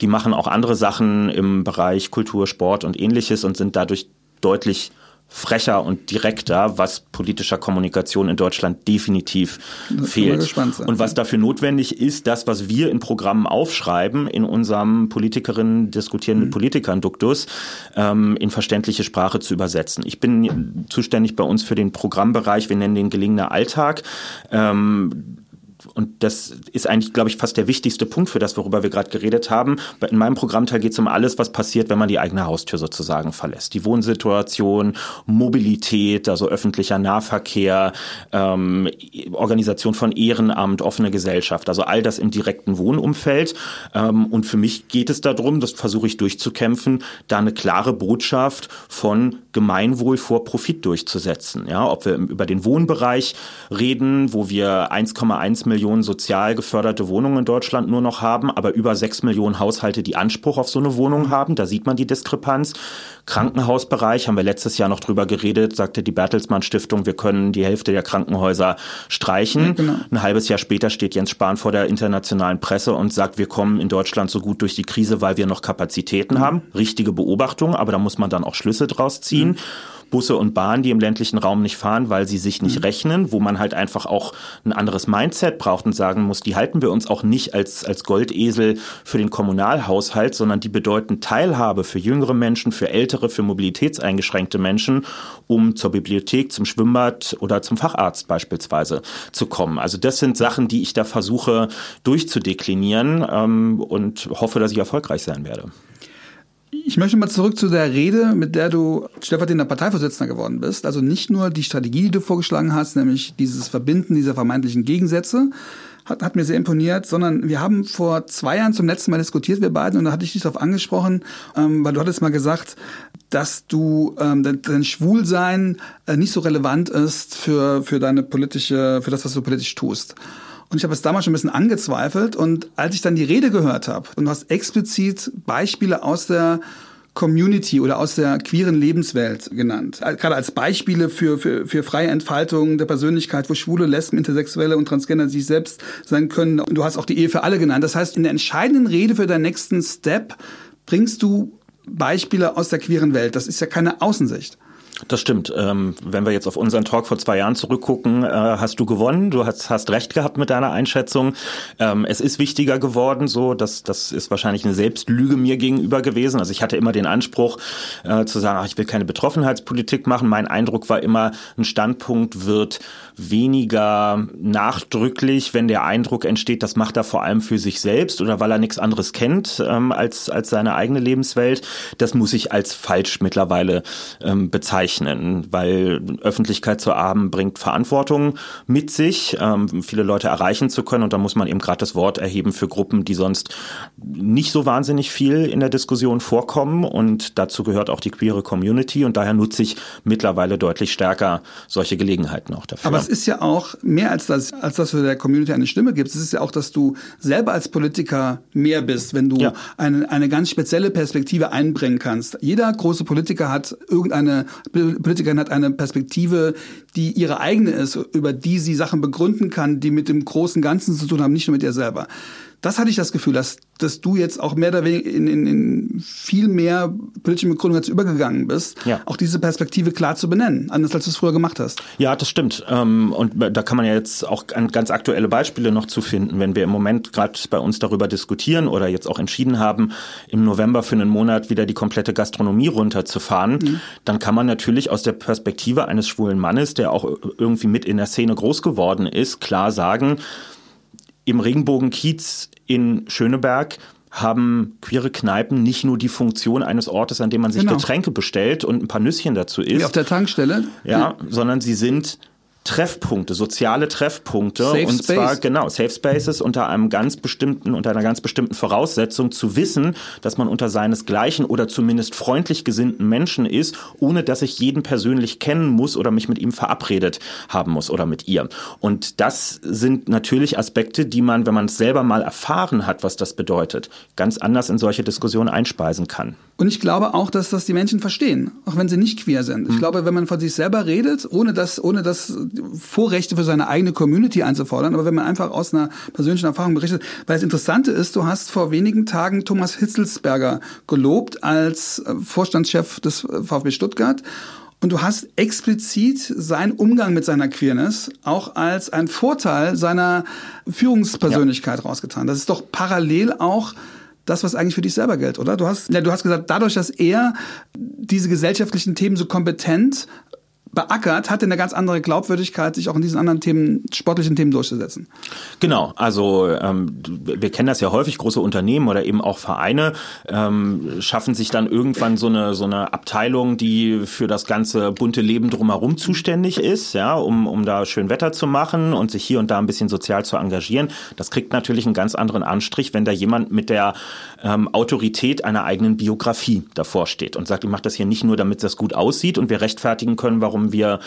die 0.01 0.07
machen 0.07 0.35
auch 0.35 0.47
andere 0.47 0.77
Sachen 0.77 1.31
im 1.31 1.65
Bereich 1.65 2.13
Kultur, 2.13 2.47
Sport 2.47 2.85
und 2.85 3.01
ähnliches 3.01 3.43
und 3.43 3.57
sind 3.57 3.75
dadurch 3.75 4.09
deutlich 4.41 4.93
frecher 5.31 5.85
und 5.85 6.11
direkter, 6.11 6.79
was 6.79 7.01
politischer 7.01 7.59
Kommunikation 7.59 8.29
in 8.29 8.37
Deutschland 8.37 8.89
definitiv 8.89 9.59
fehlt. 10.03 10.57
Und 10.57 10.99
was 10.99 11.15
dafür 11.15 11.39
notwendig 11.39 12.01
ist, 12.01 12.27
das, 12.27 12.47
was 12.47 12.69
wir 12.69 12.91
in 12.91 12.99
Programmen 12.99 13.47
aufschreiben, 13.47 14.27
in 14.27 14.45
unserem 14.45 15.11
Politikerinnen 15.11 15.91
diskutieren 15.91 16.39
mit 16.41 16.49
mhm. 16.49 16.53
Politikern 16.53 17.01
Duktus, 17.03 17.47
ähm, 17.95 18.37
in 18.41 18.51
verständliche 18.51 19.05
Sprache 19.05 19.39
zu 19.39 19.53
übersetzen. 19.53 20.03
Ich 20.07 20.19
bin 20.19 20.87
zuständig 20.89 21.37
bei 21.37 21.45
uns 21.45 21.63
für 21.63 21.75
den 21.75 21.93
Programmbereich, 21.93 22.71
wir 22.71 22.77
nennen 22.77 22.95
den 22.95 23.11
gelingender 23.11 23.53
Alltag. 23.53 24.03
Ähm, 24.51 25.45
und 25.95 26.23
das 26.23 26.51
ist 26.73 26.89
eigentlich, 26.89 27.13
glaube 27.13 27.31
ich, 27.31 27.37
fast 27.37 27.57
der 27.57 27.67
wichtigste 27.67 28.07
Punkt 28.07 28.31
für 28.31 28.39
das, 28.39 28.57
worüber 28.57 28.83
wir 28.83 28.91
gerade 28.91 29.11
geredet 29.11 29.51
haben. 29.51 29.77
In 30.09 30.17
meinem 30.17 30.35
Programmteil 30.35 30.81
geht 30.81 30.93
es 30.93 30.99
um 30.99 31.09
alles, 31.09 31.39
was 31.39 31.53
passiert, 31.53 31.89
wenn 31.89 31.99
man 31.99 32.09
die 32.09 32.19
eigene 32.19 32.45
Haustür 32.47 32.79
sozusagen 32.79 33.33
verlässt. 33.33 33.75
Die 33.75 33.85
Wohnsituation, 33.85 34.95
Mobilität, 35.27 36.29
also 36.29 36.49
öffentlicher 36.49 36.99
Nahverkehr, 36.99 37.93
ähm, 38.33 38.89
Organisation 39.33 39.95
von 39.95 40.13
Ehrenamt, 40.13 40.83
offene 40.83 41.11
Gesellschaft, 41.11 41.69
also 41.69 41.83
all 41.83 42.03
das 42.03 42.19
im 42.19 42.31
direkten 42.31 42.79
Wohnumfeld. 42.79 43.55
Ähm, 43.95 44.27
und 44.27 44.45
für 44.47 44.57
mich 44.57 44.89
geht 44.89 45.11
es 45.11 45.21
darum, 45.21 45.61
das 45.61 45.73
versuche 45.73 46.07
ich 46.07 46.17
durchzukämpfen, 46.17 47.03
da 47.27 47.39
eine 47.39 47.53
klare 47.53 47.93
Botschaft 47.93 48.69
von 48.89 49.37
Gemeinwohl 49.53 50.17
vor 50.17 50.45
Profit 50.45 50.85
durchzusetzen. 50.85 51.67
Ja, 51.69 51.91
ob 51.91 52.05
wir 52.05 52.15
über 52.15 52.47
den 52.47 52.65
Wohnbereich 52.65 53.35
reden, 53.71 54.33
wo 54.33 54.49
wir 54.49 54.93
1,1 54.93 55.69
Millionen 55.69 55.78
sozial 56.03 56.55
geförderte 56.55 57.09
Wohnungen 57.09 57.39
in 57.39 57.45
Deutschland 57.45 57.89
nur 57.89 58.01
noch 58.01 58.23
haben, 58.23 58.51
aber 58.51 58.75
über 58.75 58.95
6 58.95 59.23
Millionen 59.23 59.59
Haushalte, 59.59 60.03
die 60.03 60.17
Anspruch 60.17 60.59
auf 60.59 60.69
so 60.69 60.79
eine 60.79 60.97
Wohnung 60.97 61.31
haben. 61.31 61.55
Da 61.55 61.67
sieht 61.67 61.87
man 61.87 61.97
die 61.97 62.07
Diskrepanz. 62.07 62.73
Krankenhausbereich 63.27 64.29
haben 64.29 64.37
wir 64.37 64.43
letztes 64.43 64.79
Jahr 64.79 64.89
noch 64.89 65.01
drüber 65.01 65.27
geredet, 65.27 65.77
sagte 65.77 66.03
die 66.03 66.13
Bertelsmann 66.13 66.63
Stiftung, 66.63 67.07
wir 67.07 67.15
können 67.15 67.53
die 67.53 67.65
Hälfte 67.65 67.93
der 67.93 68.03
Krankenhäuser 68.03 68.77
streichen. 69.09 69.67
Ja, 69.67 69.73
genau. 69.73 69.95
Ein 70.11 70.23
halbes 70.23 70.49
Jahr 70.49 70.59
später 70.59 70.91
steht 70.91 71.15
Jens 71.15 71.31
Spahn 71.31 71.57
vor 71.57 71.73
der 71.73 71.87
internationalen 71.87 72.61
Presse 72.61 72.95
und 72.95 73.13
sagt, 73.13 73.39
wir 73.39 73.47
kommen 73.47 73.81
in 73.81 73.89
Deutschland 73.89 74.31
so 74.31 74.41
gut 74.41 74.63
durch 74.63 74.75
die 74.75 74.83
Krise, 74.83 75.21
weil 75.21 75.37
wir 75.37 75.47
noch 75.47 75.63
Kapazitäten 75.63 76.37
mhm. 76.37 76.41
haben. 76.41 76.63
Richtige 76.75 77.13
Beobachtung, 77.13 77.75
aber 77.75 77.93
da 77.93 77.99
muss 77.99 78.19
man 78.19 78.31
dann 78.31 78.45
auch 78.45 78.55
Schlüsse 78.55 78.87
draus 78.87 79.21
ziehen. 79.21 79.51
Mhm. 79.51 79.57
Busse 80.11 80.37
und 80.37 80.55
Bahnen, 80.55 80.83
die 80.83 80.91
im 80.91 81.01
ländlichen 81.01 81.39
Raum 81.39 81.63
nicht 81.63 81.77
fahren, 81.77 82.09
weil 82.09 82.27
sie 82.27 82.39
sich 82.39 82.63
nicht 82.63 82.77
mhm. 82.77 82.83
rechnen, 82.83 83.33
wo 83.33 83.41
man 83.41 83.59
halt 83.59 83.75
einfach 83.75 84.07
auch 84.07 84.33
ein 84.65 84.73
anderes 84.73 85.07
Mindset 85.07 85.59
braucht 85.59 85.87
und 85.87 85.95
sagen 85.95 86.23
muss, 86.23 86.41
die 86.41 86.57
halten 86.57 86.83
wir 86.83 86.91
uns 86.91 87.09
auch 87.09 87.23
nicht 87.23 87.55
als, 87.55 87.85
als 87.85 88.05
Goldesel 88.05 88.79
für 89.05 89.19
den 89.19 89.31
Kommunalhaushalt, 89.31 90.35
sondern 90.35 90.61
die 90.61 90.69
bedeuten 90.69 91.21
Teilhabe 91.21 91.85
für 91.85 91.99
jüngere 91.99 92.35
Menschen, 92.35 92.73
für 92.73 92.91
ältere, 92.91 93.29
für 93.29 93.43
mobilitätseingeschränkte 93.43 94.59
Menschen, 94.59 95.05
um 95.47 95.77
zur 95.77 95.91
Bibliothek, 95.91 96.53
zum 96.53 96.65
Schwimmbad 96.65 97.37
oder 97.41 97.63
zum 97.63 97.77
Facharzt 97.77 98.29
beispielsweise 98.29 99.03
zu 99.33 99.47
kommen. 99.47 99.79
Also 99.79 99.99
das 99.99 100.19
sind 100.19 100.37
Sachen, 100.37 100.69
die 100.69 100.83
ich 100.83 100.93
da 100.93 101.05
versuche 101.05 101.69
durchzudeklinieren 102.05 103.27
ähm, 103.31 103.81
und 103.81 104.29
hoffe, 104.31 104.61
dass 104.61 104.73
ich 104.73 104.79
erfolgreich 104.79 105.23
sein 105.23 105.45
werde. 105.45 105.71
Ich 106.89 106.97
möchte 106.97 107.19
mal 107.19 107.29
zurück 107.29 107.59
zu 107.59 107.69
der 107.69 107.93
Rede, 107.93 108.35
mit 108.35 108.55
der 108.55 108.71
du 108.71 109.09
stellvertretender 109.21 109.67
Parteivorsitzender 109.67 110.33
geworden 110.33 110.59
bist. 110.59 110.87
Also 110.87 111.03
nicht 111.03 111.29
nur 111.29 111.51
die 111.51 111.63
Strategie, 111.63 112.05
die 112.05 112.11
du 112.11 112.23
vorgeschlagen 112.23 112.73
hast, 112.73 112.97
nämlich 112.97 113.35
dieses 113.39 113.69
Verbinden 113.69 114.15
dieser 114.15 114.33
vermeintlichen 114.33 114.87
Gegensätze, 114.87 115.51
hat, 116.07 116.23
hat 116.23 116.35
mir 116.35 116.47
sehr 116.47 116.57
imponiert, 116.57 117.05
sondern 117.05 117.47
wir 117.47 117.61
haben 117.61 117.85
vor 117.85 118.27
zwei 118.27 118.57
Jahren 118.57 118.73
zum 118.73 118.87
letzten 118.87 119.11
Mal 119.11 119.19
diskutiert, 119.19 119.61
wir 119.61 119.69
beiden, 119.69 119.99
und 119.99 120.07
da 120.07 120.13
hatte 120.13 120.25
ich 120.25 120.33
dich 120.33 120.41
darauf 120.41 120.63
angesprochen, 120.63 121.25
ähm, 121.57 121.85
weil 121.85 121.93
du 121.93 122.01
hattest 122.01 122.23
mal 122.23 122.31
gesagt, 122.31 122.77
dass 123.29 123.67
du 123.67 124.17
ähm, 124.19 124.43
dein, 124.43 124.83
Schwulsein 124.83 125.77
äh, 126.07 126.17
nicht 126.17 126.33
so 126.33 126.41
relevant 126.41 126.89
ist 126.89 127.35
für, 127.35 127.83
für 127.83 127.99
deine 127.99 128.23
politische, 128.23 129.03
für 129.03 129.11
das, 129.11 129.27
was 129.27 129.35
du 129.35 129.43
politisch 129.43 129.75
tust. 129.75 130.15
Und 130.71 130.79
ich 130.79 130.85
habe 130.85 130.93
es 130.93 131.03
damals 131.03 131.25
schon 131.25 131.33
ein 131.33 131.35
bisschen 131.35 131.51
angezweifelt. 131.51 132.37
Und 132.37 132.69
als 132.77 132.95
ich 132.95 133.01
dann 133.01 133.17
die 133.17 133.25
Rede 133.25 133.51
gehört 133.51 133.89
habe 133.89 134.09
und 134.17 134.27
du 134.27 134.31
hast 134.31 134.51
explizit 134.51 135.31
Beispiele 135.47 136.03
aus 136.03 136.27
der 136.27 136.61
Community 137.19 137.81
oder 137.81 137.99
aus 137.99 138.15
der 138.15 138.39
queeren 138.39 138.77
Lebenswelt 138.77 139.51
genannt. 139.51 139.99
Gerade 140.01 140.37
als 140.37 140.53
Beispiele 140.53 141.09
für, 141.09 141.37
für, 141.39 141.67
für 141.67 141.83
freie 141.83 142.07
Entfaltung 142.07 142.79
der 142.79 142.85
Persönlichkeit, 142.85 143.51
wo 143.51 143.55
Schwule, 143.55 143.87
Lesben, 143.87 144.19
Intersexuelle 144.19 144.77
und 144.77 144.87
Transgender 144.87 145.29
sich 145.29 145.45
selbst 145.45 145.83
sein 146.07 146.29
können. 146.29 146.61
Und 146.61 146.75
du 146.75 146.85
hast 146.85 146.97
auch 146.97 147.07
die 147.07 147.19
Ehe 147.19 147.29
für 147.29 147.43
alle 147.43 147.59
genannt. 147.59 147.83
Das 147.83 147.97
heißt, 147.97 148.17
in 148.17 148.23
der 148.23 148.31
entscheidenden 148.31 148.87
Rede 148.87 149.17
für 149.17 149.27
deinen 149.27 149.43
nächsten 149.43 149.83
Step 149.83 150.37
bringst 150.87 151.23
du 151.25 151.59
Beispiele 151.87 152.57
aus 152.57 152.69
der 152.69 152.79
queeren 152.79 153.15
Welt. 153.15 153.35
Das 153.35 153.49
ist 153.49 153.61
ja 153.61 153.67
keine 153.67 154.01
Außensicht. 154.01 154.57
Das 155.07 155.21
stimmt. 155.21 155.53
Ähm, 155.57 155.95
wenn 156.03 156.27
wir 156.27 156.33
jetzt 156.33 156.49
auf 156.49 156.57
unseren 156.57 156.85
Talk 156.85 157.07
vor 157.07 157.19
zwei 157.19 157.37
Jahren 157.37 157.55
zurückgucken, 157.55 158.25
äh, 158.25 158.29
hast 158.29 158.81
du 158.81 158.87
gewonnen. 158.87 159.31
Du 159.31 159.47
hast, 159.47 159.71
hast 159.71 159.91
recht 159.91 160.13
gehabt 160.13 160.39
mit 160.39 160.51
deiner 160.51 160.73
Einschätzung. 160.73 161.35
Ähm, 161.79 162.05
es 162.05 162.21
ist 162.21 162.41
wichtiger 162.41 162.81
geworden, 162.81 163.29
so 163.29 163.55
dass 163.55 163.85
das 163.85 164.11
ist 164.11 164.31
wahrscheinlich 164.33 164.65
eine 164.65 164.75
Selbstlüge 164.75 165.37
mir 165.37 165.57
gegenüber 165.57 166.03
gewesen. 166.03 166.41
Also 166.41 166.51
ich 166.51 166.63
hatte 166.63 166.77
immer 166.77 166.91
den 166.91 167.07
Anspruch 167.07 167.59
äh, 168.03 168.25
zu 168.25 168.41
sagen, 168.41 168.59
ach, 168.61 168.67
ich 168.67 168.77
will 168.77 168.87
keine 168.87 169.05
Betroffenheitspolitik 169.05 170.09
machen. 170.09 170.29
Mein 170.29 170.49
Eindruck 170.49 170.89
war 170.89 171.01
immer, 171.01 171.31
ein 171.57 171.65
Standpunkt 171.65 172.47
wird 172.47 172.81
weniger 173.17 174.27
nachdrücklich, 174.37 175.55
wenn 175.55 175.69
der 175.69 175.85
Eindruck 175.85 176.25
entsteht, 176.25 176.63
das 176.63 176.75
macht 176.75 176.97
er 176.97 177.05
vor 177.05 177.23
allem 177.23 177.41
für 177.41 177.59
sich 177.59 177.81
selbst 177.81 178.21
oder 178.21 178.41
weil 178.41 178.51
er 178.51 178.59
nichts 178.59 178.79
anderes 178.79 179.13
kennt 179.13 179.63
ähm, 179.65 179.93
als 179.93 180.29
als 180.29 180.51
seine 180.51 180.75
eigene 180.75 180.99
Lebenswelt. 180.99 181.63
Das 181.99 182.15
muss 182.15 182.33
ich 182.33 182.53
als 182.53 182.75
falsch 182.75 183.21
mittlerweile 183.21 183.83
ähm, 184.23 184.51
bezeichnen 184.51 184.88
bezeichnen, 184.89 185.47
weil 185.51 186.01
Öffentlichkeit 186.23 186.81
zu 186.81 186.95
haben 186.95 187.31
bringt 187.31 187.59
Verantwortung 187.59 188.35
mit 188.67 188.91
sich, 188.91 189.37
ähm, 189.41 189.83
viele 189.83 190.03
Leute 190.03 190.29
erreichen 190.29 190.71
zu 190.71 190.83
können 190.83 191.05
und 191.05 191.13
da 191.13 191.19
muss 191.19 191.35
man 191.35 191.47
eben 191.47 191.59
gerade 191.59 191.79
das 191.79 191.95
Wort 191.95 192.19
erheben 192.19 192.53
für 192.53 192.69
Gruppen, 192.69 193.05
die 193.05 193.15
sonst 193.15 193.55
nicht 193.97 194.51
so 194.51 194.65
wahnsinnig 194.65 195.11
viel 195.11 195.45
in 195.45 195.61
der 195.61 195.69
Diskussion 195.69 196.21
vorkommen 196.21 196.85
und 196.85 197.39
dazu 197.39 197.63
gehört 197.65 197.91
auch 197.91 198.01
die 198.01 198.11
queere 198.11 198.43
Community 198.43 199.05
und 199.05 199.17
daher 199.17 199.35
nutze 199.35 199.63
ich 199.63 199.77
mittlerweile 200.05 200.57
deutlich 200.57 200.93
stärker 200.93 201.43
solche 201.67 201.97
Gelegenheiten 201.97 202.55
auch 202.55 202.67
dafür. 202.67 202.89
Aber 202.89 202.99
es 202.99 203.09
ist 203.09 203.27
ja 203.27 203.43
auch 203.43 203.75
mehr 203.83 204.11
als 204.11 204.27
das, 204.27 204.53
als 204.53 204.77
dass 204.77 204.93
du 204.93 205.03
der 205.03 205.17
Community 205.17 205.53
eine 205.53 205.67
Stimme 205.67 205.93
gibst. 205.93 206.15
Es 206.15 206.23
ist 206.23 206.33
ja 206.33 206.41
auch, 206.41 206.51
dass 206.51 206.73
du 206.73 206.97
selber 207.19 207.53
als 207.53 207.69
Politiker 207.69 208.41
mehr 208.55 208.81
bist, 208.83 209.13
wenn 209.13 209.29
du 209.29 209.37
ja. 209.37 209.53
eine, 209.77 210.11
eine 210.11 210.29
ganz 210.29 210.49
spezielle 210.51 210.91
Perspektive 210.91 211.53
einbringen 211.53 211.99
kannst. 211.99 212.39
Jeder 212.41 212.73
große 212.73 213.05
Politiker 213.05 213.51
hat 213.51 213.77
irgendeine 213.89 214.47
Politikerin 214.85 215.39
hat 215.39 215.51
eine 215.51 215.71
Perspektive, 215.71 216.55
die 216.97 217.13
ihre 217.13 217.41
eigene 217.41 217.71
ist, 217.71 217.97
über 218.13 218.33
die 218.33 218.59
sie 218.59 218.75
Sachen 218.75 219.01
begründen 219.01 219.51
kann, 219.51 219.81
die 219.81 219.91
mit 219.91 220.09
dem 220.09 220.25
großen 220.25 220.63
Ganzen 220.63 220.95
zu 220.95 221.07
tun 221.07 221.21
haben, 221.21 221.33
nicht 221.33 221.49
nur 221.49 221.53
mit 221.53 221.63
ihr 221.63 221.73
selber 221.73 222.09
das 222.61 222.79
hatte 222.79 222.91
ich 222.91 222.97
das 222.97 223.13
Gefühl, 223.13 223.33
dass, 223.33 223.59
dass 223.79 224.01
du 224.01 224.17
jetzt 224.17 224.41
auch 224.41 224.57
mehr 224.57 224.71
oder 224.71 224.85
weniger 224.85 225.09
in, 225.09 225.29
in, 225.29 225.47
in 225.47 226.01
viel 226.01 226.49
mehr 226.49 226.93
politische 227.23 227.49
Begründung 227.49 227.77
jetzt 227.77 227.89
übergegangen 227.89 228.49
bist, 228.49 228.85
ja. 228.85 229.01
auch 229.07 229.17
diese 229.17 229.39
Perspektive 229.39 229.93
klar 229.93 230.17
zu 230.17 230.29
benennen, 230.29 230.71
anders 230.71 230.95
als 230.95 231.05
du 231.05 231.11
es 231.11 231.17
früher 231.17 231.33
gemacht 231.33 231.61
hast. 231.61 231.81
Ja, 231.99 232.17
das 232.17 232.29
stimmt. 232.29 232.65
Ähm, 232.69 233.13
und 233.13 233.35
da 233.37 233.63
kann 233.63 233.77
man 233.77 233.87
ja 233.87 233.95
jetzt 233.95 234.27
auch 234.27 234.47
ganz 234.47 234.91
aktuelle 234.91 235.29
Beispiele 235.29 235.71
noch 235.71 235.87
zu 235.87 236.01
finden, 236.01 236.41
wenn 236.41 236.57
wir 236.57 236.65
im 236.65 236.71
Moment 236.71 237.13
gerade 237.13 237.39
bei 237.49 237.59
uns 237.59 237.79
darüber 237.79 238.09
diskutieren 238.09 238.67
oder 238.67 238.89
jetzt 238.89 239.07
auch 239.07 239.21
entschieden 239.21 239.61
haben, 239.61 239.93
im 240.29 240.45
November 240.45 240.83
für 240.83 240.97
einen 240.97 241.09
Monat 241.09 241.51
wieder 241.51 241.65
die 241.65 241.75
komplette 241.75 242.13
Gastronomie 242.13 242.69
runterzufahren, 242.69 243.53
mhm. 243.53 243.81
dann 244.05 244.19
kann 244.19 244.35
man 244.35 244.47
natürlich 244.47 244.91
aus 244.91 245.05
der 245.05 245.13
Perspektive 245.13 245.87
eines 245.87 246.09
schwulen 246.09 246.39
Mannes, 246.39 246.75
der 246.75 246.93
auch 246.93 247.05
irgendwie 247.39 247.69
mit 247.69 247.85
in 247.85 247.99
der 247.99 248.07
Szene 248.07 248.35
groß 248.35 248.63
geworden 248.63 249.07
ist, 249.07 249.41
klar 249.41 249.71
sagen, 249.71 250.19
im 251.29 251.41
Regenbogenkiez 251.41 252.51
in 252.67 253.05
Schöneberg 253.09 253.79
haben 254.11 254.79
queere 254.81 255.11
Kneipen 255.11 255.63
nicht 255.63 255.85
nur 255.85 255.99
die 255.99 256.09
Funktion 256.09 256.63
eines 256.63 256.89
Ortes, 256.89 257.21
an 257.21 257.29
dem 257.29 257.43
man 257.43 257.53
sich 257.53 257.63
genau. 257.63 257.77
Getränke 257.77 258.11
bestellt 258.11 258.65
und 258.65 258.83
ein 258.83 258.89
paar 258.89 259.01
Nüsschen 259.01 259.35
dazu 259.35 259.61
isst. 259.61 259.81
Wie 259.81 259.85
auf 259.85 259.93
der 259.93 260.07
Tankstelle. 260.07 260.65
Ja, 260.85 260.99
ja. 260.99 261.17
sondern 261.29 261.61
sie 261.61 261.75
sind 261.75 262.19
Treffpunkte, 262.69 263.33
soziale 263.33 263.89
Treffpunkte 263.89 264.65
Safe 264.65 264.87
und 264.87 265.03
Space. 265.03 265.07
zwar 265.07 265.37
genau 265.37 265.71
Safe 265.71 265.89
Spaces 265.89 266.43
unter 266.43 266.69
einem 266.69 266.91
ganz 266.91 267.17
bestimmten 267.17 267.73
unter 267.73 267.91
einer 267.91 268.03
ganz 268.03 268.21
bestimmten 268.21 268.53
Voraussetzung 268.53 269.33
zu 269.33 269.57
wissen, 269.57 269.97
dass 270.21 270.37
man 270.37 270.49
unter 270.49 270.69
seinesgleichen 270.69 271.47
oder 271.47 271.67
zumindest 271.67 272.15
freundlich 272.15 272.65
gesinnten 272.65 273.09
Menschen 273.09 273.47
ist, 273.47 273.79
ohne 274.01 274.23
dass 274.23 274.43
ich 274.43 274.59
jeden 274.59 274.83
persönlich 274.83 275.39
kennen 275.39 275.67
muss 275.67 275.97
oder 275.97 276.11
mich 276.11 276.29
mit 276.29 276.39
ihm 276.39 276.53
verabredet 276.53 277.21
haben 277.49 277.73
muss 277.73 277.89
oder 277.91 278.05
mit 278.05 278.29
ihr. 278.29 278.51
Und 278.81 279.19
das 279.19 279.61
sind 279.63 280.11
natürlich 280.11 280.59
Aspekte, 280.59 281.07
die 281.07 281.23
man, 281.23 281.47
wenn 281.47 281.55
man 281.55 281.67
es 281.67 281.79
selber 281.79 282.03
mal 282.03 282.21
erfahren 282.21 282.87
hat, 282.87 283.03
was 283.03 283.17
das 283.17 283.33
bedeutet, 283.33 283.89
ganz 284.15 284.37
anders 284.37 284.69
in 284.69 284.77
solche 284.77 285.03
Diskussionen 285.03 285.49
einspeisen 285.49 286.07
kann. 286.07 286.37
Und 286.59 286.69
ich 286.69 286.81
glaube 286.81 287.15
auch, 287.15 287.31
dass 287.31 287.49
das 287.49 287.65
die 287.65 287.73
Menschen 287.73 288.01
verstehen, 288.01 288.51
auch 288.67 288.77
wenn 288.77 288.91
sie 288.91 288.97
nicht 288.99 289.25
queer 289.25 289.43
sind. 289.43 289.69
Ich 289.69 289.75
hm. 289.75 289.79
glaube, 289.79 290.05
wenn 290.05 290.13
man 290.13 290.27
von 290.27 290.39
sich 290.39 290.53
selber 290.53 290.85
redet, 290.85 291.27
ohne 291.31 291.55
dass 291.55 291.83
ohne 291.83 292.03
dass 292.03 292.37
Vorrechte 292.79 293.37
für 293.37 293.45
seine 293.45 293.69
eigene 293.69 293.93
Community 293.93 294.43
einzufordern, 294.43 294.95
aber 294.95 295.05
wenn 295.05 295.15
man 295.15 295.27
einfach 295.27 295.51
aus 295.51 295.75
einer 295.75 295.91
persönlichen 296.13 296.47
Erfahrung 296.47 296.75
berichtet, 296.75 297.03
weil 297.27 297.37
das 297.37 297.43
Interessante 297.43 297.91
ist, 297.91 298.17
du 298.17 298.27
hast 298.27 298.51
vor 298.51 298.71
wenigen 298.71 299.07
Tagen 299.07 299.45
Thomas 299.45 299.75
Hitzelsberger 299.75 300.61
gelobt 300.87 301.45
als 301.45 302.01
äh, 302.01 302.15
Vorstandschef 302.17 303.01
des 303.01 303.25
äh, 303.25 303.43
VfB 303.43 303.71
Stuttgart. 303.71 304.23
Und 304.81 304.93
du 304.93 305.03
hast 305.03 305.29
explizit 305.35 306.21
seinen 306.21 306.73
Umgang 306.73 307.13
mit 307.13 307.25
seiner 307.25 307.49
Queerness 307.49 308.11
auch 308.23 308.55
als 308.55 308.91
ein 308.91 309.09
Vorteil 309.09 309.77
seiner 309.77 310.25
Führungspersönlichkeit 310.69 311.81
ja. 311.81 311.85
rausgetan. 311.85 312.29
Das 312.29 312.39
ist 312.39 312.49
doch 312.49 312.63
parallel 312.71 313.33
auch 313.33 313.75
das, 314.25 314.45
was 314.45 314.55
eigentlich 314.55 314.75
für 314.75 314.83
dich 314.83 314.95
selber 314.95 315.17
gilt, 315.17 315.39
oder? 315.39 315.57
Du 315.57 315.67
hast, 315.67 315.93
ja, 315.93 316.01
du 316.01 316.13
hast 316.13 316.23
gesagt, 316.23 316.51
dadurch, 316.51 316.75
dass 316.75 316.91
er 316.91 317.35
diese 317.77 318.29
gesellschaftlichen 318.29 318.95
Themen 318.95 319.17
so 319.17 319.27
kompetent 319.27 320.07
beackert, 320.73 321.31
hat 321.31 321.43
eine 321.43 321.57
ganz 321.57 321.73
andere 321.73 322.01
Glaubwürdigkeit, 322.01 322.75
sich 322.75 322.89
auch 322.89 322.97
in 322.97 323.03
diesen 323.03 323.19
anderen 323.19 323.41
Themen, 323.41 323.85
sportlichen 323.93 324.37
Themen 324.37 324.51
durchzusetzen. 324.51 325.09
Genau, 325.61 325.93
also 325.97 326.49
ähm, 326.49 327.03
wir 327.05 327.51
kennen 327.51 327.69
das 327.69 327.81
ja 327.81 327.91
häufig, 327.93 328.19
große 328.19 328.41
Unternehmen 328.41 328.89
oder 328.89 329.05
eben 329.05 329.21
auch 329.21 329.39
Vereine 329.39 329.93
ähm, 330.27 331.01
schaffen 331.01 331.35
sich 331.35 331.51
dann 331.51 331.67
irgendwann 331.67 332.17
so 332.17 332.27
eine 332.27 332.55
so 332.55 332.65
eine 332.65 332.93
Abteilung, 332.93 333.57
die 333.57 334.01
für 334.07 334.27
das 334.27 334.45
ganze 334.47 334.93
bunte 334.93 335.21
Leben 335.21 335.51
drumherum 335.51 335.97
zuständig 335.97 336.59
ist, 336.59 336.93
ja, 336.95 337.15
um, 337.15 337.47
um 337.47 337.65
da 337.65 337.87
schön 337.87 338.11
Wetter 338.11 338.33
zu 338.33 338.47
machen 338.47 338.93
und 338.93 339.11
sich 339.11 339.25
hier 339.25 339.39
und 339.39 339.51
da 339.51 339.59
ein 339.59 339.67
bisschen 339.67 339.89
sozial 339.89 340.25
zu 340.25 340.37
engagieren. 340.37 340.89
Das 341.17 341.31
kriegt 341.31 341.53
natürlich 341.53 341.87
einen 341.87 341.95
ganz 341.95 342.15
anderen 342.15 342.43
Anstrich, 342.43 342.95
wenn 342.95 343.05
da 343.05 343.13
jemand 343.13 343.53
mit 343.53 343.71
der 343.71 343.95
ähm, 344.43 344.73
Autorität 344.75 345.45
einer 345.45 345.65
eigenen 345.65 345.97
Biografie 345.97 346.65
davor 346.75 347.07
steht 347.07 347.37
und 347.37 347.47
sagt, 347.47 347.65
ich 347.65 347.71
mache 347.71 347.83
das 347.83 347.95
hier 347.95 348.07
nicht 348.07 348.25
nur, 348.25 348.37
damit 348.37 348.63
das 348.63 348.77
gut 348.77 348.95
aussieht 348.95 349.39
und 349.39 349.51
wir 349.51 349.61
rechtfertigen 349.61 350.17
können, 350.17 350.41
warum 350.41 350.58
wir 350.73 351.01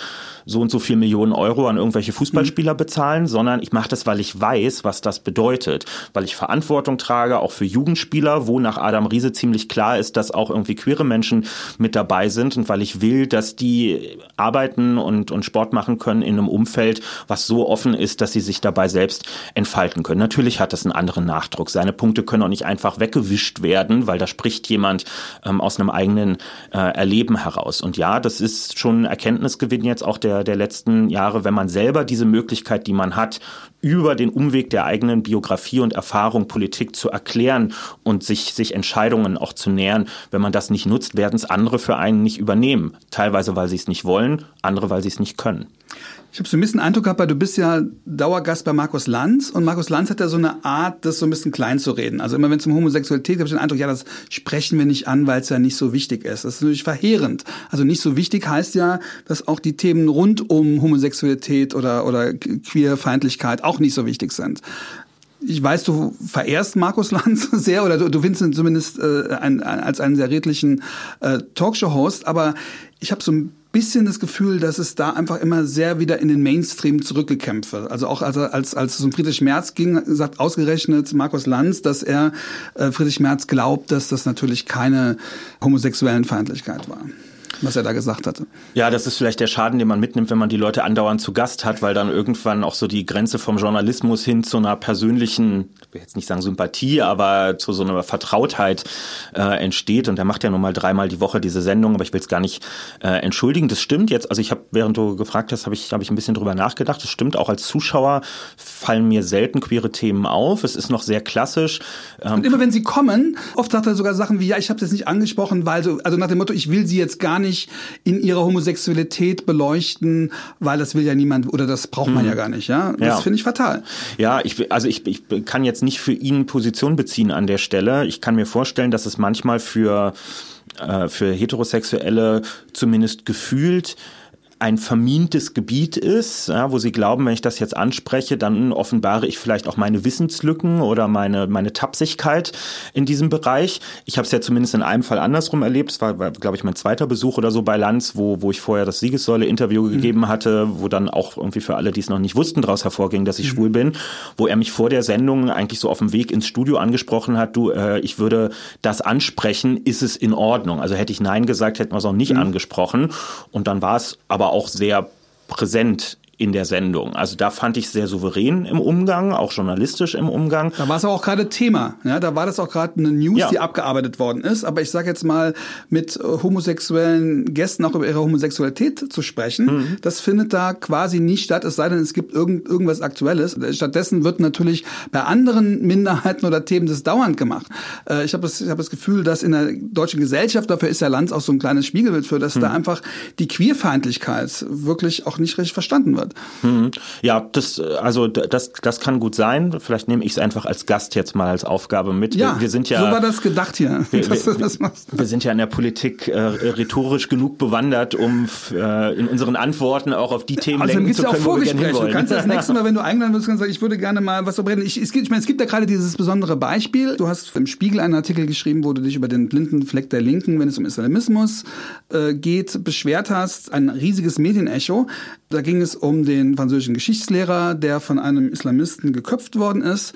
so 0.45 0.61
und 0.61 0.71
so 0.71 0.79
viel 0.79 0.95
Millionen 0.95 1.33
Euro 1.33 1.67
an 1.67 1.77
irgendwelche 1.77 2.13
Fußballspieler 2.13 2.75
bezahlen, 2.75 3.27
sondern 3.27 3.61
ich 3.61 3.71
mache 3.71 3.89
das, 3.89 4.05
weil 4.05 4.19
ich 4.19 4.39
weiß, 4.39 4.83
was 4.83 5.01
das 5.01 5.19
bedeutet, 5.19 5.85
weil 6.13 6.23
ich 6.23 6.35
Verantwortung 6.35 6.97
trage, 6.97 7.39
auch 7.39 7.51
für 7.51 7.65
Jugendspieler, 7.65 8.47
wo 8.47 8.59
nach 8.59 8.77
Adam 8.77 9.05
Riese 9.05 9.31
ziemlich 9.31 9.69
klar 9.69 9.97
ist, 9.97 10.17
dass 10.17 10.31
auch 10.31 10.49
irgendwie 10.49 10.75
queere 10.75 11.03
Menschen 11.03 11.45
mit 11.77 11.95
dabei 11.95 12.29
sind 12.29 12.57
und 12.57 12.69
weil 12.69 12.81
ich 12.81 13.01
will, 13.01 13.27
dass 13.27 13.55
die 13.55 14.17
arbeiten 14.37 14.97
und, 14.97 15.31
und 15.31 15.45
Sport 15.45 15.73
machen 15.73 15.99
können 15.99 16.21
in 16.21 16.37
einem 16.37 16.47
Umfeld, 16.47 17.01
was 17.27 17.47
so 17.47 17.67
offen 17.67 17.93
ist, 17.93 18.21
dass 18.21 18.33
sie 18.33 18.41
sich 18.41 18.61
dabei 18.61 18.87
selbst 18.87 19.25
entfalten 19.53 20.03
können. 20.03 20.19
Natürlich 20.19 20.59
hat 20.59 20.73
das 20.73 20.85
einen 20.85 20.93
anderen 20.93 21.25
Nachdruck. 21.25 21.69
Seine 21.69 21.93
Punkte 21.93 22.23
können 22.23 22.43
auch 22.43 22.47
nicht 22.47 22.65
einfach 22.65 22.99
weggewischt 22.99 23.61
werden, 23.61 24.07
weil 24.07 24.17
da 24.17 24.27
spricht 24.27 24.67
jemand 24.69 25.05
ähm, 25.45 25.61
aus 25.61 25.79
einem 25.79 25.89
eigenen 25.89 26.37
äh, 26.73 26.77
Erleben 26.77 27.37
heraus. 27.37 27.81
Und 27.81 27.97
ja, 27.97 28.19
das 28.19 28.41
ist 28.41 28.79
schon 28.79 29.05
ein 29.05 29.11
Erkenntnisgewinn 29.41 29.83
jetzt 29.83 30.03
auch 30.03 30.19
der, 30.19 30.43
der 30.43 30.55
letzten 30.55 31.09
Jahre, 31.09 31.43
wenn 31.43 31.53
man 31.53 31.67
selber 31.67 32.05
diese 32.05 32.25
Möglichkeit, 32.25 32.85
die 32.85 32.93
man 32.93 33.15
hat, 33.15 33.39
über 33.81 34.13
den 34.13 34.29
Umweg 34.29 34.69
der 34.69 34.85
eigenen 34.85 35.23
Biografie 35.23 35.79
und 35.79 35.93
Erfahrung 35.93 36.47
Politik 36.47 36.95
zu 36.95 37.09
erklären 37.09 37.73
und 38.03 38.23
sich, 38.23 38.53
sich 38.53 38.75
Entscheidungen 38.75 39.37
auch 39.37 39.53
zu 39.53 39.71
nähern. 39.71 40.07
Wenn 40.29 40.41
man 40.41 40.51
das 40.51 40.69
nicht 40.69 40.85
nutzt, 40.85 41.17
werden 41.17 41.35
es 41.35 41.45
andere 41.45 41.79
für 41.79 41.97
einen 41.97 42.21
nicht 42.21 42.37
übernehmen. 42.37 42.95
Teilweise, 43.09 43.55
weil 43.55 43.67
sie 43.67 43.77
es 43.77 43.87
nicht 43.87 44.05
wollen, 44.05 44.45
andere, 44.61 44.91
weil 44.91 45.01
sie 45.01 45.09
es 45.09 45.19
nicht 45.19 45.37
können. 45.37 45.67
Ich 46.33 46.39
habe 46.39 46.47
so 46.47 46.55
ein 46.55 46.61
bisschen 46.61 46.79
Eindruck 46.79 47.03
gehabt, 47.03 47.19
weil 47.19 47.27
du 47.27 47.35
bist 47.35 47.57
ja 47.57 47.81
Dauergast 48.05 48.63
bei 48.63 48.71
Markus 48.71 49.07
Lanz 49.07 49.49
und 49.49 49.65
Markus 49.65 49.89
Lanz 49.89 50.09
hat 50.09 50.21
ja 50.21 50.29
so 50.29 50.37
eine 50.37 50.63
Art, 50.63 51.03
das 51.03 51.19
so 51.19 51.25
ein 51.25 51.29
bisschen 51.29 51.51
klein 51.51 51.77
zu 51.77 51.91
reden. 51.91 52.21
Also 52.21 52.37
immer 52.37 52.49
wenn 52.49 52.57
es 52.57 52.65
um 52.65 52.73
Homosexualität 52.73 53.35
geht, 53.35 53.39
habe 53.39 53.47
ich 53.47 53.53
den 53.53 53.59
Eindruck, 53.59 53.79
ja, 53.79 53.87
das 53.87 54.05
sprechen 54.29 54.79
wir 54.79 54.85
nicht 54.85 55.09
an, 55.09 55.27
weil 55.27 55.41
es 55.41 55.49
ja 55.49 55.59
nicht 55.59 55.75
so 55.75 55.91
wichtig 55.91 56.23
ist. 56.23 56.45
Das 56.45 56.55
ist 56.55 56.61
natürlich 56.61 56.83
verheerend. 56.83 57.43
Also 57.69 57.83
nicht 57.83 57.99
so 57.99 58.15
wichtig 58.15 58.47
heißt 58.47 58.75
ja, 58.75 59.01
dass 59.27 59.45
auch 59.49 59.59
die 59.59 59.75
Themen 59.75 60.07
rund 60.07 60.49
um 60.49 60.81
Homosexualität 60.81 61.75
oder, 61.75 62.05
oder 62.05 62.33
Queerfeindlichkeit 62.33 63.65
auch 63.65 63.79
nicht 63.79 63.93
so 63.93 64.05
wichtig 64.05 64.31
sind 64.31 64.61
ich 65.43 65.63
weiß, 65.63 65.85
du 65.85 66.13
verehrst 66.23 66.75
Markus 66.75 67.09
Lanz 67.09 67.49
sehr 67.51 67.83
oder 67.83 67.97
du, 67.97 68.09
du 68.09 68.21
findest 68.21 68.43
ihn 68.43 68.53
zumindest 68.53 68.99
äh, 68.99 69.33
ein, 69.33 69.63
als 69.63 69.99
einen 69.99 70.15
sehr 70.15 70.29
redlichen 70.29 70.83
äh, 71.19 71.39
Talkshow-Host, 71.55 72.27
aber 72.27 72.53
ich 72.99 73.11
habe 73.11 73.23
so 73.23 73.31
ein 73.31 73.51
bisschen 73.71 74.05
das 74.05 74.19
Gefühl, 74.19 74.59
dass 74.59 74.77
es 74.77 74.95
da 74.95 75.11
einfach 75.11 75.39
immer 75.39 75.65
sehr 75.65 75.99
wieder 75.99 76.19
in 76.19 76.27
den 76.27 76.43
Mainstream 76.43 77.01
zurückgekämpft 77.01 77.71
wird. 77.71 77.89
Also 77.91 78.07
auch 78.07 78.21
als, 78.21 78.37
als, 78.37 78.75
als 78.75 78.99
es 78.99 79.05
um 79.05 79.11
Friedrich 79.11 79.41
Merz 79.41 79.75
ging, 79.75 80.01
sagt 80.05 80.39
ausgerechnet 80.39 81.13
Markus 81.13 81.45
Lanz, 81.45 81.81
dass 81.81 82.03
er 82.03 82.33
äh, 82.75 82.91
Friedrich 82.91 83.19
Merz 83.19 83.47
glaubt, 83.47 83.91
dass 83.91 84.09
das 84.09 84.25
natürlich 84.25 84.65
keine 84.65 85.17
homosexuellen 85.61 86.25
Feindlichkeit 86.25 86.89
war 86.89 87.01
was 87.61 87.75
er 87.75 87.83
da 87.83 87.91
gesagt 87.91 88.27
hatte. 88.27 88.47
Ja, 88.73 88.89
das 88.89 89.07
ist 89.07 89.17
vielleicht 89.17 89.39
der 89.39 89.47
Schaden, 89.47 89.79
den 89.79 89.87
man 89.87 89.99
mitnimmt, 89.99 90.29
wenn 90.29 90.37
man 90.37 90.49
die 90.49 90.57
Leute 90.57 90.83
andauernd 90.83 91.21
zu 91.21 91.33
Gast 91.33 91.65
hat, 91.65 91.81
weil 91.81 91.93
dann 91.93 92.09
irgendwann 92.09 92.63
auch 92.63 92.73
so 92.73 92.87
die 92.87 93.05
Grenze 93.05 93.39
vom 93.39 93.57
Journalismus 93.57 94.23
hin 94.23 94.43
zu 94.43 94.57
einer 94.57 94.75
persönlichen, 94.75 95.69
ich 95.81 95.93
will 95.93 96.01
jetzt 96.01 96.15
nicht 96.15 96.27
sagen 96.27 96.41
Sympathie, 96.41 97.01
aber 97.01 97.57
zu 97.57 97.73
so 97.73 97.83
einer 97.83 98.01
Vertrautheit 98.03 98.83
äh, 99.35 99.41
entsteht. 99.63 100.07
Und 100.07 100.17
er 100.17 100.25
macht 100.25 100.43
ja 100.43 100.49
nun 100.49 100.61
mal 100.61 100.73
dreimal 100.73 101.09
die 101.09 101.19
Woche 101.19 101.41
diese 101.41 101.61
Sendung, 101.61 101.95
aber 101.95 102.03
ich 102.03 102.13
will 102.13 102.21
es 102.21 102.27
gar 102.27 102.39
nicht 102.39 102.65
äh, 103.03 103.07
entschuldigen. 103.21 103.67
Das 103.67 103.81
stimmt 103.81 104.09
jetzt. 104.09 104.29
Also 104.29 104.41
ich 104.41 104.51
habe, 104.51 104.61
während 104.71 104.95
du 104.95 105.15
gefragt 105.15 105.51
hast, 105.51 105.65
habe 105.65 105.75
ich, 105.75 105.91
hab 105.91 106.01
ich 106.01 106.09
ein 106.09 106.15
bisschen 106.15 106.33
drüber 106.33 106.55
nachgedacht. 106.55 107.03
Das 107.03 107.09
stimmt. 107.09 107.35
Auch 107.35 107.49
als 107.49 107.67
Zuschauer 107.67 108.21
fallen 108.55 109.07
mir 109.07 109.23
selten 109.23 109.59
queere 109.59 109.91
Themen 109.91 110.25
auf. 110.25 110.63
Es 110.63 110.75
ist 110.75 110.89
noch 110.89 111.01
sehr 111.01 111.21
klassisch. 111.21 111.79
Ähm, 112.21 112.35
Und 112.35 112.45
immer 112.45 112.59
wenn 112.59 112.71
sie 112.71 112.81
kommen, 112.81 113.37
oft 113.55 113.71
sagt 113.71 113.87
er 113.87 113.95
sogar 113.95 114.13
Sachen 114.13 114.39
wie, 114.39 114.47
ja, 114.47 114.57
ich 114.57 114.69
habe 114.69 114.79
das 114.79 114.91
nicht 114.91 115.07
angesprochen, 115.07 115.65
weil 115.65 115.83
so, 115.83 115.99
also 116.03 116.17
nach 116.17 116.27
dem 116.27 116.37
Motto, 116.37 116.53
ich 116.53 116.69
will 116.71 116.87
sie 116.87 116.97
jetzt 116.97 117.19
gar 117.19 117.39
nicht 117.39 117.40
nicht 117.41 117.69
in 118.03 118.21
ihrer 118.21 118.41
Homosexualität 118.41 119.45
beleuchten, 119.45 120.31
weil 120.59 120.79
das 120.79 120.95
will 120.95 121.03
ja 121.03 121.15
niemand 121.15 121.51
oder 121.51 121.67
das 121.67 121.87
braucht 121.87 122.11
man 122.11 122.23
mhm. 122.23 122.29
ja 122.29 122.35
gar 122.35 122.49
nicht, 122.49 122.67
ja. 122.67 122.93
Das 122.93 123.07
ja. 123.07 123.17
finde 123.17 123.37
ich 123.37 123.43
fatal. 123.43 123.83
Ja, 124.17 124.39
ich, 124.43 124.71
also 124.71 124.87
ich, 124.87 125.05
ich 125.05 125.45
kann 125.45 125.63
jetzt 125.63 125.83
nicht 125.83 125.99
für 125.99 126.13
ihn 126.13 126.45
Position 126.45 126.95
beziehen 126.95 127.31
an 127.31 127.47
der 127.47 127.57
Stelle. 127.57 128.05
Ich 128.05 128.21
kann 128.21 128.35
mir 128.35 128.45
vorstellen, 128.45 128.91
dass 128.91 129.05
es 129.05 129.17
manchmal 129.17 129.59
für, 129.59 130.13
äh, 130.79 131.07
für 131.09 131.31
Heterosexuelle 131.33 132.41
zumindest 132.73 133.25
gefühlt 133.25 133.95
ein 134.61 134.77
vermintes 134.77 135.55
Gebiet 135.55 135.97
ist, 135.97 136.47
ja, 136.47 136.71
wo 136.71 136.77
sie 136.77 136.91
glauben, 136.91 137.25
wenn 137.25 137.33
ich 137.33 137.41
das 137.41 137.57
jetzt 137.57 137.75
anspreche, 137.75 138.37
dann 138.37 138.71
offenbare 138.71 139.25
ich 139.25 139.39
vielleicht 139.39 139.67
auch 139.67 139.75
meine 139.75 140.05
Wissenslücken 140.05 140.81
oder 140.81 141.07
meine, 141.07 141.47
meine 141.47 141.73
Tapsigkeit 141.73 142.51
in 142.93 143.05
diesem 143.05 143.29
Bereich. 143.29 143.81
Ich 144.05 144.17
habe 144.17 144.25
es 144.27 144.31
ja 144.31 144.39
zumindest 144.39 144.75
in 144.75 144.83
einem 144.83 145.01
Fall 145.01 145.17
andersrum 145.17 145.63
erlebt. 145.63 145.89
Es 145.89 145.99
war, 145.99 146.19
war 146.19 146.29
glaube 146.29 146.57
ich, 146.57 146.63
mein 146.63 146.75
zweiter 146.75 147.07
Besuch 147.07 147.39
oder 147.39 147.49
so 147.49 147.63
bei 147.63 147.75
Lanz, 147.75 148.15
wo, 148.15 148.43
wo 148.43 148.51
ich 148.51 148.61
vorher 148.61 148.85
das 148.85 148.99
Siegessäule-Interview 148.99 149.81
mhm. 149.81 149.91
gegeben 149.93 150.27
hatte, 150.27 150.67
wo 150.73 150.87
dann 150.87 151.09
auch 151.09 151.37
irgendwie 151.37 151.61
für 151.61 151.75
alle, 151.75 151.91
die 151.91 152.01
es 152.01 152.09
noch 152.09 152.19
nicht 152.19 152.35
wussten, 152.35 152.61
daraus 152.61 152.83
hervorging, 152.83 153.25
dass 153.25 153.39
ich 153.39 153.47
mhm. 153.47 153.55
schwul 153.55 153.69
bin, 153.71 153.93
wo 154.37 154.45
er 154.45 154.57
mich 154.57 154.71
vor 154.71 154.91
der 154.91 155.01
Sendung 155.01 155.49
eigentlich 155.49 155.79
so 155.79 155.89
auf 155.89 155.97
dem 155.97 156.13
Weg 156.13 156.31
ins 156.31 156.45
Studio 156.45 156.77
angesprochen 156.77 157.35
hat, 157.35 157.55
du, 157.55 157.71
äh, 157.71 157.99
ich 158.01 158.19
würde 158.19 158.51
das 158.83 159.01
ansprechen, 159.01 159.77
ist 159.77 160.03
es 160.03 160.15
in 160.15 160.35
Ordnung? 160.35 160.81
Also 160.81 160.93
hätte 160.93 161.11
ich 161.11 161.19
Nein 161.19 161.47
gesagt, 161.47 161.79
hätten 161.79 161.93
wir 161.93 161.97
es 161.97 162.05
auch 162.05 162.13
nicht 162.13 162.33
mhm. 162.33 162.41
angesprochen. 162.41 163.09
Und 163.51 163.65
dann 163.65 163.81
war 163.81 163.95
es 163.95 164.19
aber 164.27 164.50
auch 164.51 164.67
sehr 164.67 165.09
präsent 165.47 166.17
in 166.41 166.53
der 166.53 166.65
Sendung. 166.65 167.15
Also 167.15 167.35
da 167.35 167.51
fand 167.51 167.77
ich 167.77 167.89
sehr 167.89 168.07
souverän 168.07 168.65
im 168.65 168.79
Umgang, 168.79 169.31
auch 169.31 169.51
journalistisch 169.51 170.15
im 170.15 170.27
Umgang. 170.27 170.73
Da 170.75 170.89
war 170.89 170.97
es 170.97 171.05
auch 171.05 171.21
gerade 171.21 171.49
Thema. 171.49 171.97
Ja, 172.03 172.19
da 172.19 172.33
war 172.35 172.47
das 172.47 172.59
auch 172.59 172.67
gerade 172.67 172.93
eine 172.97 173.11
News, 173.11 173.37
ja. 173.37 173.49
die 173.49 173.59
abgearbeitet 173.59 174.17
worden 174.17 174.41
ist. 174.41 174.63
Aber 174.63 174.81
ich 174.81 174.89
sage 174.89 175.07
jetzt 175.07 175.23
mal, 175.23 175.53
mit 175.89 176.17
äh, 176.17 176.23
homosexuellen 176.23 177.53
Gästen 177.53 177.85
auch 177.85 177.93
über 177.93 178.07
ihre 178.07 178.19
Homosexualität 178.19 179.13
zu 179.13 179.21
sprechen, 179.21 179.65
mhm. 179.65 179.97
das 180.01 180.19
findet 180.19 180.51
da 180.51 180.73
quasi 180.73 181.19
nicht 181.19 181.43
statt, 181.43 181.63
es 181.63 181.75
sei 181.75 181.89
denn, 181.89 181.99
es 181.99 182.13
gibt 182.13 182.33
irgend, 182.33 182.67
irgendwas 182.67 183.01
Aktuelles. 183.01 183.55
Stattdessen 183.75 184.23
wird 184.23 184.39
natürlich 184.39 184.83
bei 185.11 185.21
anderen 185.21 185.85
Minderheiten 185.85 186.47
oder 186.47 186.65
Themen 186.65 186.87
das 186.87 187.03
dauernd 187.03 187.37
gemacht. 187.37 187.67
Äh, 188.09 188.25
ich 188.25 188.33
habe 188.33 188.41
das, 188.41 188.61
ich 188.61 188.69
hab 188.69 188.79
das 188.79 188.89
Gefühl, 188.89 189.23
dass 189.23 189.43
in 189.43 189.51
der 189.51 189.73
deutschen 189.79 190.19
Gesellschaft, 190.19 190.71
dafür 190.71 190.89
ist 190.89 191.01
ja 191.01 191.07
Lanz 191.07 191.31
auch 191.31 191.41
so 191.41 191.51
ein 191.51 191.59
kleines 191.59 191.85
Spiegelbild 191.85 192.25
für, 192.25 192.39
dass 192.39 192.55
mhm. 192.55 192.61
da 192.61 192.71
einfach 192.71 193.03
die 193.37 193.47
Queerfeindlichkeit 193.47 194.65
wirklich 194.67 195.27
auch 195.27 195.37
nicht 195.37 195.59
richtig 195.59 195.73
verstanden 195.73 196.17
wird. 196.17 196.30
Mhm. 196.63 196.91
Ja, 197.21 197.47
das, 197.51 197.79
also 197.79 198.27
das, 198.27 198.71
das 198.73 198.99
kann 198.99 199.19
gut 199.19 199.35
sein. 199.35 199.75
Vielleicht 199.79 200.07
nehme 200.07 200.23
ich 200.23 200.33
es 200.33 200.37
einfach 200.37 200.65
als 200.65 200.85
Gast 200.85 201.15
jetzt 201.15 201.35
mal 201.35 201.47
als 201.47 201.63
Aufgabe 201.63 202.13
mit. 202.13 202.35
Ja, 202.35 202.55
wir, 202.55 202.61
wir 202.61 202.69
sind 202.69 202.89
ja, 202.89 202.99
so 202.99 203.11
war 203.11 203.21
das 203.21 203.41
gedacht 203.41 203.77
hier. 203.77 204.05
Wir, 204.11 204.29
wir, 204.29 204.91
wir 205.11 205.25
sind 205.25 205.43
ja 205.43 205.51
in 205.51 205.57
der 205.57 205.65
Politik 205.65 206.27
äh, 206.27 206.39
rhetorisch 206.39 207.29
genug 207.29 207.57
bewandert, 207.57 208.15
um 208.15 208.47
äh, 208.71 209.13
in 209.17 209.27
unseren 209.27 209.55
Antworten 209.55 210.13
auch 210.13 210.31
auf 210.31 210.45
die 210.45 210.55
Themen 210.55 210.81
also, 210.81 210.95
lenken 210.95 211.13
zu 211.13 211.23
können, 211.23 211.35
ja 211.35 211.39
auch 211.39 211.45
wo 211.45 211.57
wir 211.57 211.65
gerne 211.65 211.87
hinwollen. 211.87 212.07
Du 212.07 212.13
kannst 212.13 212.31
das 212.31 212.45
nächste 212.45 212.73
Mal, 212.73 212.83
wenn 212.83 212.95
du 212.95 213.01
eingeladen 213.01 213.33
wirst, 213.33 213.47
kannst 213.47 213.59
sagen, 213.59 213.71
ich 213.71 213.81
würde 213.81 213.97
gerne 213.97 214.21
mal 214.21 214.45
was 214.45 214.55
darüber 214.55 214.71
reden. 214.71 214.85
Ich, 214.85 214.97
es 214.97 215.11
gibt, 215.11 215.23
ich 215.23 215.29
meine, 215.29 215.41
es 215.41 215.47
gibt 215.47 215.59
ja 215.59 215.67
gerade 215.67 215.85
dieses 215.85 216.15
besondere 216.15 216.55
Beispiel. 216.55 217.15
Du 217.17 217.27
hast 217.27 217.55
im 217.55 217.67
Spiegel 217.67 217.99
einen 217.99 218.15
Artikel 218.15 218.45
geschrieben, 218.45 218.83
wo 218.83 218.93
du 218.93 219.01
dich 219.01 219.15
über 219.15 219.27
den 219.27 219.49
blinden 219.49 219.83
Fleck 219.85 220.09
der 220.09 220.21
Linken, 220.21 220.59
wenn 220.59 220.67
es 220.67 220.77
um 220.77 220.85
Islamismus 220.85 221.63
äh, 222.09 222.33
geht, 222.33 222.83
beschwert 222.83 223.29
hast. 223.29 223.73
Ein 223.73 223.89
riesiges 223.89 224.39
Medienecho. 224.39 225.07
Da 225.49 225.61
ging 225.61 225.81
es 225.81 225.95
um 225.95 226.20
den 226.23 226.55
französischen 226.55 226.93
Geschichtslehrer, 226.93 227.75
der 227.75 227.99
von 227.99 228.19
einem 228.19 228.49
Islamisten 228.49 229.13
geköpft 229.13 229.57
worden 229.57 229.81
ist. 229.81 230.13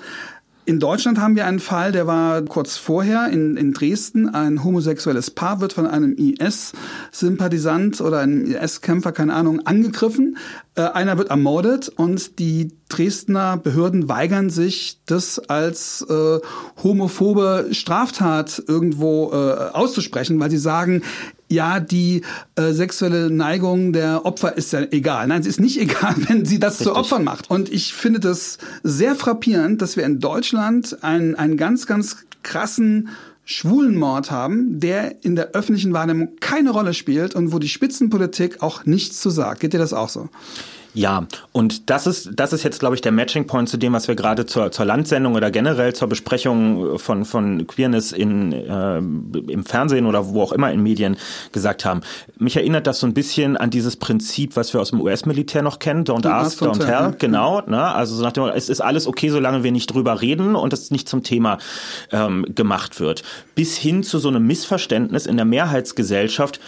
In 0.68 0.80
Deutschland 0.80 1.20
haben 1.20 1.36
wir 1.36 1.46
einen 1.46 1.60
Fall, 1.60 1.92
der 1.92 2.08
war 2.08 2.42
kurz 2.42 2.76
vorher 2.76 3.28
in, 3.28 3.56
in 3.56 3.72
Dresden. 3.72 4.28
Ein 4.28 4.64
homosexuelles 4.64 5.30
Paar 5.30 5.60
wird 5.60 5.72
von 5.72 5.86
einem 5.86 6.16
IS-Sympathisant 6.16 8.00
oder 8.00 8.18
einem 8.18 8.44
IS-Kämpfer, 8.44 9.12
keine 9.12 9.34
Ahnung, 9.34 9.64
angegriffen. 9.64 10.38
Äh, 10.74 10.82
einer 10.82 11.18
wird 11.18 11.30
ermordet 11.30 11.88
und 11.88 12.40
die 12.40 12.72
Dresdner 12.88 13.58
Behörden 13.58 14.08
weigern 14.08 14.50
sich, 14.50 14.98
das 15.06 15.38
als 15.38 16.04
äh, 16.10 16.40
homophobe 16.82 17.68
Straftat 17.70 18.60
irgendwo 18.66 19.30
äh, 19.32 19.70
auszusprechen, 19.72 20.40
weil 20.40 20.50
sie 20.50 20.58
sagen, 20.58 21.02
ja, 21.48 21.80
die 21.80 22.22
äh, 22.56 22.72
sexuelle 22.72 23.30
Neigung 23.30 23.92
der 23.92 24.24
Opfer 24.24 24.56
ist 24.56 24.72
ja 24.72 24.80
egal. 24.90 25.28
Nein, 25.28 25.40
es 25.40 25.46
ist 25.46 25.60
nicht 25.60 25.80
egal, 25.80 26.14
wenn 26.28 26.44
sie 26.44 26.58
das 26.58 26.74
Richtig. 26.74 26.86
zu 26.86 26.96
Opfern 26.96 27.24
macht. 27.24 27.50
Und 27.50 27.72
ich 27.72 27.94
finde 27.94 28.20
das 28.20 28.58
sehr 28.82 29.14
frappierend, 29.14 29.82
dass 29.82 29.96
wir 29.96 30.04
in 30.04 30.20
Deutschland 30.20 31.02
einen, 31.02 31.34
einen 31.34 31.56
ganz, 31.56 31.86
ganz 31.86 32.18
krassen 32.42 33.10
Schwulenmord 33.44 34.32
haben, 34.32 34.80
der 34.80 35.24
in 35.24 35.36
der 35.36 35.52
öffentlichen 35.52 35.92
Wahrnehmung 35.92 36.30
keine 36.40 36.70
Rolle 36.70 36.94
spielt 36.94 37.36
und 37.36 37.52
wo 37.52 37.60
die 37.60 37.68
Spitzenpolitik 37.68 38.60
auch 38.60 38.84
nichts 38.84 39.20
zu 39.20 39.30
sagt. 39.30 39.60
Geht 39.60 39.72
dir 39.72 39.78
das 39.78 39.92
auch 39.92 40.08
so? 40.08 40.28
Ja, 40.96 41.26
und 41.52 41.90
das 41.90 42.06
ist, 42.06 42.30
das 42.36 42.54
ist 42.54 42.62
jetzt, 42.62 42.80
glaube 42.80 42.94
ich, 42.94 43.02
der 43.02 43.12
Matching 43.12 43.46
Point 43.46 43.68
zu 43.68 43.76
dem, 43.76 43.92
was 43.92 44.08
wir 44.08 44.14
gerade 44.14 44.46
zur, 44.46 44.72
zur 44.72 44.86
Landsendung 44.86 45.34
oder 45.34 45.50
generell 45.50 45.94
zur 45.94 46.08
Besprechung 46.08 46.98
von, 46.98 47.26
von 47.26 47.66
Queerness 47.66 48.12
in, 48.12 48.50
äh, 48.52 48.96
im 48.96 49.66
Fernsehen 49.66 50.06
oder 50.06 50.28
wo 50.28 50.40
auch 50.40 50.52
immer 50.52 50.72
in 50.72 50.82
Medien 50.82 51.18
gesagt 51.52 51.84
haben. 51.84 52.00
Mich 52.38 52.56
erinnert 52.56 52.86
das 52.86 53.00
so 53.00 53.06
ein 53.06 53.12
bisschen 53.12 53.58
an 53.58 53.68
dieses 53.68 53.98
Prinzip, 53.98 54.56
was 54.56 54.72
wir 54.72 54.80
aus 54.80 54.88
dem 54.88 55.02
US-Militär 55.02 55.60
noch 55.60 55.80
kennen, 55.80 56.04
don't 56.04 56.26
ask, 56.26 56.62
don't 56.62 56.82
tell, 56.82 57.14
genau. 57.18 57.60
Ne? 57.66 57.82
Also 57.82 58.14
so 58.14 58.22
nach 58.22 58.32
dem, 58.32 58.44
es 58.44 58.70
ist 58.70 58.80
alles 58.80 59.06
okay, 59.06 59.28
solange 59.28 59.62
wir 59.64 59.72
nicht 59.72 59.92
drüber 59.92 60.22
reden 60.22 60.56
und 60.56 60.72
es 60.72 60.90
nicht 60.90 61.10
zum 61.10 61.22
Thema 61.22 61.58
ähm, 62.10 62.46
gemacht 62.54 63.00
wird. 63.00 63.22
Bis 63.54 63.76
hin 63.76 64.02
zu 64.02 64.18
so 64.18 64.28
einem 64.28 64.46
Missverständnis 64.46 65.26
in 65.26 65.36
der 65.36 65.44
Mehrheitsgesellschaft, 65.44 66.58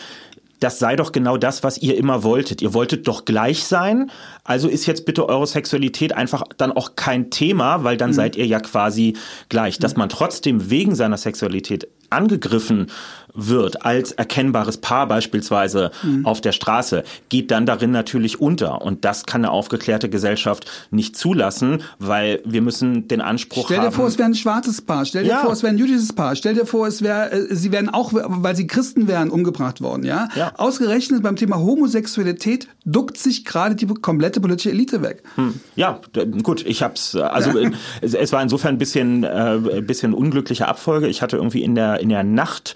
das 0.60 0.78
sei 0.78 0.96
doch 0.96 1.12
genau 1.12 1.36
das, 1.36 1.62
was 1.62 1.78
ihr 1.78 1.96
immer 1.96 2.22
wolltet. 2.22 2.62
Ihr 2.62 2.74
wolltet 2.74 3.06
doch 3.08 3.24
gleich 3.24 3.64
sein, 3.64 4.10
also 4.48 4.66
ist 4.66 4.86
jetzt 4.86 5.04
bitte 5.04 5.28
eure 5.28 5.46
Sexualität 5.46 6.16
einfach 6.16 6.42
dann 6.56 6.72
auch 6.72 6.96
kein 6.96 7.30
Thema, 7.30 7.84
weil 7.84 7.98
dann 7.98 8.10
mhm. 8.10 8.14
seid 8.14 8.34
ihr 8.34 8.46
ja 8.46 8.60
quasi 8.60 9.14
gleich. 9.50 9.78
Dass 9.78 9.94
man 9.94 10.08
trotzdem 10.08 10.70
wegen 10.70 10.94
seiner 10.94 11.18
Sexualität 11.18 11.86
angegriffen 12.10 12.86
wird 13.34 13.84
als 13.84 14.12
erkennbares 14.12 14.78
Paar 14.78 15.06
beispielsweise 15.06 15.90
mhm. 16.02 16.26
auf 16.26 16.40
der 16.40 16.52
Straße, 16.52 17.04
geht 17.28 17.50
dann 17.50 17.66
darin 17.66 17.90
natürlich 17.90 18.40
unter. 18.40 18.82
Und 18.82 19.04
das 19.04 19.26
kann 19.26 19.44
eine 19.44 19.52
aufgeklärte 19.52 20.08
Gesellschaft 20.08 20.88
nicht 20.90 21.16
zulassen, 21.16 21.82
weil 21.98 22.40
wir 22.44 22.62
müssen 22.62 23.06
den 23.06 23.20
Anspruch 23.20 23.66
Stell 23.66 23.78
dir 23.78 23.86
haben. 23.86 23.92
vor, 23.92 24.08
es 24.08 24.18
wäre 24.18 24.28
ein 24.28 24.34
schwarzes 24.34 24.82
Paar. 24.82 25.04
Stell 25.04 25.24
dir 25.24 25.30
ja. 25.30 25.40
vor, 25.42 25.52
es 25.52 25.62
wäre 25.62 25.72
ein 25.72 25.78
jüdisches 25.78 26.12
Paar. 26.12 26.34
Stell 26.34 26.54
dir 26.54 26.66
vor, 26.66 26.86
es 26.86 27.02
wäre, 27.02 27.30
äh, 27.30 27.54
sie 27.54 27.70
wären 27.70 27.88
auch, 27.90 28.12
weil 28.12 28.56
sie 28.56 28.66
Christen 28.66 29.06
wären, 29.06 29.30
umgebracht 29.30 29.80
worden. 29.80 30.04
Ja? 30.04 30.28
ja. 30.34 30.52
Ausgerechnet 30.56 31.22
beim 31.22 31.36
Thema 31.36 31.58
Homosexualität 31.58 32.66
duckt 32.84 33.18
sich 33.18 33.44
gerade 33.44 33.76
die 33.76 33.86
komplette 33.86 34.37
politische 34.40 34.70
Elite 34.70 35.02
weg. 35.02 35.22
Hm. 35.36 35.60
Ja, 35.76 36.00
gut. 36.42 36.64
Ich 36.66 36.82
hab's. 36.82 37.14
Also 37.14 37.58
es, 38.00 38.14
es, 38.14 38.32
war 38.32 38.42
insofern 38.42 38.74
ein 38.74 38.78
bisschen, 38.78 39.24
äh, 39.24 39.82
bisschen 39.82 40.14
unglückliche 40.14 40.68
Abfolge. 40.68 41.08
Ich 41.08 41.22
hatte 41.22 41.36
irgendwie 41.36 41.62
in 41.62 41.74
der 41.74 42.00
in 42.00 42.08
der 42.08 42.24
Nacht 42.24 42.74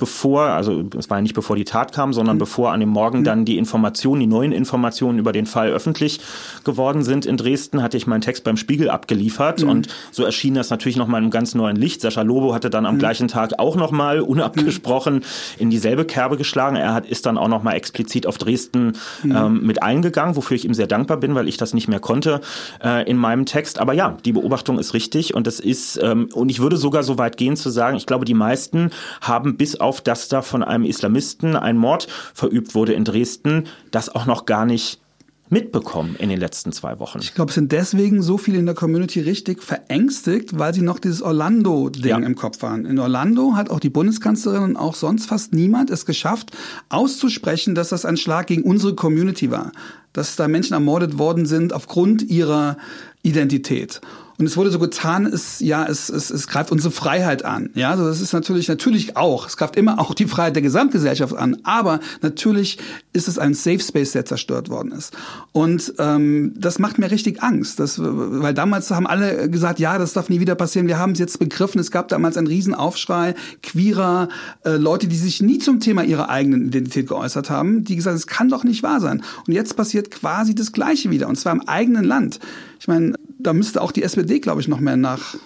bevor, 0.00 0.42
also 0.42 0.82
es 0.98 1.08
war 1.10 1.18
ja 1.18 1.22
nicht 1.22 1.34
bevor 1.34 1.54
die 1.54 1.64
Tat 1.64 1.92
kam, 1.92 2.12
sondern 2.12 2.36
mhm. 2.36 2.40
bevor 2.40 2.72
an 2.72 2.80
dem 2.80 2.88
Morgen 2.88 3.20
mhm. 3.20 3.24
dann 3.24 3.44
die 3.44 3.58
Informationen, 3.58 4.20
die 4.20 4.26
neuen 4.26 4.50
Informationen 4.50 5.18
über 5.18 5.32
den 5.32 5.46
Fall 5.46 5.70
öffentlich 5.70 6.20
geworden 6.64 7.04
sind 7.04 7.26
in 7.26 7.36
Dresden, 7.36 7.82
hatte 7.82 7.96
ich 7.96 8.06
meinen 8.06 8.22
Text 8.22 8.42
beim 8.42 8.56
Spiegel 8.56 8.90
abgeliefert 8.90 9.62
mhm. 9.62 9.68
und 9.68 9.88
so 10.10 10.24
erschien 10.24 10.54
das 10.54 10.70
natürlich 10.70 10.96
noch 10.96 11.06
mal 11.06 11.18
in 11.18 11.24
einem 11.24 11.30
ganz 11.30 11.54
neuen 11.54 11.76
Licht. 11.76 12.00
Sascha 12.00 12.22
Lobo 12.22 12.54
hatte 12.54 12.70
dann 12.70 12.86
am 12.86 12.96
mhm. 12.96 12.98
gleichen 12.98 13.28
Tag 13.28 13.58
auch 13.58 13.76
noch 13.76 13.90
mal 13.90 14.20
unabgesprochen 14.20 15.22
in 15.58 15.70
dieselbe 15.70 16.04
Kerbe 16.04 16.36
geschlagen. 16.36 16.76
Er 16.76 16.94
hat 16.94 17.06
ist 17.06 17.26
dann 17.26 17.36
auch 17.36 17.48
noch 17.48 17.62
mal 17.62 17.74
explizit 17.74 18.26
auf 18.26 18.38
Dresden 18.38 18.94
mhm. 19.22 19.36
ähm, 19.36 19.66
mit 19.66 19.82
eingegangen, 19.82 20.34
wofür 20.34 20.56
ich 20.56 20.64
ihm 20.64 20.74
sehr 20.74 20.86
dankbar 20.86 21.18
bin, 21.18 21.34
weil 21.34 21.46
ich 21.46 21.58
das 21.58 21.74
nicht 21.74 21.88
mehr 21.88 22.00
konnte 22.00 22.40
äh, 22.82 23.08
in 23.08 23.18
meinem 23.18 23.44
Text. 23.44 23.78
Aber 23.78 23.92
ja, 23.92 24.16
die 24.24 24.32
Beobachtung 24.32 24.78
ist 24.78 24.94
richtig 24.94 25.34
und 25.34 25.46
es 25.46 25.60
ist 25.60 26.00
ähm, 26.02 26.28
und 26.32 26.48
ich 26.50 26.60
würde 26.60 26.78
sogar 26.78 27.02
so 27.02 27.18
weit 27.18 27.36
gehen 27.36 27.56
zu 27.56 27.68
sagen, 27.68 27.96
ich 27.96 28.06
glaube, 28.06 28.24
die 28.24 28.34
meisten 28.34 28.90
haben 29.20 29.56
bis 29.56 29.78
auf 29.78 29.89
auf, 29.90 30.00
dass 30.00 30.28
da 30.28 30.40
von 30.40 30.62
einem 30.62 30.84
Islamisten 30.84 31.56
ein 31.56 31.76
Mord 31.76 32.06
verübt 32.32 32.76
wurde 32.76 32.92
in 32.92 33.04
Dresden, 33.04 33.66
das 33.90 34.08
auch 34.08 34.24
noch 34.24 34.46
gar 34.46 34.64
nicht 34.64 35.00
mitbekommen 35.48 36.14
in 36.16 36.28
den 36.28 36.38
letzten 36.38 36.70
zwei 36.70 37.00
Wochen. 37.00 37.18
Ich 37.20 37.34
glaube, 37.34 37.48
es 37.48 37.56
sind 37.56 37.72
deswegen 37.72 38.22
so 38.22 38.38
viele 38.38 38.58
in 38.58 38.66
der 38.66 38.76
Community 38.76 39.18
richtig 39.18 39.64
verängstigt, 39.64 40.56
weil 40.60 40.72
sie 40.72 40.82
noch 40.82 41.00
dieses 41.00 41.22
Orlando-Ding 41.22 42.04
ja. 42.04 42.18
im 42.18 42.36
Kopf 42.36 42.62
waren. 42.62 42.86
In 42.86 43.00
Orlando 43.00 43.56
hat 43.56 43.68
auch 43.68 43.80
die 43.80 43.90
Bundeskanzlerin 43.90 44.62
und 44.62 44.76
auch 44.76 44.94
sonst 44.94 45.26
fast 45.26 45.52
niemand 45.52 45.90
es 45.90 46.06
geschafft, 46.06 46.52
auszusprechen, 46.88 47.74
dass 47.74 47.88
das 47.88 48.04
ein 48.04 48.16
Schlag 48.16 48.46
gegen 48.46 48.62
unsere 48.62 48.94
Community 48.94 49.50
war. 49.50 49.72
Dass 50.12 50.36
da 50.36 50.46
Menschen 50.46 50.74
ermordet 50.74 51.18
worden 51.18 51.46
sind 51.46 51.72
aufgrund 51.72 52.22
ihrer 52.22 52.76
Identität. 53.22 54.00
Und 54.40 54.46
es 54.46 54.56
wurde 54.56 54.70
so 54.70 54.78
getan, 54.78 55.26
es, 55.26 55.60
ja, 55.60 55.84
es, 55.84 56.08
es, 56.08 56.30
es 56.30 56.48
greift 56.48 56.72
unsere 56.72 56.90
Freiheit 56.90 57.44
an. 57.44 57.68
Ja, 57.74 57.90
also 57.90 58.06
das 58.06 58.22
ist 58.22 58.32
natürlich, 58.32 58.68
natürlich 58.68 59.18
auch. 59.18 59.46
Es 59.46 59.58
greift 59.58 59.76
immer 59.76 59.98
auch 59.98 60.14
die 60.14 60.26
Freiheit 60.26 60.56
der 60.56 60.62
Gesamtgesellschaft 60.62 61.36
an. 61.36 61.58
Aber 61.62 62.00
natürlich 62.22 62.78
ist 63.12 63.28
es 63.28 63.38
ein 63.38 63.52
Safe 63.52 63.80
Space, 63.80 64.12
der 64.12 64.24
zerstört 64.24 64.70
worden 64.70 64.92
ist. 64.92 65.14
Und 65.52 65.92
ähm, 65.98 66.54
das 66.56 66.78
macht 66.78 66.98
mir 66.98 67.10
richtig 67.10 67.42
Angst. 67.42 67.80
Das, 67.80 68.00
weil 68.00 68.54
damals 68.54 68.90
haben 68.90 69.06
alle 69.06 69.50
gesagt, 69.50 69.78
ja, 69.78 69.98
das 69.98 70.14
darf 70.14 70.30
nie 70.30 70.40
wieder 70.40 70.54
passieren. 70.54 70.86
Wir 70.88 70.98
haben 70.98 71.12
es 71.12 71.18
jetzt 71.18 71.38
begriffen. 71.38 71.78
Es 71.78 71.90
gab 71.90 72.08
damals 72.08 72.38
einen 72.38 72.46
Riesenaufschrei 72.46 73.34
queerer 73.62 74.30
äh, 74.64 74.76
Leute, 74.76 75.06
die 75.06 75.18
sich 75.18 75.42
nie 75.42 75.58
zum 75.58 75.80
Thema 75.80 76.02
ihrer 76.02 76.30
eigenen 76.30 76.68
Identität 76.68 77.08
geäußert 77.08 77.50
haben, 77.50 77.84
die 77.84 77.94
gesagt, 77.94 78.16
es 78.16 78.26
kann 78.26 78.48
doch 78.48 78.64
nicht 78.64 78.82
wahr 78.82 79.00
sein. 79.00 79.22
Und 79.46 79.52
jetzt 79.52 79.76
passiert 79.76 80.10
quasi 80.10 80.54
das 80.54 80.72
Gleiche 80.72 81.10
wieder. 81.10 81.28
Und 81.28 81.36
zwar 81.36 81.52
im 81.52 81.68
eigenen 81.68 82.04
Land. 82.04 82.40
Ich 82.80 82.88
meine, 82.88 83.12
da 83.42 83.52
müsste 83.52 83.80
auch 83.82 83.92
die 83.92 84.02
SPD, 84.02 84.40
glaube 84.40 84.60
ich, 84.60 84.68
noch 84.68 84.80
mehr 84.80 84.96
nach 84.96 85.36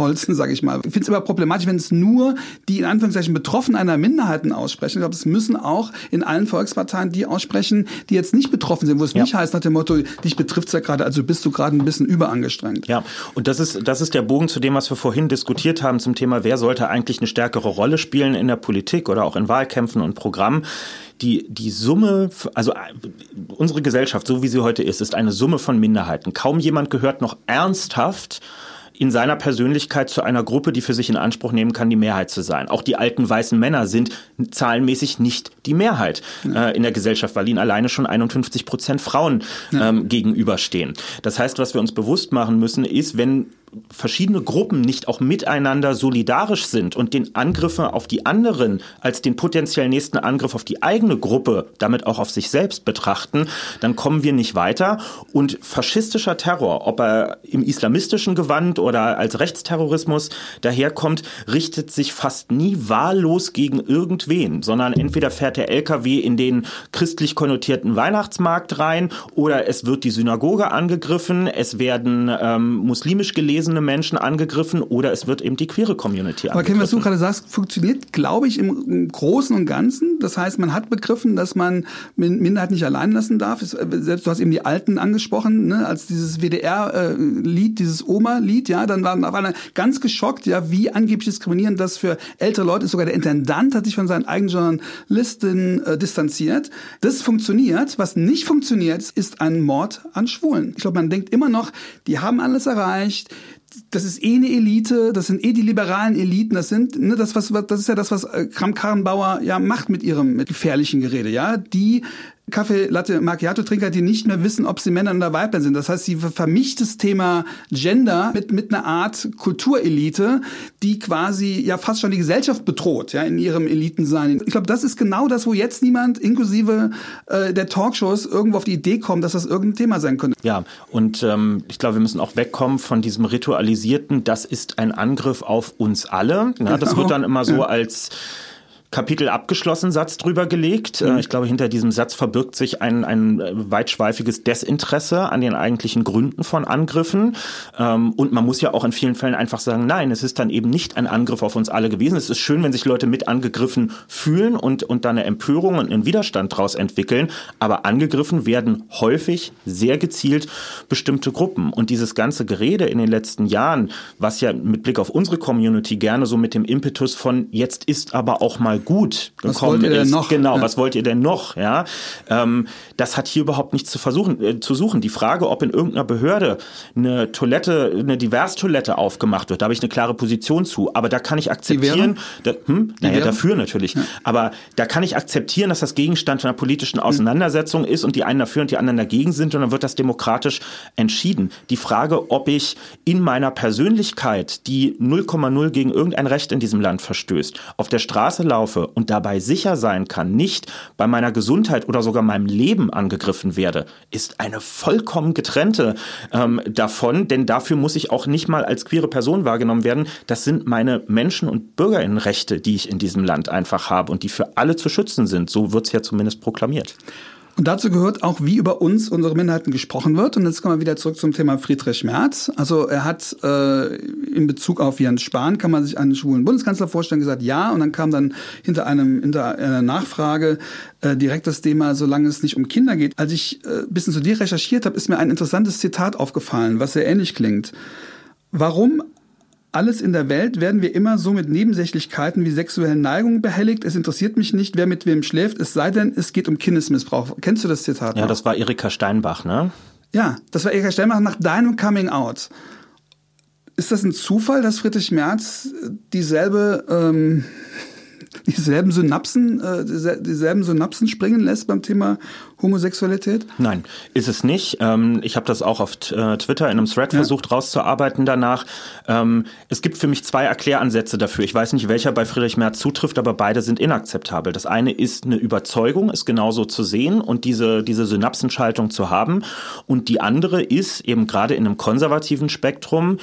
Holzen, 0.00 0.34
sage 0.34 0.52
ich 0.52 0.64
mal. 0.64 0.78
Ich 0.78 0.92
finde 0.92 1.02
es 1.02 1.08
immer 1.08 1.20
problematisch, 1.20 1.68
wenn 1.68 1.76
es 1.76 1.92
nur 1.92 2.34
die 2.68 2.80
in 2.80 2.84
Anführungszeichen 2.84 3.32
Betroffenen 3.32 3.80
einer 3.80 3.96
Minderheiten 3.96 4.50
aussprechen. 4.50 4.98
Ich 4.98 5.02
glaube, 5.02 5.14
es 5.14 5.24
müssen 5.24 5.54
auch 5.54 5.92
in 6.10 6.24
allen 6.24 6.48
Volksparteien 6.48 7.12
die 7.12 7.26
aussprechen, 7.26 7.86
die 8.08 8.14
jetzt 8.14 8.34
nicht 8.34 8.50
betroffen 8.50 8.86
sind, 8.86 8.98
wo 8.98 9.04
es 9.04 9.14
ja. 9.14 9.22
nicht 9.22 9.34
heißt 9.34 9.54
nach 9.54 9.60
dem 9.60 9.74
Motto, 9.74 9.98
dich 10.24 10.34
betrifft 10.34 10.66
es 10.66 10.72
ja 10.72 10.80
gerade, 10.80 11.04
also 11.04 11.22
bist 11.22 11.44
du 11.44 11.52
gerade 11.52 11.76
ein 11.76 11.84
bisschen 11.84 12.06
überangestrengt. 12.06 12.88
Ja, 12.88 13.04
und 13.34 13.46
das 13.46 13.60
ist, 13.60 13.86
das 13.86 14.00
ist 14.00 14.14
der 14.14 14.22
Bogen 14.22 14.48
zu 14.48 14.58
dem, 14.58 14.74
was 14.74 14.90
wir 14.90 14.96
vorhin 14.96 15.28
diskutiert 15.28 15.84
haben 15.84 16.00
zum 16.00 16.16
Thema, 16.16 16.42
wer 16.42 16.58
sollte 16.58 16.88
eigentlich 16.88 17.18
eine 17.20 17.28
stärkere 17.28 17.68
Rolle 17.68 17.98
spielen 17.98 18.34
in 18.34 18.48
der 18.48 18.56
Politik 18.56 19.08
oder 19.08 19.24
auch 19.24 19.36
in 19.36 19.48
Wahlkämpfen 19.48 20.02
und 20.02 20.14
Programmen 20.14 20.64
die, 21.22 21.46
die 21.48 21.70
Summe, 21.70 22.30
also 22.54 22.72
unsere 23.48 23.82
Gesellschaft, 23.82 24.26
so 24.26 24.42
wie 24.42 24.48
sie 24.48 24.60
heute 24.60 24.82
ist, 24.82 25.00
ist 25.00 25.14
eine 25.14 25.32
Summe 25.32 25.58
von 25.58 25.78
Minderheiten. 25.78 26.32
Kaum 26.32 26.58
jemand 26.58 26.90
gehört 26.90 27.20
noch 27.20 27.36
ernsthaft 27.46 28.40
in 29.00 29.10
seiner 29.10 29.34
Persönlichkeit 29.34 30.10
zu 30.10 30.22
einer 30.22 30.44
Gruppe, 30.44 30.72
die 30.72 30.82
für 30.82 30.92
sich 30.92 31.08
in 31.08 31.16
Anspruch 31.16 31.52
nehmen 31.52 31.72
kann, 31.72 31.88
die 31.88 31.96
Mehrheit 31.96 32.28
zu 32.28 32.42
sein. 32.42 32.68
Auch 32.68 32.82
die 32.82 32.96
alten 32.96 33.26
weißen 33.26 33.58
Männer 33.58 33.86
sind 33.86 34.10
zahlenmäßig 34.50 35.18
nicht 35.18 35.52
die 35.64 35.72
Mehrheit 35.72 36.20
äh, 36.44 36.76
in 36.76 36.82
der 36.82 36.92
Gesellschaft, 36.92 37.34
weil 37.34 37.48
ihnen 37.48 37.58
alleine 37.58 37.88
schon 37.88 38.04
51 38.04 38.66
Prozent 38.66 39.00
Frauen 39.00 39.42
ja. 39.70 39.88
ähm, 39.88 40.08
gegenüberstehen. 40.08 40.92
Das 41.22 41.38
heißt, 41.38 41.58
was 41.58 41.72
wir 41.72 41.80
uns 41.80 41.92
bewusst 41.92 42.32
machen 42.32 42.58
müssen, 42.58 42.84
ist, 42.84 43.16
wenn 43.16 43.46
verschiedene 43.90 44.40
Gruppen 44.40 44.80
nicht 44.80 45.06
auch 45.06 45.20
miteinander 45.20 45.94
solidarisch 45.94 46.66
sind 46.66 46.96
und 46.96 47.14
den 47.14 47.34
Angriffe 47.34 47.92
auf 47.92 48.08
die 48.08 48.26
anderen 48.26 48.82
als 49.00 49.22
den 49.22 49.36
potenziell 49.36 49.88
nächsten 49.88 50.18
Angriff 50.18 50.54
auf 50.54 50.64
die 50.64 50.82
eigene 50.82 51.16
Gruppe, 51.16 51.68
damit 51.78 52.06
auch 52.06 52.18
auf 52.18 52.30
sich 52.30 52.50
selbst 52.50 52.84
betrachten, 52.84 53.46
dann 53.80 53.94
kommen 53.94 54.22
wir 54.22 54.32
nicht 54.32 54.54
weiter. 54.54 54.98
Und 55.32 55.58
faschistischer 55.62 56.36
Terror, 56.36 56.86
ob 56.86 57.00
er 57.00 57.38
im 57.42 57.62
islamistischen 57.62 58.34
Gewand 58.34 58.78
oder 58.78 59.18
als 59.18 59.38
Rechtsterrorismus 59.38 60.30
daherkommt, 60.62 61.22
richtet 61.50 61.90
sich 61.92 62.12
fast 62.12 62.50
nie 62.50 62.76
wahllos 62.78 63.52
gegen 63.52 63.80
irgendwen, 63.80 64.62
sondern 64.62 64.94
entweder 64.94 65.30
fährt 65.30 65.56
der 65.56 65.70
LKW 65.70 66.18
in 66.18 66.36
den 66.36 66.66
christlich 66.92 67.34
konnotierten 67.34 67.94
Weihnachtsmarkt 67.94 68.78
rein 68.78 69.10
oder 69.34 69.68
es 69.68 69.86
wird 69.86 70.04
die 70.04 70.10
Synagoge 70.10 70.72
angegriffen, 70.72 71.46
es 71.46 71.78
werden 71.78 72.30
ähm, 72.40 72.76
muslimisch 72.76 73.34
gelesen 73.34 73.59
gelesene 73.60 73.80
Menschen 73.80 74.16
angegriffen 74.16 74.82
oder 74.82 75.12
es 75.12 75.26
wird 75.26 75.42
eben 75.42 75.56
die 75.56 75.66
queere 75.66 75.94
Community 75.94 76.48
angegriffen. 76.48 76.52
Aber 76.52 76.62
Ken, 76.62 76.80
was 76.80 76.90
du 76.90 77.00
gerade 77.00 77.18
sagst, 77.18 77.48
funktioniert, 77.48 78.12
glaube 78.12 78.48
ich, 78.48 78.58
im, 78.58 79.08
Großen 79.08 79.54
und 79.54 79.66
Ganzen. 79.66 80.18
Das 80.20 80.38
heißt, 80.38 80.58
man 80.58 80.72
hat 80.72 80.88
begriffen, 80.88 81.36
dass 81.36 81.54
man 81.54 81.86
Minderheit 82.16 82.70
nicht 82.70 82.84
allein 82.84 83.12
lassen 83.12 83.38
darf. 83.38 83.60
Selbst 83.60 84.26
du 84.26 84.30
hast 84.30 84.40
eben 84.40 84.50
die 84.50 84.64
Alten 84.64 84.98
angesprochen, 84.98 85.66
ne, 85.68 85.86
als 85.86 86.06
dieses 86.06 86.40
WDR-Lied, 86.40 87.78
dieses 87.78 88.06
Oma-Lied, 88.06 88.68
ja, 88.68 88.86
dann 88.86 89.04
waren 89.04 89.24
auf 89.24 89.34
einmal 89.34 89.54
ganz 89.74 90.00
geschockt, 90.00 90.46
ja, 90.46 90.70
wie 90.70 90.90
angeblich 90.90 91.26
diskriminierend 91.26 91.78
das 91.78 91.98
für 91.98 92.16
ältere 92.38 92.64
Leute 92.64 92.86
ist. 92.86 92.92
Sogar 92.92 93.06
der 93.06 93.14
Intendant 93.14 93.74
hat 93.74 93.84
sich 93.84 93.94
von 93.94 94.08
seinen 94.08 94.26
eigenen 94.26 94.48
Journalisten 95.08 95.84
äh, 95.84 95.98
distanziert. 95.98 96.70
Das 97.00 97.22
funktioniert. 97.22 97.98
Was 97.98 98.16
nicht 98.16 98.44
funktioniert, 98.44 99.10
ist 99.10 99.40
ein 99.40 99.60
Mord 99.60 100.02
an 100.12 100.26
Schwulen. 100.26 100.70
Ich 100.70 100.82
glaube, 100.82 100.98
man 100.98 101.10
denkt 101.10 101.30
immer 101.30 101.48
noch, 101.48 101.72
die 102.06 102.18
haben 102.18 102.40
alles 102.40 102.66
erreicht, 102.66 103.34
das 103.90 104.04
ist 104.04 104.22
eh 104.22 104.36
eine 104.36 104.48
Elite, 104.48 105.12
das 105.12 105.26
sind 105.26 105.44
eh 105.44 105.52
die 105.52 105.62
liberalen 105.62 106.16
Eliten, 106.16 106.54
das 106.54 106.68
sind, 106.68 106.98
ne, 106.98 107.16
das 107.16 107.34
was, 107.34 107.52
das 107.66 107.80
ist 107.80 107.88
ja 107.88 107.94
das, 107.94 108.10
was 108.10 108.24
äh, 108.24 108.46
Kram 108.46 108.74
Karrenbauer 108.74 109.40
ja 109.42 109.58
macht 109.58 109.88
mit 109.88 110.02
ihrem 110.02 110.34
mit 110.34 110.48
gefährlichen 110.48 111.00
Gerede, 111.00 111.28
ja, 111.28 111.56
die 111.56 112.02
Kaffee 112.50 112.86
Latte 112.86 113.20
Macchiato 113.20 113.62
Trinker, 113.62 113.90
die 113.90 114.02
nicht 114.02 114.26
mehr 114.26 114.42
wissen, 114.42 114.66
ob 114.66 114.80
sie 114.80 114.90
Männer 114.90 115.14
oder 115.14 115.32
Weiblein 115.32 115.62
sind. 115.62 115.74
Das 115.74 115.88
heißt, 115.88 116.04
sie 116.04 116.16
vermischt 116.16 116.80
das 116.80 116.96
Thema 116.96 117.44
Gender 117.70 118.32
mit 118.34 118.52
mit 118.52 118.72
einer 118.72 118.84
Art 118.84 119.28
Kulturelite, 119.36 120.40
die 120.82 120.98
quasi 120.98 121.60
ja 121.60 121.78
fast 121.78 122.00
schon 122.00 122.10
die 122.10 122.18
Gesellschaft 122.18 122.64
bedroht, 122.64 123.12
ja 123.12 123.22
in 123.22 123.38
ihrem 123.38 123.66
Elitensein. 123.66 124.40
Ich 124.44 124.52
glaube, 124.52 124.66
das 124.66 124.84
ist 124.84 124.96
genau 124.96 125.28
das, 125.28 125.46
wo 125.46 125.54
jetzt 125.54 125.82
niemand 125.82 126.18
inklusive 126.18 126.90
äh, 127.26 127.52
der 127.52 127.66
Talkshows 127.66 128.26
irgendwo 128.26 128.58
auf 128.58 128.64
die 128.64 128.74
Idee 128.74 128.98
kommt, 128.98 129.24
dass 129.24 129.32
das 129.32 129.46
irgendein 129.46 129.76
Thema 129.76 130.00
sein 130.00 130.18
könnte. 130.18 130.36
Ja, 130.42 130.64
und 130.90 131.22
ähm, 131.22 131.64
ich 131.68 131.78
glaube, 131.78 131.96
wir 131.96 132.00
müssen 132.00 132.20
auch 132.20 132.36
wegkommen 132.36 132.78
von 132.78 133.02
diesem 133.02 133.24
ritualisierten. 133.24 134.24
Das 134.24 134.44
ist 134.44 134.78
ein 134.78 134.92
Angriff 134.92 135.42
auf 135.42 135.74
uns 135.78 136.06
alle. 136.06 136.54
Ja, 136.58 136.76
das 136.76 136.96
wird 136.96 137.10
dann 137.10 137.24
immer 137.24 137.44
so 137.44 137.62
als 137.62 138.10
Kapitel 138.90 139.28
abgeschlossen 139.28 139.92
Satz 139.92 140.16
drüber 140.16 140.46
gelegt. 140.46 141.00
Mhm. 141.00 141.18
Ich 141.18 141.28
glaube, 141.28 141.46
hinter 141.46 141.68
diesem 141.68 141.92
Satz 141.92 142.14
verbirgt 142.14 142.56
sich 142.56 142.82
ein, 142.82 143.04
ein 143.04 143.40
weitschweifiges 143.70 144.42
Desinteresse 144.42 145.30
an 145.30 145.40
den 145.40 145.54
eigentlichen 145.54 146.02
Gründen 146.02 146.42
von 146.42 146.64
Angriffen. 146.64 147.36
Ähm, 147.78 148.12
und 148.14 148.32
man 148.32 148.44
muss 148.44 148.60
ja 148.60 148.74
auch 148.74 148.84
in 148.84 148.90
vielen 148.90 149.14
Fällen 149.14 149.36
einfach 149.36 149.60
sagen, 149.60 149.86
nein, 149.86 150.10
es 150.10 150.24
ist 150.24 150.40
dann 150.40 150.50
eben 150.50 150.70
nicht 150.70 150.96
ein 150.96 151.06
Angriff 151.06 151.44
auf 151.44 151.54
uns 151.54 151.68
alle 151.68 151.88
gewesen. 151.88 152.16
Es 152.16 152.30
ist 152.30 152.38
schön, 152.38 152.64
wenn 152.64 152.72
sich 152.72 152.84
Leute 152.84 153.06
mit 153.06 153.28
angegriffen 153.28 153.92
fühlen 154.08 154.56
und, 154.56 154.82
und 154.82 155.04
da 155.04 155.10
eine 155.10 155.22
Empörung 155.22 155.78
und 155.78 155.92
einen 155.92 156.04
Widerstand 156.04 156.52
daraus 156.52 156.74
entwickeln. 156.74 157.30
Aber 157.60 157.86
angegriffen 157.86 158.44
werden 158.44 158.84
häufig 158.90 159.52
sehr 159.66 159.98
gezielt 159.98 160.48
bestimmte 160.88 161.30
Gruppen. 161.30 161.72
Und 161.72 161.90
dieses 161.90 162.16
ganze 162.16 162.44
Gerede 162.44 162.86
in 162.86 162.98
den 162.98 163.08
letzten 163.08 163.46
Jahren, 163.46 163.92
was 164.18 164.40
ja 164.40 164.52
mit 164.52 164.82
Blick 164.82 164.98
auf 164.98 165.10
unsere 165.10 165.38
Community 165.38 165.96
gerne 165.96 166.26
so 166.26 166.36
mit 166.36 166.54
dem 166.54 166.64
Impetus 166.64 167.14
von 167.14 167.46
jetzt 167.52 167.84
ist 167.84 168.14
aber 168.16 168.42
auch 168.42 168.58
mal 168.58 168.79
gut 168.80 169.32
was 169.42 169.62
wollt 169.62 169.82
ihr 169.82 169.90
denn 169.90 170.10
noch? 170.10 170.28
Genau, 170.28 170.56
ja. 170.56 170.62
was 170.62 170.76
wollt 170.76 170.94
ihr 170.94 171.02
denn 171.02 171.20
noch? 171.20 171.56
Ja, 171.56 171.84
ähm, 172.28 172.68
das 172.96 173.16
hat 173.16 173.28
hier 173.28 173.42
überhaupt 173.42 173.72
nichts 173.72 173.90
zu 173.90 173.98
versuchen 173.98 174.42
äh, 174.42 174.60
zu 174.60 174.74
suchen. 174.74 175.00
Die 175.00 175.08
Frage, 175.08 175.48
ob 175.48 175.62
in 175.62 175.70
irgendeiner 175.70 176.04
Behörde 176.04 176.58
eine 176.94 177.32
Toilette, 177.32 177.92
eine 177.98 178.16
Diverstoilette 178.16 178.98
aufgemacht 178.98 179.50
wird, 179.50 179.62
da 179.62 179.64
habe 179.64 179.74
ich 179.74 179.80
eine 179.80 179.88
klare 179.88 180.14
Position 180.14 180.64
zu. 180.64 180.94
Aber 180.94 181.08
da 181.08 181.18
kann 181.18 181.38
ich 181.38 181.50
akzeptieren, 181.50 182.18
da, 182.42 182.54
hm, 182.66 182.94
naja, 183.00 183.20
dafür 183.20 183.56
natürlich. 183.56 183.94
Ja. 183.94 184.02
Aber 184.24 184.50
da 184.76 184.86
kann 184.86 185.02
ich 185.02 185.16
akzeptieren, 185.16 185.70
dass 185.70 185.80
das 185.80 185.94
Gegenstand 185.94 186.44
einer 186.44 186.54
politischen 186.54 187.00
Auseinandersetzung 187.00 187.84
ist 187.84 188.04
und 188.04 188.16
die 188.16 188.24
einen 188.24 188.40
dafür 188.40 188.62
und 188.62 188.70
die 188.70 188.76
anderen 188.76 188.96
dagegen 188.96 189.32
sind 189.32 189.54
und 189.54 189.62
dann 189.62 189.70
wird 189.70 189.82
das 189.82 189.94
demokratisch 189.94 190.60
entschieden. 190.96 191.50
Die 191.70 191.76
Frage, 191.76 192.30
ob 192.30 192.48
ich 192.48 192.76
in 193.04 193.20
meiner 193.20 193.50
Persönlichkeit, 193.50 194.66
die 194.66 194.96
0,0 195.00 195.70
gegen 195.70 195.90
irgendein 195.90 196.26
Recht 196.26 196.52
in 196.52 196.60
diesem 196.60 196.80
Land 196.80 197.02
verstößt, 197.02 197.58
auf 197.76 197.88
der 197.88 197.98
Straße 197.98 198.42
laufe 198.42 198.69
laufe 198.70 198.86
und 198.86 199.10
dabei 199.10 199.40
sicher 199.40 199.76
sein 199.76 200.06
kann, 200.08 200.36
nicht 200.36 200.72
bei 200.96 201.06
meiner 201.06 201.32
Gesundheit 201.32 201.88
oder 201.88 202.02
sogar 202.02 202.22
meinem 202.22 202.46
Leben 202.46 202.90
angegriffen 202.90 203.56
werde, 203.56 203.86
ist 204.10 204.40
eine 204.40 204.60
vollkommen 204.60 205.34
getrennte 205.34 205.94
ähm, 206.32 206.60
davon, 206.68 207.28
denn 207.28 207.46
dafür 207.46 207.76
muss 207.76 207.96
ich 207.96 208.10
auch 208.10 208.26
nicht 208.26 208.48
mal 208.48 208.64
als 208.64 208.84
queere 208.84 209.08
Person 209.08 209.44
wahrgenommen 209.44 209.84
werden. 209.84 210.06
Das 210.26 210.44
sind 210.44 210.66
meine 210.66 211.02
Menschen- 211.08 211.48
und 211.48 211.76
Bürgerinnenrechte, 211.76 212.60
die 212.60 212.74
ich 212.74 212.88
in 212.88 212.98
diesem 212.98 213.24
Land 213.24 213.48
einfach 213.48 213.90
habe 213.90 214.12
und 214.12 214.22
die 214.22 214.28
für 214.28 214.56
alle 214.56 214.76
zu 214.76 214.88
schützen 214.88 215.26
sind. 215.26 215.50
So 215.50 215.72
wird 215.72 215.86
es 215.86 215.92
ja 215.92 216.02
zumindest 216.02 216.40
proklamiert. 216.40 216.94
Und 217.60 217.68
dazu 217.68 217.90
gehört 217.90 218.22
auch, 218.22 218.40
wie 218.40 218.56
über 218.56 218.80
uns, 218.80 219.10
unsere 219.10 219.34
Minderheiten 219.34 219.70
gesprochen 219.70 220.16
wird. 220.16 220.34
Und 220.38 220.46
jetzt 220.46 220.62
kommen 220.62 220.76
wir 220.76 220.80
wieder 220.80 220.96
zurück 220.96 221.18
zum 221.18 221.34
Thema 221.34 221.58
Friedrich 221.58 222.04
Merz. 222.04 222.50
Also 222.56 222.86
er 222.86 223.04
hat 223.04 223.36
äh, 223.42 223.96
in 223.96 224.46
Bezug 224.46 224.80
auf 224.80 224.98
Jens 224.98 225.20
Spahn, 225.20 225.58
kann 225.58 225.70
man 225.70 225.84
sich 225.84 225.98
einen 225.98 226.14
schwulen 226.14 226.46
Bundeskanzler 226.46 226.88
vorstellen, 226.88 227.20
gesagt, 227.20 227.42
ja. 227.42 227.70
Und 227.70 227.80
dann 227.80 227.92
kam 227.92 228.12
dann 228.12 228.32
hinter 228.62 228.86
einem 228.86 229.20
hinter 229.20 229.58
einer 229.58 229.82
Nachfrage 229.82 230.56
äh, 231.02 231.18
direkt 231.18 231.46
das 231.46 231.60
Thema, 231.60 231.94
solange 231.94 232.28
es 232.28 232.42
nicht 232.42 232.56
um 232.56 232.66
Kinder 232.66 232.96
geht. 232.96 233.18
Als 233.18 233.30
ich 233.30 233.62
äh, 233.66 233.82
bisschen 233.90 234.14
zu 234.14 234.20
dir 234.20 234.40
recherchiert 234.40 234.86
habe, 234.86 234.96
ist 234.96 235.10
mir 235.10 235.18
ein 235.18 235.28
interessantes 235.28 235.80
Zitat 235.80 236.16
aufgefallen, 236.16 236.80
was 236.80 236.94
sehr 236.94 237.06
ähnlich 237.06 237.34
klingt. 237.34 237.72
Warum 238.52 239.02
alles 239.72 240.00
in 240.00 240.12
der 240.12 240.28
Welt 240.28 240.60
werden 240.60 240.82
wir 240.82 240.94
immer 240.94 241.18
so 241.18 241.32
mit 241.32 241.48
Nebensächlichkeiten 241.48 242.44
wie 242.44 242.50
sexuellen 242.50 243.00
Neigungen 243.00 243.40
behelligt. 243.40 243.84
Es 243.84 243.94
interessiert 243.94 244.36
mich 244.36 244.52
nicht, 244.52 244.76
wer 244.76 244.86
mit 244.86 245.06
wem 245.06 245.22
schläft, 245.22 245.60
es 245.60 245.72
sei 245.72 245.90
denn, 245.90 246.12
es 246.16 246.32
geht 246.32 246.48
um 246.48 246.58
Kindesmissbrauch. 246.58 247.36
Kennst 247.40 247.64
du 247.64 247.68
das 247.68 247.84
Zitat? 247.84 248.16
Ja, 248.16 248.22
noch? 248.22 248.28
das 248.28 248.44
war 248.44 248.56
Erika 248.56 248.90
Steinbach, 248.90 249.44
ne? 249.44 249.70
Ja, 250.12 250.36
das 250.50 250.64
war 250.64 250.72
Erika 250.72 250.90
Steinbach 250.90 251.20
nach 251.20 251.36
deinem 251.36 251.76
Coming 251.76 252.08
Out. 252.08 252.50
Ist 253.76 253.92
das 253.92 254.02
ein 254.02 254.12
Zufall, 254.12 254.60
dass 254.60 254.80
Friedrich 254.80 255.12
Merz 255.12 255.68
dieselbe 256.12 256.84
ähm, 256.88 257.44
dieselben 258.46 258.92
Synapsen, 258.92 259.60
äh, 259.60 259.84
dieselben 260.20 260.62
Synapsen 260.62 261.08
springen 261.08 261.40
lässt 261.40 261.66
beim 261.66 261.82
Thema 261.82 262.18
Homosexualität? 262.62 263.44
Nein, 263.58 263.84
ist 264.14 264.28
es 264.28 264.44
nicht. 264.44 264.78
Ähm, 264.80 265.20
ich 265.22 265.34
habe 265.34 265.46
das 265.46 265.62
auch 265.62 265.80
auf 265.80 265.94
äh, 266.12 266.36
Twitter 266.36 266.66
in 266.66 266.78
einem 266.78 266.86
Thread 266.86 267.12
ja. 267.12 267.18
versucht 267.18 267.50
rauszuarbeiten 267.50 268.26
danach. 268.26 268.66
Ähm, 269.08 269.46
es 269.68 269.82
gibt 269.82 269.98
für 269.98 270.06
mich 270.06 270.22
zwei 270.24 270.44
Erkläransätze 270.44 271.18
dafür. 271.18 271.44
Ich 271.44 271.54
weiß 271.54 271.72
nicht, 271.72 271.88
welcher 271.88 272.12
bei 272.12 272.24
Friedrich 272.24 272.56
Merz 272.56 272.78
zutrifft, 272.78 273.18
aber 273.18 273.34
beide 273.34 273.62
sind 273.62 273.80
inakzeptabel. 273.80 274.52
Das 274.52 274.66
eine 274.66 274.92
ist 274.92 275.26
eine 275.26 275.36
Überzeugung, 275.36 276.10
es 276.10 276.24
genauso 276.24 276.64
zu 276.64 276.84
sehen 276.84 277.20
und 277.20 277.44
diese, 277.44 277.82
diese 277.82 278.06
Synapsenschaltung 278.06 278.90
zu 278.90 279.10
haben. 279.10 279.42
Und 279.86 280.08
die 280.08 280.20
andere 280.20 280.62
ist 280.62 281.00
eben 281.00 281.26
gerade 281.26 281.54
in 281.54 281.66
einem 281.66 281.76
konservativen 281.76 282.48
Spektrum, 282.48 283.18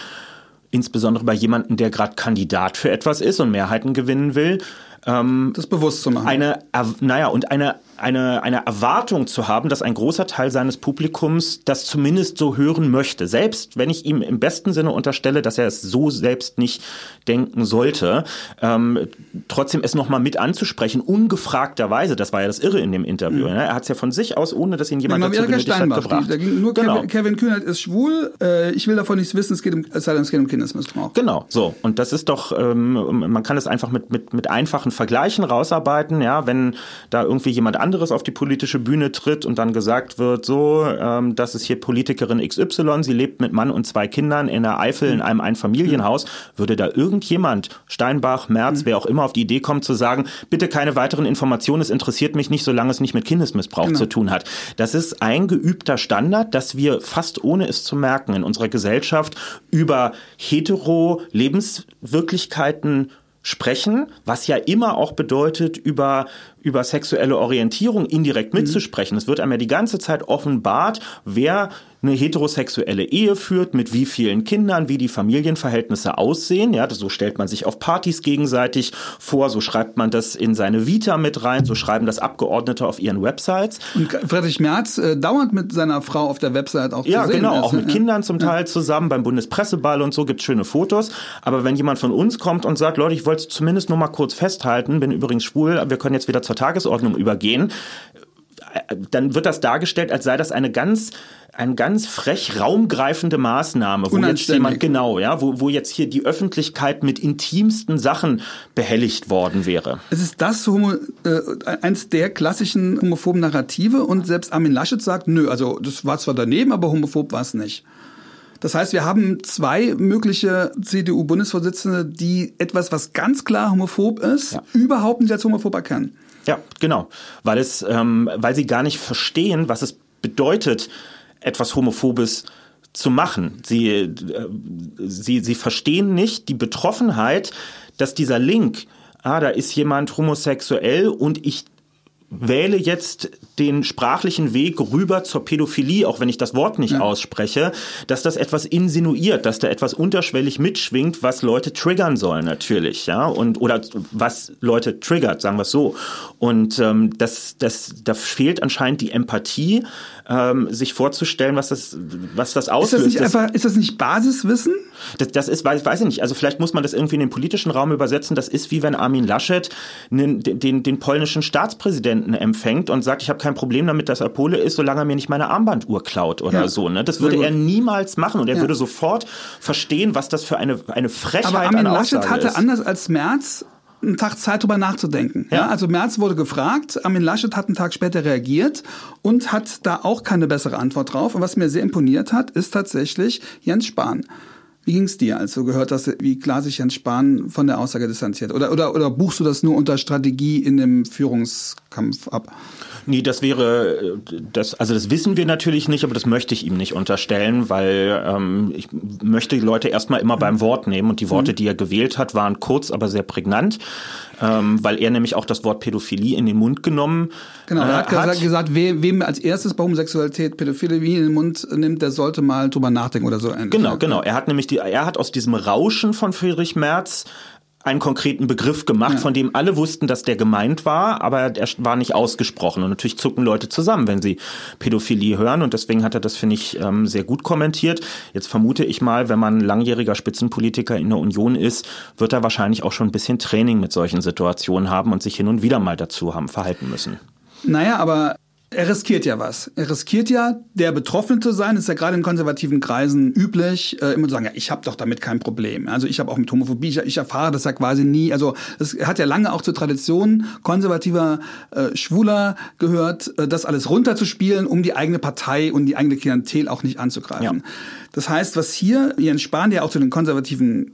insbesondere 0.69 1.23
bei 1.23 1.33
jemandem, 1.33 1.77
der 1.77 1.89
gerade 1.89 2.15
Kandidat 2.15 2.75
für 2.75 2.91
etwas 2.91 3.21
ist 3.21 3.39
und 3.39 3.51
Mehrheiten 3.51 3.93
gewinnen 3.93 4.35
will, 4.35 4.59
ähm, 5.05 5.53
das 5.55 5.67
bewusst 5.67 6.01
zu 6.01 6.11
machen. 6.11 6.27
Eine, 6.27 6.59
naja, 6.99 7.27
und 7.27 7.51
eine 7.51 7.75
eine, 7.99 8.43
eine 8.43 8.65
Erwartung 8.65 9.27
zu 9.27 9.47
haben, 9.47 9.69
dass 9.69 9.81
ein 9.81 9.93
großer 9.93 10.27
Teil 10.27 10.51
seines 10.51 10.77
Publikums 10.77 11.63
das 11.65 11.85
zumindest 11.85 12.37
so 12.37 12.57
hören 12.57 12.89
möchte. 12.89 13.27
Selbst 13.27 13.77
wenn 13.77 13.89
ich 13.89 14.05
ihm 14.05 14.21
im 14.21 14.39
besten 14.39 14.73
Sinne 14.73 14.91
unterstelle, 14.91 15.41
dass 15.41 15.57
er 15.57 15.67
es 15.67 15.81
so 15.81 16.09
selbst 16.09 16.57
nicht 16.57 16.81
denken 17.27 17.65
sollte, 17.65 18.23
ähm, 18.61 19.07
trotzdem 19.47 19.81
es 19.83 19.95
nochmal 19.95 20.19
mit 20.19 20.37
anzusprechen, 20.37 21.01
ungefragterweise, 21.01 22.15
das 22.15 22.33
war 22.33 22.41
ja 22.41 22.47
das 22.47 22.59
Irre 22.59 22.79
in 22.79 22.91
dem 22.91 23.03
Interview. 23.03 23.47
Mhm. 23.47 23.53
Ne? 23.53 23.65
Er 23.65 23.73
hat 23.73 23.83
es 23.83 23.89
ja 23.89 23.95
von 23.95 24.11
sich 24.11 24.37
aus, 24.37 24.53
ohne 24.53 24.77
dass 24.77 24.91
ihn 24.91 24.99
jemand 24.99 25.23
dazu 25.23 25.41
benötigt 25.41 25.73
hat, 25.73 25.89
gebracht. 25.89 26.29
ging 26.29 26.61
nur 26.61 26.73
genau. 26.73 26.95
Kevin, 26.95 27.07
Kevin 27.09 27.35
Kühnert 27.37 27.63
ist 27.63 27.81
schwul, 27.81 28.33
äh, 28.41 28.71
ich 28.71 28.87
will 28.87 28.95
davon 28.95 29.17
nichts 29.17 29.35
wissen, 29.35 29.53
es 29.53 29.61
geht 29.61 29.73
um, 29.73 29.85
es 29.91 30.05
sei 30.05 30.13
denn, 30.13 30.21
es 30.21 30.31
geht 30.31 30.39
um 30.39 30.47
Kindesmissbrauch. 30.47 31.13
Genau, 31.13 31.45
so. 31.49 31.75
Und 31.81 31.99
das 31.99 32.13
ist 32.13 32.29
doch, 32.29 32.57
ähm, 32.57 32.93
man 32.93 33.43
kann 33.43 33.57
es 33.57 33.67
einfach 33.67 33.91
mit, 33.91 34.11
mit, 34.11 34.33
mit 34.33 34.49
einfachen 34.49 34.91
Vergleichen 34.91 35.43
rausarbeiten, 35.43 36.21
ja, 36.21 36.47
wenn 36.47 36.75
da 37.09 37.23
irgendwie 37.23 37.49
jemand 37.49 37.77
anderes 37.87 38.11
auf 38.11 38.21
die 38.21 38.31
politische 38.31 38.79
Bühne 38.79 39.13
tritt 39.13 39.45
und 39.45 39.57
dann 39.57 39.71
gesagt 39.71 40.19
wird, 40.19 40.43
so, 40.43 40.85
ähm, 40.85 41.35
das 41.35 41.55
ist 41.55 41.63
hier 41.63 41.79
Politikerin 41.79 42.45
XY, 42.45 43.01
sie 43.01 43.13
lebt 43.13 43.39
mit 43.39 43.53
Mann 43.53 43.71
und 43.71 43.87
zwei 43.87 44.09
Kindern 44.09 44.49
in 44.49 44.63
der 44.63 44.77
Eifel 44.77 45.09
in 45.09 45.21
einem 45.21 45.39
Einfamilienhaus, 45.39 46.25
würde 46.57 46.75
da 46.75 46.89
irgendjemand, 46.93 47.69
Steinbach, 47.87 48.49
Merz, 48.49 48.81
wer 48.83 48.97
auch 48.97 49.05
immer, 49.05 49.23
auf 49.23 49.31
die 49.31 49.43
Idee 49.43 49.61
kommen 49.61 49.81
zu 49.81 49.93
sagen, 49.93 50.25
bitte 50.49 50.67
keine 50.67 50.97
weiteren 50.97 51.25
Informationen, 51.25 51.81
es 51.81 51.89
interessiert 51.89 52.35
mich 52.35 52.49
nicht, 52.49 52.65
solange 52.65 52.91
es 52.91 52.99
nicht 52.99 53.13
mit 53.13 53.23
Kindesmissbrauch 53.23 53.85
genau. 53.85 53.99
zu 53.99 54.05
tun 54.07 54.31
hat. 54.31 54.43
Das 54.75 54.93
ist 54.93 55.21
ein 55.21 55.47
geübter 55.47 55.97
Standard, 55.97 56.53
dass 56.53 56.75
wir 56.75 56.99
fast 56.99 57.41
ohne 57.41 57.69
es 57.69 57.85
zu 57.85 57.95
merken 57.95 58.33
in 58.33 58.43
unserer 58.43 58.67
Gesellschaft 58.67 59.35
über 59.71 60.11
hetero 60.35 61.21
Lebenswirklichkeiten 61.31 63.11
sprechen, 63.41 64.07
was 64.25 64.47
ja 64.47 64.57
immer 64.57 64.97
auch 64.97 65.13
bedeutet, 65.13 65.77
über 65.77 66.25
über 66.59 66.83
sexuelle 66.83 67.37
Orientierung 67.37 68.05
indirekt 68.05 68.53
mhm. 68.53 68.61
mitzusprechen. 68.61 69.17
Es 69.17 69.27
wird 69.27 69.39
einem 69.39 69.53
ja 69.53 69.57
die 69.57 69.67
ganze 69.67 69.99
Zeit 69.99 70.27
offenbart, 70.27 70.99
wer 71.23 71.69
eine 72.07 72.17
heterosexuelle 72.17 73.03
Ehe 73.03 73.35
führt, 73.35 73.73
mit 73.73 73.93
wie 73.93 74.05
vielen 74.05 74.43
Kindern, 74.43 74.89
wie 74.89 74.97
die 74.97 75.07
Familienverhältnisse 75.07 76.17
aussehen. 76.17 76.73
Ja, 76.73 76.89
so 76.89 77.09
stellt 77.09 77.37
man 77.37 77.47
sich 77.47 77.65
auf 77.65 77.79
Partys 77.79 78.21
gegenseitig 78.21 78.93
vor, 79.19 79.49
so 79.49 79.61
schreibt 79.61 79.97
man 79.97 80.09
das 80.09 80.35
in 80.35 80.55
seine 80.55 80.87
Vita 80.87 81.17
mit 81.17 81.43
rein, 81.43 81.65
so 81.65 81.75
schreiben 81.75 82.05
das 82.05 82.19
Abgeordnete 82.19 82.85
auf 82.85 82.99
ihren 82.99 83.21
Websites. 83.21 83.79
Und 83.95 84.11
Friedrich 84.27 84.59
Merz 84.59 84.97
äh, 84.97 85.17
dauernd 85.17 85.53
mit 85.53 85.73
seiner 85.73 86.01
Frau 86.01 86.27
auf 86.27 86.39
der 86.39 86.53
Website 86.53 86.93
auch 86.93 87.05
ja, 87.05 87.23
zu 87.23 87.31
sehen. 87.31 87.43
Ja, 87.43 87.51
genau, 87.51 87.61
auch 87.65 87.73
mit 87.73 87.87
ja. 87.87 87.93
Kindern 87.93 88.23
zum 88.23 88.39
Teil 88.39 88.61
ja. 88.61 88.65
zusammen, 88.65 89.09
beim 89.09 89.23
Bundespresseball 89.23 90.01
und 90.01 90.13
so 90.13 90.25
gibt's 90.25 90.43
schöne 90.43 90.63
Fotos. 90.63 91.11
Aber 91.41 91.63
wenn 91.63 91.75
jemand 91.75 91.99
von 91.99 92.11
uns 92.11 92.39
kommt 92.39 92.65
und 92.65 92.77
sagt, 92.77 92.97
Leute, 92.97 93.15
ich 93.15 93.25
wollte 93.25 93.47
zumindest 93.47 93.89
nur 93.89 93.97
mal 93.97 94.07
kurz 94.07 94.33
festhalten, 94.33 94.99
bin 94.99 95.11
übrigens 95.11 95.43
schwul, 95.43 95.83
wir 95.87 95.97
können 95.97 96.15
jetzt 96.15 96.27
wieder 96.27 96.41
zur 96.41 96.55
Tagesordnung 96.55 97.15
übergehen, 97.15 97.71
dann 99.11 99.35
wird 99.35 99.45
das 99.45 99.59
dargestellt, 99.59 100.11
als 100.11 100.23
sei 100.23 100.37
das 100.37 100.51
eine 100.51 100.71
ganz 100.71 101.11
eine 101.57 101.73
ganz 101.73 102.05
frech 102.05 102.59
raumgreifende 102.59 103.39
Maßnahme, 103.39 104.11
wo 104.11 104.17
jetzt 104.19 104.47
jemand 104.47 104.79
genau, 104.79 105.17
ja, 105.17 105.41
wo, 105.41 105.59
wo 105.59 105.69
jetzt 105.69 105.89
hier 105.89 106.07
die 106.07 106.23
Öffentlichkeit 106.23 107.03
mit 107.03 107.17
intimsten 107.17 107.97
Sachen 107.97 108.41
behelligt 108.75 109.31
worden 109.31 109.65
wäre. 109.65 109.99
Es 110.11 110.21
ist 110.21 110.39
das 110.39 110.67
Homo, 110.67 110.93
äh, 111.23 111.77
eins 111.81 112.09
der 112.09 112.29
klassischen 112.29 113.01
homophoben 113.01 113.41
Narrative 113.41 114.03
und 114.03 114.27
selbst 114.27 114.53
Armin 114.53 114.71
Laschet 114.71 115.01
sagt, 115.01 115.27
nö, 115.27 115.49
also 115.49 115.79
das 115.79 116.05
war 116.05 116.19
zwar 116.19 116.35
daneben, 116.35 116.71
aber 116.71 116.91
homophob 116.91 117.31
war 117.31 117.41
es 117.41 117.55
nicht. 117.55 117.83
Das 118.59 118.75
heißt, 118.75 118.93
wir 118.93 119.03
haben 119.03 119.43
zwei 119.43 119.95
mögliche 119.95 120.71
CDU-Bundesvorsitzende, 120.81 122.05
die 122.05 122.53
etwas, 122.59 122.91
was 122.91 123.13
ganz 123.13 123.45
klar 123.45 123.71
homophob 123.71 124.19
ist, 124.19 124.53
ja. 124.53 124.63
überhaupt 124.73 125.21
nicht 125.21 125.31
als 125.31 125.43
homophob 125.43 125.73
erkennen. 125.73 126.15
Ja, 126.47 126.59
genau. 126.79 127.09
Weil 127.43 127.59
es, 127.59 127.85
ähm, 127.87 128.29
weil 128.35 128.55
sie 128.55 128.65
gar 128.65 128.81
nicht 128.81 128.97
verstehen, 128.97 129.69
was 129.69 129.81
es 129.81 129.99
bedeutet, 130.21 130.89
etwas 131.41 131.75
Homophobes 131.75 132.45
zu 132.93 133.09
machen. 133.11 133.61
Sie, 133.65 133.89
äh, 133.89 134.09
sie, 134.97 135.41
sie 135.41 135.55
verstehen 135.55 136.15
nicht 136.15 136.49
die 136.49 136.55
Betroffenheit, 136.55 137.51
dass 137.97 138.15
dieser 138.15 138.39
Link, 138.39 138.87
ah, 139.21 139.39
da 139.39 139.49
ist 139.49 139.75
jemand 139.75 140.17
homosexuell 140.17 141.07
und 141.09 141.45
ich 141.45 141.65
wähle 142.29 142.75
jetzt 142.75 143.29
den 143.57 143.83
sprachlichen 143.83 144.53
Weg 144.53 144.79
rüber 144.81 145.23
zur 145.23 145.45
Pädophilie, 145.45 146.07
auch 146.07 146.19
wenn 146.19 146.27
ich 146.27 146.37
das 146.37 146.53
Wort 146.53 146.77
nicht 146.77 146.93
ja. 146.93 146.99
ausspreche, 146.99 147.71
dass 148.07 148.21
das 148.21 148.35
etwas 148.35 148.65
insinuiert, 148.65 149.45
dass 149.45 149.59
da 149.59 149.69
etwas 149.69 149.93
unterschwellig 149.93 150.59
mitschwingt, 150.59 151.23
was 151.23 151.41
Leute 151.41 151.71
triggern 151.71 152.17
soll 152.17 152.43
natürlich, 152.43 153.05
ja, 153.05 153.25
und 153.25 153.61
oder 153.61 153.81
was 154.11 154.51
Leute 154.59 154.99
triggert, 154.99 155.41
sagen 155.41 155.57
wir 155.57 155.61
es 155.61 155.71
so. 155.71 155.95
Und 156.37 156.79
ähm, 156.79 157.17
das, 157.17 157.55
das, 157.57 157.95
da 158.03 158.13
fehlt 158.13 158.61
anscheinend 158.61 159.01
die 159.01 159.11
Empathie, 159.11 159.83
ähm, 160.29 160.67
sich 160.69 160.93
vorzustellen, 160.93 161.55
was 161.55 161.69
das, 161.69 161.97
was 162.35 162.51
das 162.51 162.67
auslöst. 162.67 163.07
Ist 163.07 163.15
das 163.15 163.23
nicht 163.23 163.35
einfach, 163.35 163.53
ist 163.53 163.65
das 163.65 163.75
nicht 163.77 163.97
Basiswissen? 163.97 164.73
Das, 165.17 165.29
das 165.29 165.47
ist, 165.47 165.63
weiß, 165.63 165.85
weiß 165.85 166.01
ich 166.01 166.05
nicht. 166.05 166.21
Also 166.21 166.35
vielleicht 166.35 166.59
muss 166.59 166.73
man 166.73 166.83
das 166.83 166.93
irgendwie 166.93 167.15
in 167.15 167.21
den 167.21 167.29
politischen 167.29 167.71
Raum 167.71 167.93
übersetzen. 167.93 168.35
Das 168.35 168.49
ist 168.49 168.69
wie 168.71 168.83
wenn 168.83 168.95
Armin 168.95 169.25
Laschet 169.25 169.69
den, 170.09 170.41
den, 170.41 170.83
den 170.83 170.99
polnischen 170.99 171.41
Staatspräsidenten 171.41 172.16
empfängt 172.33 172.89
und 172.89 173.03
sagt, 173.03 173.21
ich 173.21 173.29
habe 173.29 173.39
kein 173.39 173.55
Problem 173.55 173.87
damit, 173.87 174.09
dass 174.09 174.21
er 174.21 174.29
Pole 174.29 174.57
ist, 174.57 174.75
solange 174.75 175.01
er 175.01 175.05
mir 175.05 175.15
nicht 175.15 175.29
meine 175.29 175.49
Armbanduhr 175.49 176.03
klaut 176.03 176.41
oder 176.41 176.61
ja. 176.61 176.67
so. 176.67 176.89
Ne? 176.89 177.03
Das 177.03 177.21
würde 177.21 177.43
er 177.43 177.51
niemals 177.51 178.17
machen 178.17 178.41
und 178.41 178.47
er 178.49 178.55
ja. 178.55 178.61
würde 178.61 178.75
sofort 178.75 179.25
verstehen, 179.59 180.15
was 180.15 180.29
das 180.29 180.43
für 180.43 180.57
eine, 180.57 180.79
eine 180.87 181.09
Frechheit 181.09 181.47
Aber 181.47 181.61
Armin 181.61 181.83
Laschet 181.83 182.29
hatte 182.29 182.47
ist. 182.47 182.55
anders 182.55 182.81
als 182.81 183.09
Merz 183.09 183.65
einen 184.01 184.17
Tag 184.17 184.37
Zeit, 184.37 184.61
darüber 184.61 184.77
nachzudenken. 184.77 185.47
Ja. 185.51 185.57
ja. 185.57 185.67
also 185.67 185.87
Merz 185.87 186.19
wurde 186.19 186.35
gefragt, 186.35 187.03
Armin 187.03 187.21
Laschet 187.21 187.55
hat 187.55 187.67
einen 187.67 187.75
Tag 187.75 187.93
später 187.93 188.23
reagiert 188.23 188.83
und 189.21 189.51
hat 189.51 189.85
da 189.85 190.01
auch 190.03 190.23
keine 190.23 190.47
bessere 190.47 190.77
Antwort 190.77 191.13
drauf. 191.13 191.35
Und 191.35 191.41
was 191.41 191.55
mir 191.55 191.69
sehr 191.69 191.81
imponiert 191.81 192.33
hat, 192.33 192.51
ist 192.51 192.71
tatsächlich 192.73 193.41
Jens 193.61 193.85
Spahn. 193.85 194.25
Wie 194.87 194.93
ging 194.93 195.03
es 195.03 195.17
dir, 195.17 195.37
als 195.37 195.53
du 195.53 195.65
gehört 195.65 195.91
hast, 195.91 196.15
wie 196.21 196.39
klar 196.39 196.61
sich 196.61 196.77
Jens 196.77 196.93
Spahn 196.93 197.49
von 197.49 197.67
der 197.67 197.77
Aussage 197.77 198.07
distanziert? 198.07 198.53
Oder, 198.53 198.71
oder, 198.71 198.95
oder 198.95 199.09
buchst 199.09 199.39
du 199.39 199.43
das 199.43 199.61
nur 199.61 199.75
unter 199.75 199.97
Strategie 199.97 200.63
in 200.63 200.77
dem 200.77 201.03
Führungskampf 201.87 202.27
ab? 202.29 202.51
Nee, 203.05 203.21
das 203.21 203.41
wäre, 203.41 204.19
das, 204.53 204.73
also 204.73 204.93
das 204.93 205.09
wissen 205.09 205.37
wir 205.37 205.45
natürlich 205.45 205.87
nicht, 205.87 206.03
aber 206.03 206.13
das 206.13 206.25
möchte 206.25 206.53
ich 206.53 206.65
ihm 206.65 206.75
nicht 206.75 206.93
unterstellen, 206.93 207.69
weil 207.69 208.23
ähm, 208.25 208.73
ich 208.75 208.89
möchte 209.23 209.55
die 209.55 209.61
Leute 209.61 209.87
erstmal 209.87 210.19
immer 210.19 210.37
beim 210.37 210.59
Wort 210.59 210.87
nehmen 210.87 211.09
und 211.09 211.19
die 211.19 211.29
Worte, 211.29 211.51
mhm. 211.51 211.55
die 211.55 211.67
er 211.67 211.75
gewählt 211.75 212.17
hat, 212.17 212.35
waren 212.35 212.59
kurz, 212.59 212.91
aber 212.91 213.07
sehr 213.07 213.23
prägnant, 213.23 213.79
ähm, 214.41 214.83
weil 214.83 215.01
er 215.01 215.09
nämlich 215.09 215.35
auch 215.35 215.45
das 215.45 215.63
Wort 215.63 215.79
Pädophilie 215.79 216.37
in 216.37 216.45
den 216.45 216.57
Mund 216.57 216.83
genommen 216.83 217.29
Genau, 217.67 217.81
er 217.81 217.97
hat, 217.97 218.13
äh, 218.13 218.15
hat 218.15 218.39
gesagt, 218.39 218.73
we, 218.73 219.01
wem 219.03 219.21
als 219.21 219.39
erstes 219.39 219.73
bei 219.73 219.83
Homosexualität 219.83 220.55
Pädophilie 220.55 221.17
in 221.17 221.23
den 221.23 221.33
Mund 221.33 221.67
nimmt, 221.75 222.01
der 222.01 222.11
sollte 222.11 222.41
mal 222.41 222.69
drüber 222.69 222.89
nachdenken 222.89 223.27
oder 223.27 223.39
so. 223.39 223.53
Genau, 223.69 223.97
genau. 223.97 224.21
Er 224.21 224.35
hat 224.35 224.47
nämlich 224.47 224.67
die, 224.67 224.77
er 224.77 225.05
hat 225.05 225.17
aus 225.17 225.33
diesem 225.33 225.53
Rauschen 225.53 226.13
von 226.13 226.31
Friedrich 226.31 226.77
Merz 226.77 227.25
einen 227.87 227.99
konkreten 227.99 228.47
Begriff 228.47 228.85
gemacht, 228.85 229.13
ja. 229.13 229.19
von 229.19 229.33
dem 229.33 229.55
alle 229.55 229.77
wussten, 229.77 230.07
dass 230.07 230.21
der 230.21 230.35
gemeint 230.35 230.85
war, 230.85 231.21
aber 231.21 231.39
er 231.39 231.67
war 231.77 231.95
nicht 231.95 232.13
ausgesprochen. 232.13 232.83
Und 232.83 232.89
natürlich 232.89 233.17
zucken 233.17 233.43
Leute 233.43 233.69
zusammen, 233.69 234.07
wenn 234.07 234.21
sie 234.21 234.37
Pädophilie 234.79 235.37
hören. 235.37 235.61
Und 235.61 235.73
deswegen 235.73 236.03
hat 236.03 236.13
er 236.13 236.19
das, 236.19 236.37
finde 236.37 236.55
ich, 236.55 236.79
ähm, 236.79 237.07
sehr 237.07 237.23
gut 237.23 237.43
kommentiert. 237.43 238.01
Jetzt 238.33 238.47
vermute 238.47 238.83
ich 238.83 239.01
mal, 239.01 239.29
wenn 239.29 239.39
man 239.39 239.59
langjähriger 239.59 240.15
Spitzenpolitiker 240.15 240.97
in 240.97 241.09
der 241.09 241.17
Union 241.17 241.55
ist, 241.55 241.87
wird 242.17 242.33
er 242.33 242.43
wahrscheinlich 242.43 242.83
auch 242.83 242.91
schon 242.91 243.07
ein 243.07 243.11
bisschen 243.11 243.39
Training 243.39 243.79
mit 243.79 243.91
solchen 243.91 244.21
Situationen 244.21 244.89
haben 244.89 245.11
und 245.11 245.23
sich 245.23 245.35
hin 245.35 245.47
und 245.47 245.61
wieder 245.61 245.79
mal 245.79 245.95
dazu 245.95 246.35
haben 246.35 246.49
verhalten 246.49 246.89
müssen. 246.89 247.19
Naja, 247.63 247.97
aber 247.97 248.35
er 248.69 248.89
riskiert 248.89 249.25
ja 249.25 249.39
was. 249.39 249.71
Er 249.75 249.89
riskiert 249.89 250.29
ja, 250.29 250.59
der 250.73 250.91
Betroffene 250.91 251.39
zu 251.39 251.53
sein. 251.53 251.75
Das 251.75 251.85
ist 251.85 251.87
ja 251.87 251.93
gerade 251.93 252.17
in 252.17 252.21
konservativen 252.21 252.81
Kreisen 252.81 253.31
üblich, 253.31 254.01
äh, 254.01 254.13
immer 254.13 254.27
zu 254.27 254.33
sagen, 254.33 254.45
ja, 254.45 254.51
ich 254.55 254.71
habe 254.71 254.81
doch 254.83 254.95
damit 254.95 255.21
kein 255.21 255.39
Problem. 255.39 255.87
Also 255.87 256.05
ich 256.05 256.19
habe 256.19 256.29
auch 256.29 256.37
mit 256.37 256.51
Homophobie, 256.51 256.89
ich, 256.89 256.97
ich, 256.97 257.17
erfahre 257.17 257.51
das 257.51 257.63
ja 257.63 257.71
quasi 257.71 258.03
nie. 258.03 258.33
Also 258.33 258.55
es 258.77 258.97
hat 259.05 259.19
ja 259.19 259.25
lange 259.25 259.53
auch 259.53 259.61
zur 259.61 259.73
Tradition 259.73 260.45
konservativer 260.63 261.39
äh, 261.71 261.95
Schwuler 261.95 262.57
gehört, 262.77 263.33
äh, 263.37 263.47
das 263.47 263.63
alles 263.65 263.89
runterzuspielen, 263.89 264.67
um 264.67 264.83
die 264.83 264.97
eigene 264.97 265.19
Partei 265.19 265.71
und 265.71 265.85
die 265.85 265.95
eigene 265.95 266.17
Klientel 266.17 266.67
auch 266.67 266.83
nicht 266.83 266.99
anzugreifen. 266.99 267.57
Ja. 267.59 267.71
Das 268.11 268.27
heißt, 268.27 268.57
was 268.57 268.73
hier 268.73 269.15
Jens 269.17 269.41
Spahn, 269.41 269.69
der 269.69 269.85
auch 269.85 269.91
zu 269.91 269.99
den 269.99 270.09
Konservativen 270.09 270.91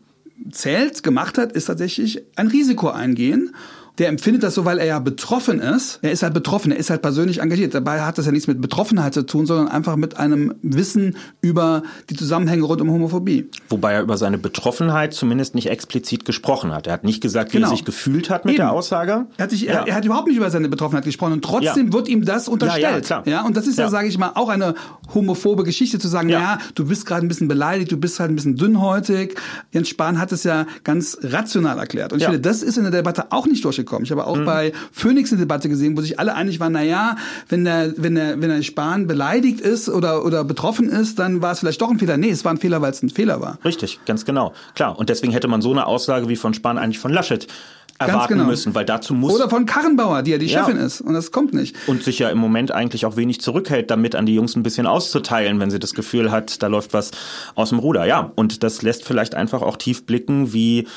zählt, 0.52 1.02
gemacht 1.02 1.40
hat, 1.40 1.54
ist 1.54 1.66
tatsächlich 1.66 2.22
ein 2.36 2.48
Risiko 2.48 2.90
eingehen 2.90 3.52
der 4.00 4.08
empfindet 4.08 4.42
das 4.42 4.56
so, 4.56 4.66
weil 4.66 4.80
er 4.80 4.86
ja 4.86 5.00
betroffen 5.00 5.60
ist. 5.60 6.00
Er 6.02 6.12
ist 6.12 6.24
halt 6.24 6.34
betroffen, 6.34 6.72
er 6.72 6.80
ist 6.80 6.90
halt 6.90 7.04
persönlich 7.04 7.42
engagiert. 7.42 7.76
Dabei 7.76 8.02
hat 8.02 8.18
das 8.18 8.26
ja 8.26 8.32
nichts 8.32 8.48
mit 8.48 8.60
Betroffenheit 8.60 9.14
zu 9.14 9.24
tun, 9.24 9.46
sondern 9.46 9.68
einfach 9.68 9.98
mit 9.98 10.18
einem 10.18 10.56
Wissen 10.64 11.16
über 11.42 11.84
die 12.10 12.16
Zusammenhänge 12.16 12.64
rund 12.64 12.82
um 12.82 12.90
Homophobie. 12.90 13.50
Wobei 13.70 13.94
er 13.94 14.02
über 14.02 14.18
seine 14.18 14.40
Betroffenheit 14.40 15.14
zumindest 15.14 15.54
nicht 15.54 15.70
explizit 15.70 16.26
gesprochen 16.26 16.74
hat. 16.74 16.88
Er 16.88 16.94
hat 16.94 17.04
nicht 17.04 17.22
gesagt, 17.22 17.54
wie 17.54 17.58
genau. 17.58 17.68
er 17.68 17.76
sich 17.76 17.86
gefühlt 17.86 18.32
hat 18.32 18.46
mit 18.46 18.56
Eben. 18.56 18.64
der 18.64 18.72
Aussage. 18.72 19.28
Er 19.38 19.44
hat, 19.44 19.52
sich, 19.52 19.62
ja. 19.62 19.74
er, 19.74 19.88
er, 19.88 19.96
hat 19.96 20.06
überhaupt 20.06 20.28
nicht 20.28 20.38
über 20.38 20.50
seine 20.50 20.70
Betroffenheit 20.70 21.06
gesprochen 21.06 21.34
und 21.34 21.46
trotzdem 21.46 21.88
ja. 21.88 21.94
wird 21.94 22.08
ihm 22.08 22.26
das 22.26 22.48
unterstellt. 22.48 22.82
Ja, 22.82 23.22
klar. 23.22 23.24
ja 23.28 23.46
und 23.46 23.56
das 23.56 23.68
ist 23.68 23.78
ja, 23.78 23.90
sage 23.90 24.08
ich 24.08 24.18
mal, 24.18 24.32
auch 24.34 24.50
eine 24.50 24.74
homophobe 25.14 25.64
Geschichte 25.64 26.00
zu 26.00 26.08
sagen, 26.08 26.30
ja, 26.30 26.40
ja 26.40 26.58
du 26.74 26.88
bist 26.88 27.06
gerade 27.06 27.24
ein 27.24 27.28
bisschen 27.28 27.48
beleidigt, 27.48 27.92
du 27.92 27.98
bist 27.98 28.20
halt 28.20 28.32
ein 28.32 28.36
bisschen 28.36 28.56
dünnhäutig. 28.56 29.36
Jens 29.72 29.90
Spahn 29.90 30.20
hat 30.20 30.32
es 30.32 30.44
ja 30.44 30.66
ganz 30.84 31.16
rational 31.22 31.78
erklärt. 31.78 32.12
Und 32.12 32.20
ich 32.20 32.26
finde, 32.26 32.40
das 32.40 32.64
ist 32.64 32.78
in 32.78 32.84
der 32.84 32.92
Debatte 32.92 33.32
auch 33.32 33.46
nicht 33.46 33.64
durchgekommen 33.64 33.83
durchgekommen. 33.84 34.06
Ich 34.06 34.12
habe 34.12 34.26
auch 34.26 34.38
mhm. 34.38 34.46
bei 34.46 34.74
Phoenix 34.92 35.32
eine 35.32 35.42
Debatte 35.42 35.70
gesehen, 35.70 35.96
wo 35.98 36.02
sich 36.02 36.20
alle 36.20 36.36
einig 36.36 36.60
waren, 36.60 36.74
na 36.74 36.84
ja, 36.84 37.16
wenn 37.50 37.66
der, 37.66 37.94
wenn 37.98 38.16
der, 38.16 38.42
wenn 38.42 38.50
der 38.50 38.62
Spahn 38.64 39.08
beleidigt 39.08 39.62
ist 39.62 39.90
oder, 39.90 40.26
oder 40.26 40.44
betroffen 40.44 40.90
ist, 40.90 41.20
dann 41.20 41.42
war 41.42 41.52
es 41.52 41.60
vielleicht 41.60 41.82
doch 41.82 41.92
ein 41.92 42.00
Fehler. 42.00 42.18
Nee, 42.18 42.30
es 42.30 42.44
war 42.46 42.54
ein 42.54 42.58
Fehler, 42.58 42.82
weil 42.82 42.92
es 42.92 43.04
ein 43.04 43.10
Fehler 43.10 43.42
war. 43.42 43.60
Richtig, 43.64 44.00
ganz 44.06 44.26
genau. 44.26 44.54
Klar. 44.76 44.98
Und 44.98 45.10
deswegen 45.10 45.34
hätte 45.34 45.48
man 45.48 45.62
so 45.62 45.72
eine 45.72 45.86
Aussage 45.86 46.30
wie 46.30 46.36
von 46.36 46.54
Spahn 46.54 46.78
eigentlich 46.78 47.00
von 47.00 47.12
Laschet 47.12 47.48
erwarten 48.00 48.34
genau. 48.34 48.46
müssen, 48.46 48.74
weil 48.74 48.86
dazu 48.86 49.14
muss 49.14 49.34
oder 49.34 49.50
von 49.50 49.68
Karrenbauer, 49.68 50.24
die 50.24 50.32
ja 50.32 50.40
die 50.40 50.50
Chefin 50.50 50.78
ja. 50.78 50.86
ist 50.86 51.00
und 51.00 51.14
das 51.14 51.32
kommt 51.32 51.54
nicht 51.54 51.76
und 51.86 52.04
sich 52.04 52.18
ja 52.18 52.30
im 52.30 52.40
Moment 52.40 52.72
eigentlich 52.72 53.06
auch 53.06 53.18
wenig 53.18 53.40
zurückhält, 53.40 53.92
damit 53.92 54.16
an 54.16 54.26
die 54.26 54.34
Jungs 54.34 54.56
ein 54.56 54.64
bisschen 54.64 54.88
auszuteilen, 54.88 55.60
wenn 55.60 55.70
sie 55.70 55.78
das 55.78 55.94
Gefühl 55.94 56.32
hat, 56.32 56.64
da 56.64 56.68
läuft 56.68 56.94
was 56.94 57.12
aus 57.54 57.70
dem 57.70 57.78
Ruder. 57.78 58.06
Ja, 58.06 58.32
und 58.36 58.64
das 58.64 58.82
lässt 58.82 59.06
vielleicht 59.06 59.36
einfach 59.36 59.62
auch 59.62 59.78
tief 59.78 60.06
blicken, 60.08 60.54
wie 60.54 60.88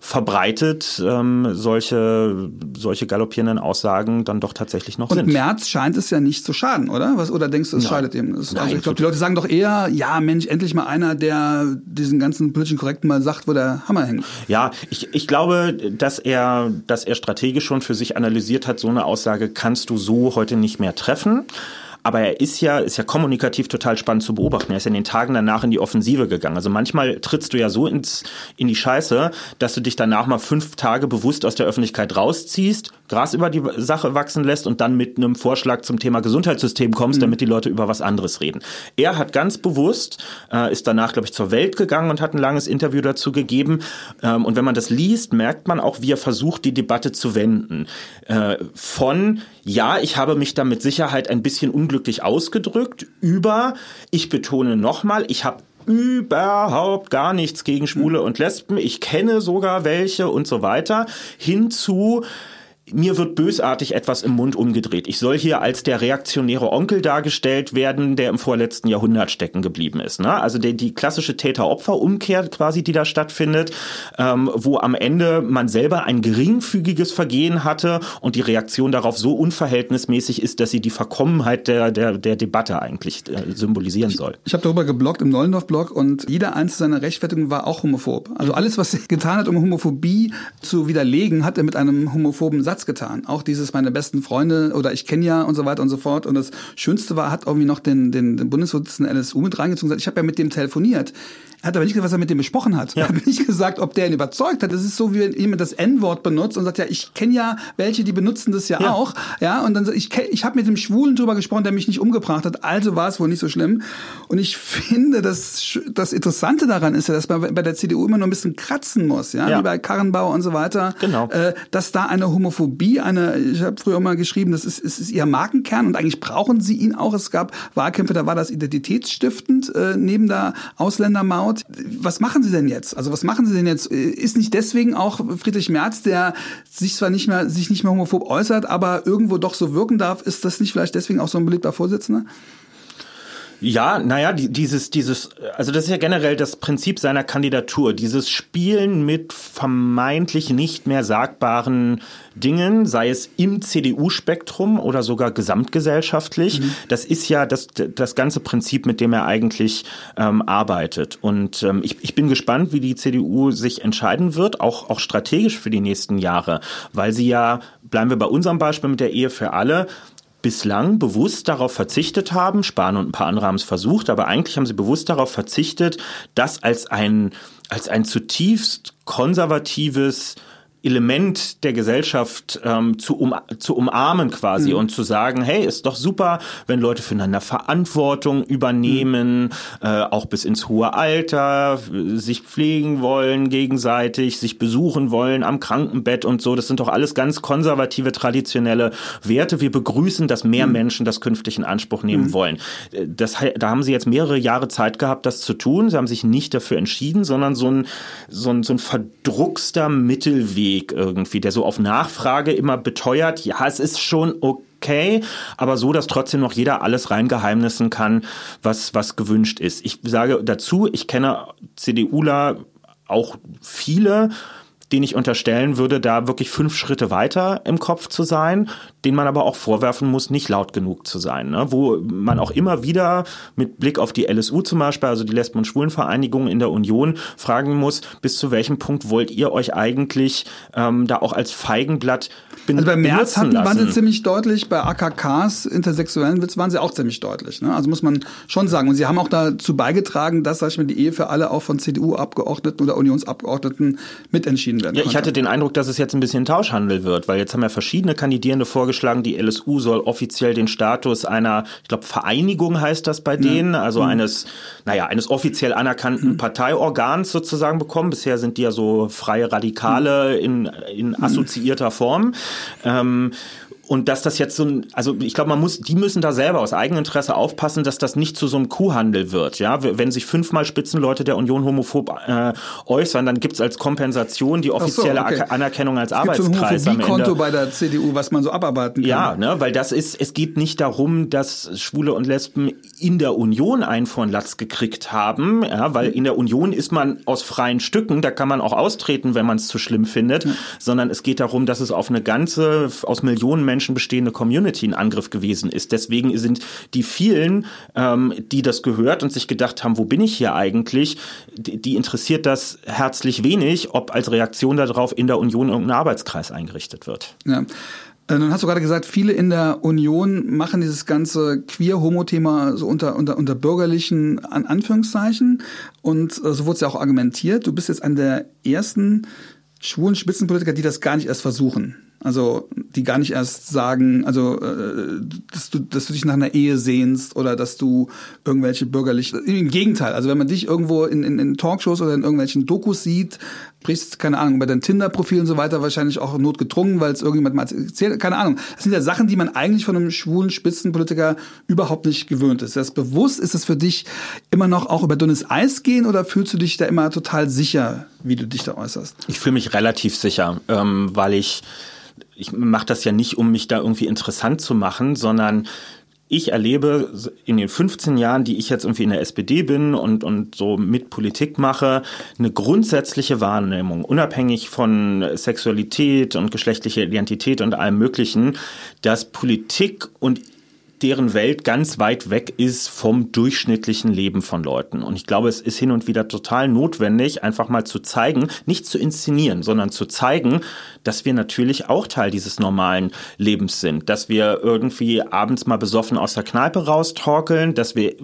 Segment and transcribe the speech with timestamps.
[0.00, 5.26] verbreitet ähm, solche, solche galoppierenden Aussagen dann doch tatsächlich noch und sind.
[5.26, 7.14] Und März scheint es ja nicht zu schaden, oder?
[7.16, 7.90] Was, oder denkst du, es Nein.
[7.90, 8.36] schadet ihm?
[8.36, 11.76] Das, also ich glaube, die Leute sagen doch eher, ja, Mensch, endlich mal einer, der
[11.84, 14.24] diesen ganzen politischen Korrekten mal sagt, wo der Hammer hängt.
[14.46, 18.88] Ja, ich, ich glaube, dass er, dass er strategisch schon für sich analysiert hat, so
[18.88, 21.44] eine Aussage kannst du so heute nicht mehr treffen.
[22.08, 24.72] Aber er ist ja, ist ja kommunikativ total spannend zu beobachten.
[24.72, 26.56] Er ist ja in den Tagen danach in die Offensive gegangen.
[26.56, 28.24] Also manchmal trittst du ja so ins,
[28.56, 32.92] in die Scheiße, dass du dich danach mal fünf Tage bewusst aus der Öffentlichkeit rausziehst,
[33.10, 37.18] Gras über die Sache wachsen lässt und dann mit einem Vorschlag zum Thema Gesundheitssystem kommst,
[37.18, 37.24] mhm.
[37.24, 38.62] damit die Leute über was anderes reden.
[38.96, 40.16] Er hat ganz bewusst,
[40.50, 43.80] äh, ist danach, glaube ich, zur Welt gegangen und hat ein langes Interview dazu gegeben.
[44.22, 47.34] Ähm, und wenn man das liest, merkt man auch, wie er versucht, die Debatte zu
[47.34, 47.86] wenden.
[48.28, 53.74] Äh, von, ja, ich habe mich da mit Sicherheit ein bisschen unglücklich ausgedrückt, über,
[54.10, 59.84] ich betone nochmal, ich habe überhaupt gar nichts gegen Schwule und Lesben, ich kenne sogar
[59.84, 61.06] welche und so weiter,
[61.38, 62.24] hinzu,
[62.92, 65.06] mir wird bösartig etwas im Mund umgedreht.
[65.06, 70.00] Ich soll hier als der reaktionäre Onkel dargestellt werden, der im vorletzten Jahrhundert stecken geblieben
[70.00, 70.20] ist.
[70.20, 70.32] Ne?
[70.32, 73.70] Also die, die klassische Täter-Opfer-Umkehr quasi, die da stattfindet,
[74.18, 79.34] ähm, wo am Ende man selber ein geringfügiges Vergehen hatte und die Reaktion darauf so
[79.34, 84.32] unverhältnismäßig ist, dass sie die Verkommenheit der, der, der Debatte eigentlich äh, symbolisieren soll.
[84.44, 88.30] Ich, ich habe darüber gebloggt im Nollendorf-Blog und jeder einzelne seiner Rechtfertigungen war auch homophob.
[88.36, 92.62] Also alles, was er getan hat, um Homophobie zu widerlegen, hat er mit einem homophoben
[92.62, 93.26] Satz getan.
[93.26, 96.26] Auch dieses meine besten Freunde oder ich kenne ja und so weiter und so fort.
[96.26, 99.96] Und das Schönste war, hat irgendwie noch den, den, den Bundesvorsitzenden NSU mit reingezogen und
[99.96, 101.12] gesagt, ich habe ja mit dem telefoniert.
[101.60, 102.94] Er hat aber nicht gesagt, was er mit dem besprochen hat.
[102.94, 103.02] Ja.
[103.02, 104.72] Er hat nicht gesagt, ob der ihn überzeugt hat.
[104.72, 107.56] Das ist so, wie wenn jemand das N-Wort benutzt und sagt, ja, ich kenne ja
[107.76, 108.92] welche, die benutzen das ja, ja.
[108.92, 109.14] auch.
[109.40, 112.00] Ja, und dann sagt, ich, ich habe mit dem Schwulen drüber gesprochen, der mich nicht
[112.00, 113.82] umgebracht hat, also war es wohl nicht so schlimm.
[114.28, 118.18] Und ich finde, das, das Interessante daran ist ja, dass man bei der CDU immer
[118.18, 119.58] nur ein bisschen kratzen muss, ja, ja.
[119.58, 120.94] wie bei Karrenbauer und so weiter.
[121.00, 121.28] Genau.
[121.30, 125.10] Äh, dass da eine Homophobie, eine, ich habe früher mal geschrieben, das ist, es ist
[125.10, 127.14] ihr Markenkern und eigentlich brauchen sie ihn auch.
[127.14, 130.54] Es gab Wahlkämpfe, da war das identitätsstiftend, äh, neben der
[131.48, 131.64] Ausländermaut.
[132.00, 132.96] Was machen Sie denn jetzt?
[132.96, 133.86] Also was machen Sie denn jetzt?
[133.86, 136.34] Ist nicht deswegen auch Friedrich Merz, der
[136.70, 140.22] sich zwar nicht mehr, sich nicht mehr homophob äußert, aber irgendwo doch so wirken darf,
[140.22, 142.24] ist das nicht vielleicht deswegen auch so ein beliebter Vorsitzender?
[143.60, 149.04] Ja, naja, dieses, dieses, also das ist ja generell das Prinzip seiner Kandidatur, dieses Spielen
[149.04, 152.00] mit vermeintlich nicht mehr sagbaren
[152.36, 156.60] Dingen, sei es im CDU-Spektrum oder sogar gesamtgesellschaftlich.
[156.60, 156.74] Mhm.
[156.88, 159.84] Das ist ja das, das ganze Prinzip, mit dem er eigentlich
[160.16, 161.18] ähm, arbeitet.
[161.20, 165.58] Und ähm, ich, ich bin gespannt, wie die CDU sich entscheiden wird, auch, auch strategisch
[165.58, 166.60] für die nächsten Jahre,
[166.92, 169.88] weil sie ja, bleiben wir bei unserem Beispiel mit der Ehe für alle,
[170.42, 174.56] bislang bewusst darauf verzichtet haben, Spahn und ein paar andere haben es versucht, aber eigentlich
[174.56, 175.98] haben sie bewusst darauf verzichtet,
[176.34, 177.32] das als ein,
[177.68, 180.36] als ein zutiefst konservatives
[180.82, 184.78] Element der Gesellschaft ähm, zu, um, zu umarmen quasi mhm.
[184.78, 189.50] und zu sagen, hey, ist doch super, wenn Leute füreinander Verantwortung übernehmen, mhm.
[189.82, 191.80] äh, auch bis ins hohe Alter,
[192.14, 196.54] sich pflegen wollen gegenseitig, sich besuchen wollen am Krankenbett und so.
[196.54, 198.92] Das sind doch alles ganz konservative, traditionelle
[199.24, 199.60] Werte.
[199.60, 200.72] Wir begrüßen, dass mehr mhm.
[200.72, 202.32] Menschen das künftig in Anspruch nehmen mhm.
[202.32, 202.58] wollen.
[202.92, 205.90] Äh, das, da haben sie jetzt mehrere Jahre Zeit gehabt, das zu tun.
[205.90, 207.86] Sie haben sich nicht dafür entschieden, sondern so ein,
[208.28, 213.66] so ein, so ein verdruckster Mittelweg Weg irgendwie, der so auf Nachfrage immer beteuert, ja,
[213.66, 215.22] es ist schon okay,
[215.56, 218.24] aber so, dass trotzdem noch jeder alles reingeheimnissen kann,
[218.62, 219.84] was, was gewünscht ist.
[219.84, 222.58] Ich sage dazu, ich kenne CDUler
[223.06, 224.28] auch viele,
[224.92, 228.70] den ich unterstellen würde, da wirklich fünf Schritte weiter im Kopf zu sein,
[229.04, 231.50] den man aber auch vorwerfen muss, nicht laut genug zu sein.
[231.50, 231.66] Ne?
[231.70, 233.24] Wo man auch immer wieder
[233.56, 237.16] mit Blick auf die LSU zum Beispiel, also die Lesben- und Schwulenvereinigung in der Union,
[237.36, 242.30] fragen muss, bis zu welchem Punkt wollt ihr euch eigentlich ähm, da auch als Feigenblatt
[242.76, 246.92] also bei März hatten, waren sie ziemlich deutlich, bei AKKs, intersexuellen Witz, waren sie auch
[246.92, 247.62] ziemlich deutlich.
[247.62, 247.74] Ne?
[247.74, 248.88] Also muss man schon sagen.
[248.88, 251.62] Und sie haben auch dazu beigetragen, dass, sag ich mal, die Ehe für alle auch
[251.62, 253.98] von CDU-Abgeordneten oder Unionsabgeordneten
[254.30, 257.38] mitentschieden werden Ja, ich hatte den Eindruck, dass es jetzt ein bisschen Tauschhandel wird, weil
[257.38, 262.04] jetzt haben ja verschiedene Kandidierende vorgeschlagen, die LSU soll offiziell den Status einer, ich glaube,
[262.04, 263.82] Vereinigung heißt das bei denen, ja.
[263.82, 264.08] also mhm.
[264.08, 264.46] eines,
[264.84, 266.36] naja, eines offiziell anerkannten mhm.
[266.36, 268.10] Parteiorgans sozusagen bekommen.
[268.10, 270.44] Bisher sind die ja so freie Radikale mhm.
[270.44, 272.32] in, in assoziierter Form.
[272.84, 273.32] Ähm,
[273.88, 276.60] und dass das jetzt so ein, also ich glaube, man muss, die müssen da selber
[276.60, 279.58] aus Eigeninteresse aufpassen, dass das nicht zu so einem Kuhhandel wird.
[279.58, 282.52] Ja, wenn sich fünfmal Spitzenleute der Union homophob äh,
[282.86, 285.44] äußern, dann gibt's als Kompensation die offizielle so, okay.
[285.48, 289.08] Anerkennung als es Arbeitskreis so ein Konto bei der CDU, was man so abarbeiten kann.
[289.08, 293.38] Ja, ne, weil das ist, es geht nicht darum, dass Schwule und Lesben in der
[293.38, 297.80] Union einen von Latz gekriegt haben, ja, weil in der Union ist man aus freien
[297.80, 300.50] Stücken, da kann man auch austreten, wenn man es zu schlimm findet, ja.
[300.78, 304.86] sondern es geht darum, dass es auf eine ganze, aus Millionen Menschen Menschen bestehende Community
[304.86, 305.92] in Angriff gewesen ist.
[305.92, 306.58] Deswegen sind
[306.94, 311.16] die vielen, ähm, die das gehört und sich gedacht haben, wo bin ich hier eigentlich,
[311.56, 316.50] die, die interessiert das herzlich wenig, ob als Reaktion darauf in der Union irgendein Arbeitskreis
[316.50, 317.36] eingerichtet wird.
[317.46, 317.64] Ja.
[318.26, 322.88] Äh, nun hast du gerade gesagt, viele in der Union machen dieses ganze Queer-Homo-Thema so
[322.88, 325.62] unter, unter, unter bürgerlichen An Anführungszeichen.
[326.02, 327.64] Und äh, so wurde es ja auch argumentiert.
[327.64, 329.28] Du bist jetzt an der ersten
[329.80, 332.07] schwulen Spitzenpolitiker, die das gar nicht erst versuchen.
[332.20, 335.20] Also die gar nicht erst sagen, also äh,
[335.52, 338.08] dass du, dass du dich nach einer Ehe sehnst oder dass du
[338.44, 339.32] irgendwelche bürgerlich.
[339.32, 343.04] Im Gegenteil, also wenn man dich irgendwo in, in, in Talkshows oder in irgendwelchen Dokus
[343.04, 343.38] sieht,
[343.88, 347.54] sprichst, keine Ahnung, bei deinem Tinder-Profil und so weiter wahrscheinlich auch notgedrungen, weil es irgendjemand
[347.54, 348.58] mal erzählt, keine Ahnung.
[348.74, 351.36] Das sind ja Sachen, die man eigentlich von einem schwulen Spitzenpolitiker
[351.68, 352.76] überhaupt nicht gewöhnt ist.
[352.76, 354.04] Das bewusst ist es für dich
[354.50, 358.06] immer noch auch über dünnes Eis gehen oder fühlst du dich da immer total sicher,
[358.22, 359.16] wie du dich da äußerst?
[359.28, 361.62] Ich fühle mich relativ sicher, ähm, weil ich
[362.38, 365.66] ich mache das ja nicht, um mich da irgendwie interessant zu machen, sondern
[366.28, 367.10] ich erlebe
[367.46, 370.76] in den 15 Jahren, die ich jetzt irgendwie in der SPD bin und, und so
[370.76, 372.02] mit Politik mache,
[372.38, 378.56] eine grundsätzliche Wahrnehmung, unabhängig von Sexualität und geschlechtlicher Identität und allem Möglichen,
[379.00, 380.40] dass Politik und
[381.02, 385.02] deren Welt ganz weit weg ist vom durchschnittlichen Leben von Leuten.
[385.02, 388.86] Und ich glaube, es ist hin und wieder total notwendig, einfach mal zu zeigen, nicht
[388.86, 390.60] zu inszenieren, sondern zu zeigen,
[391.04, 396.18] dass wir natürlich auch Teil dieses normalen Lebens sind, dass wir irgendwie abends mal besoffen
[396.18, 398.14] aus der Kneipe raustorkeln, dass wir,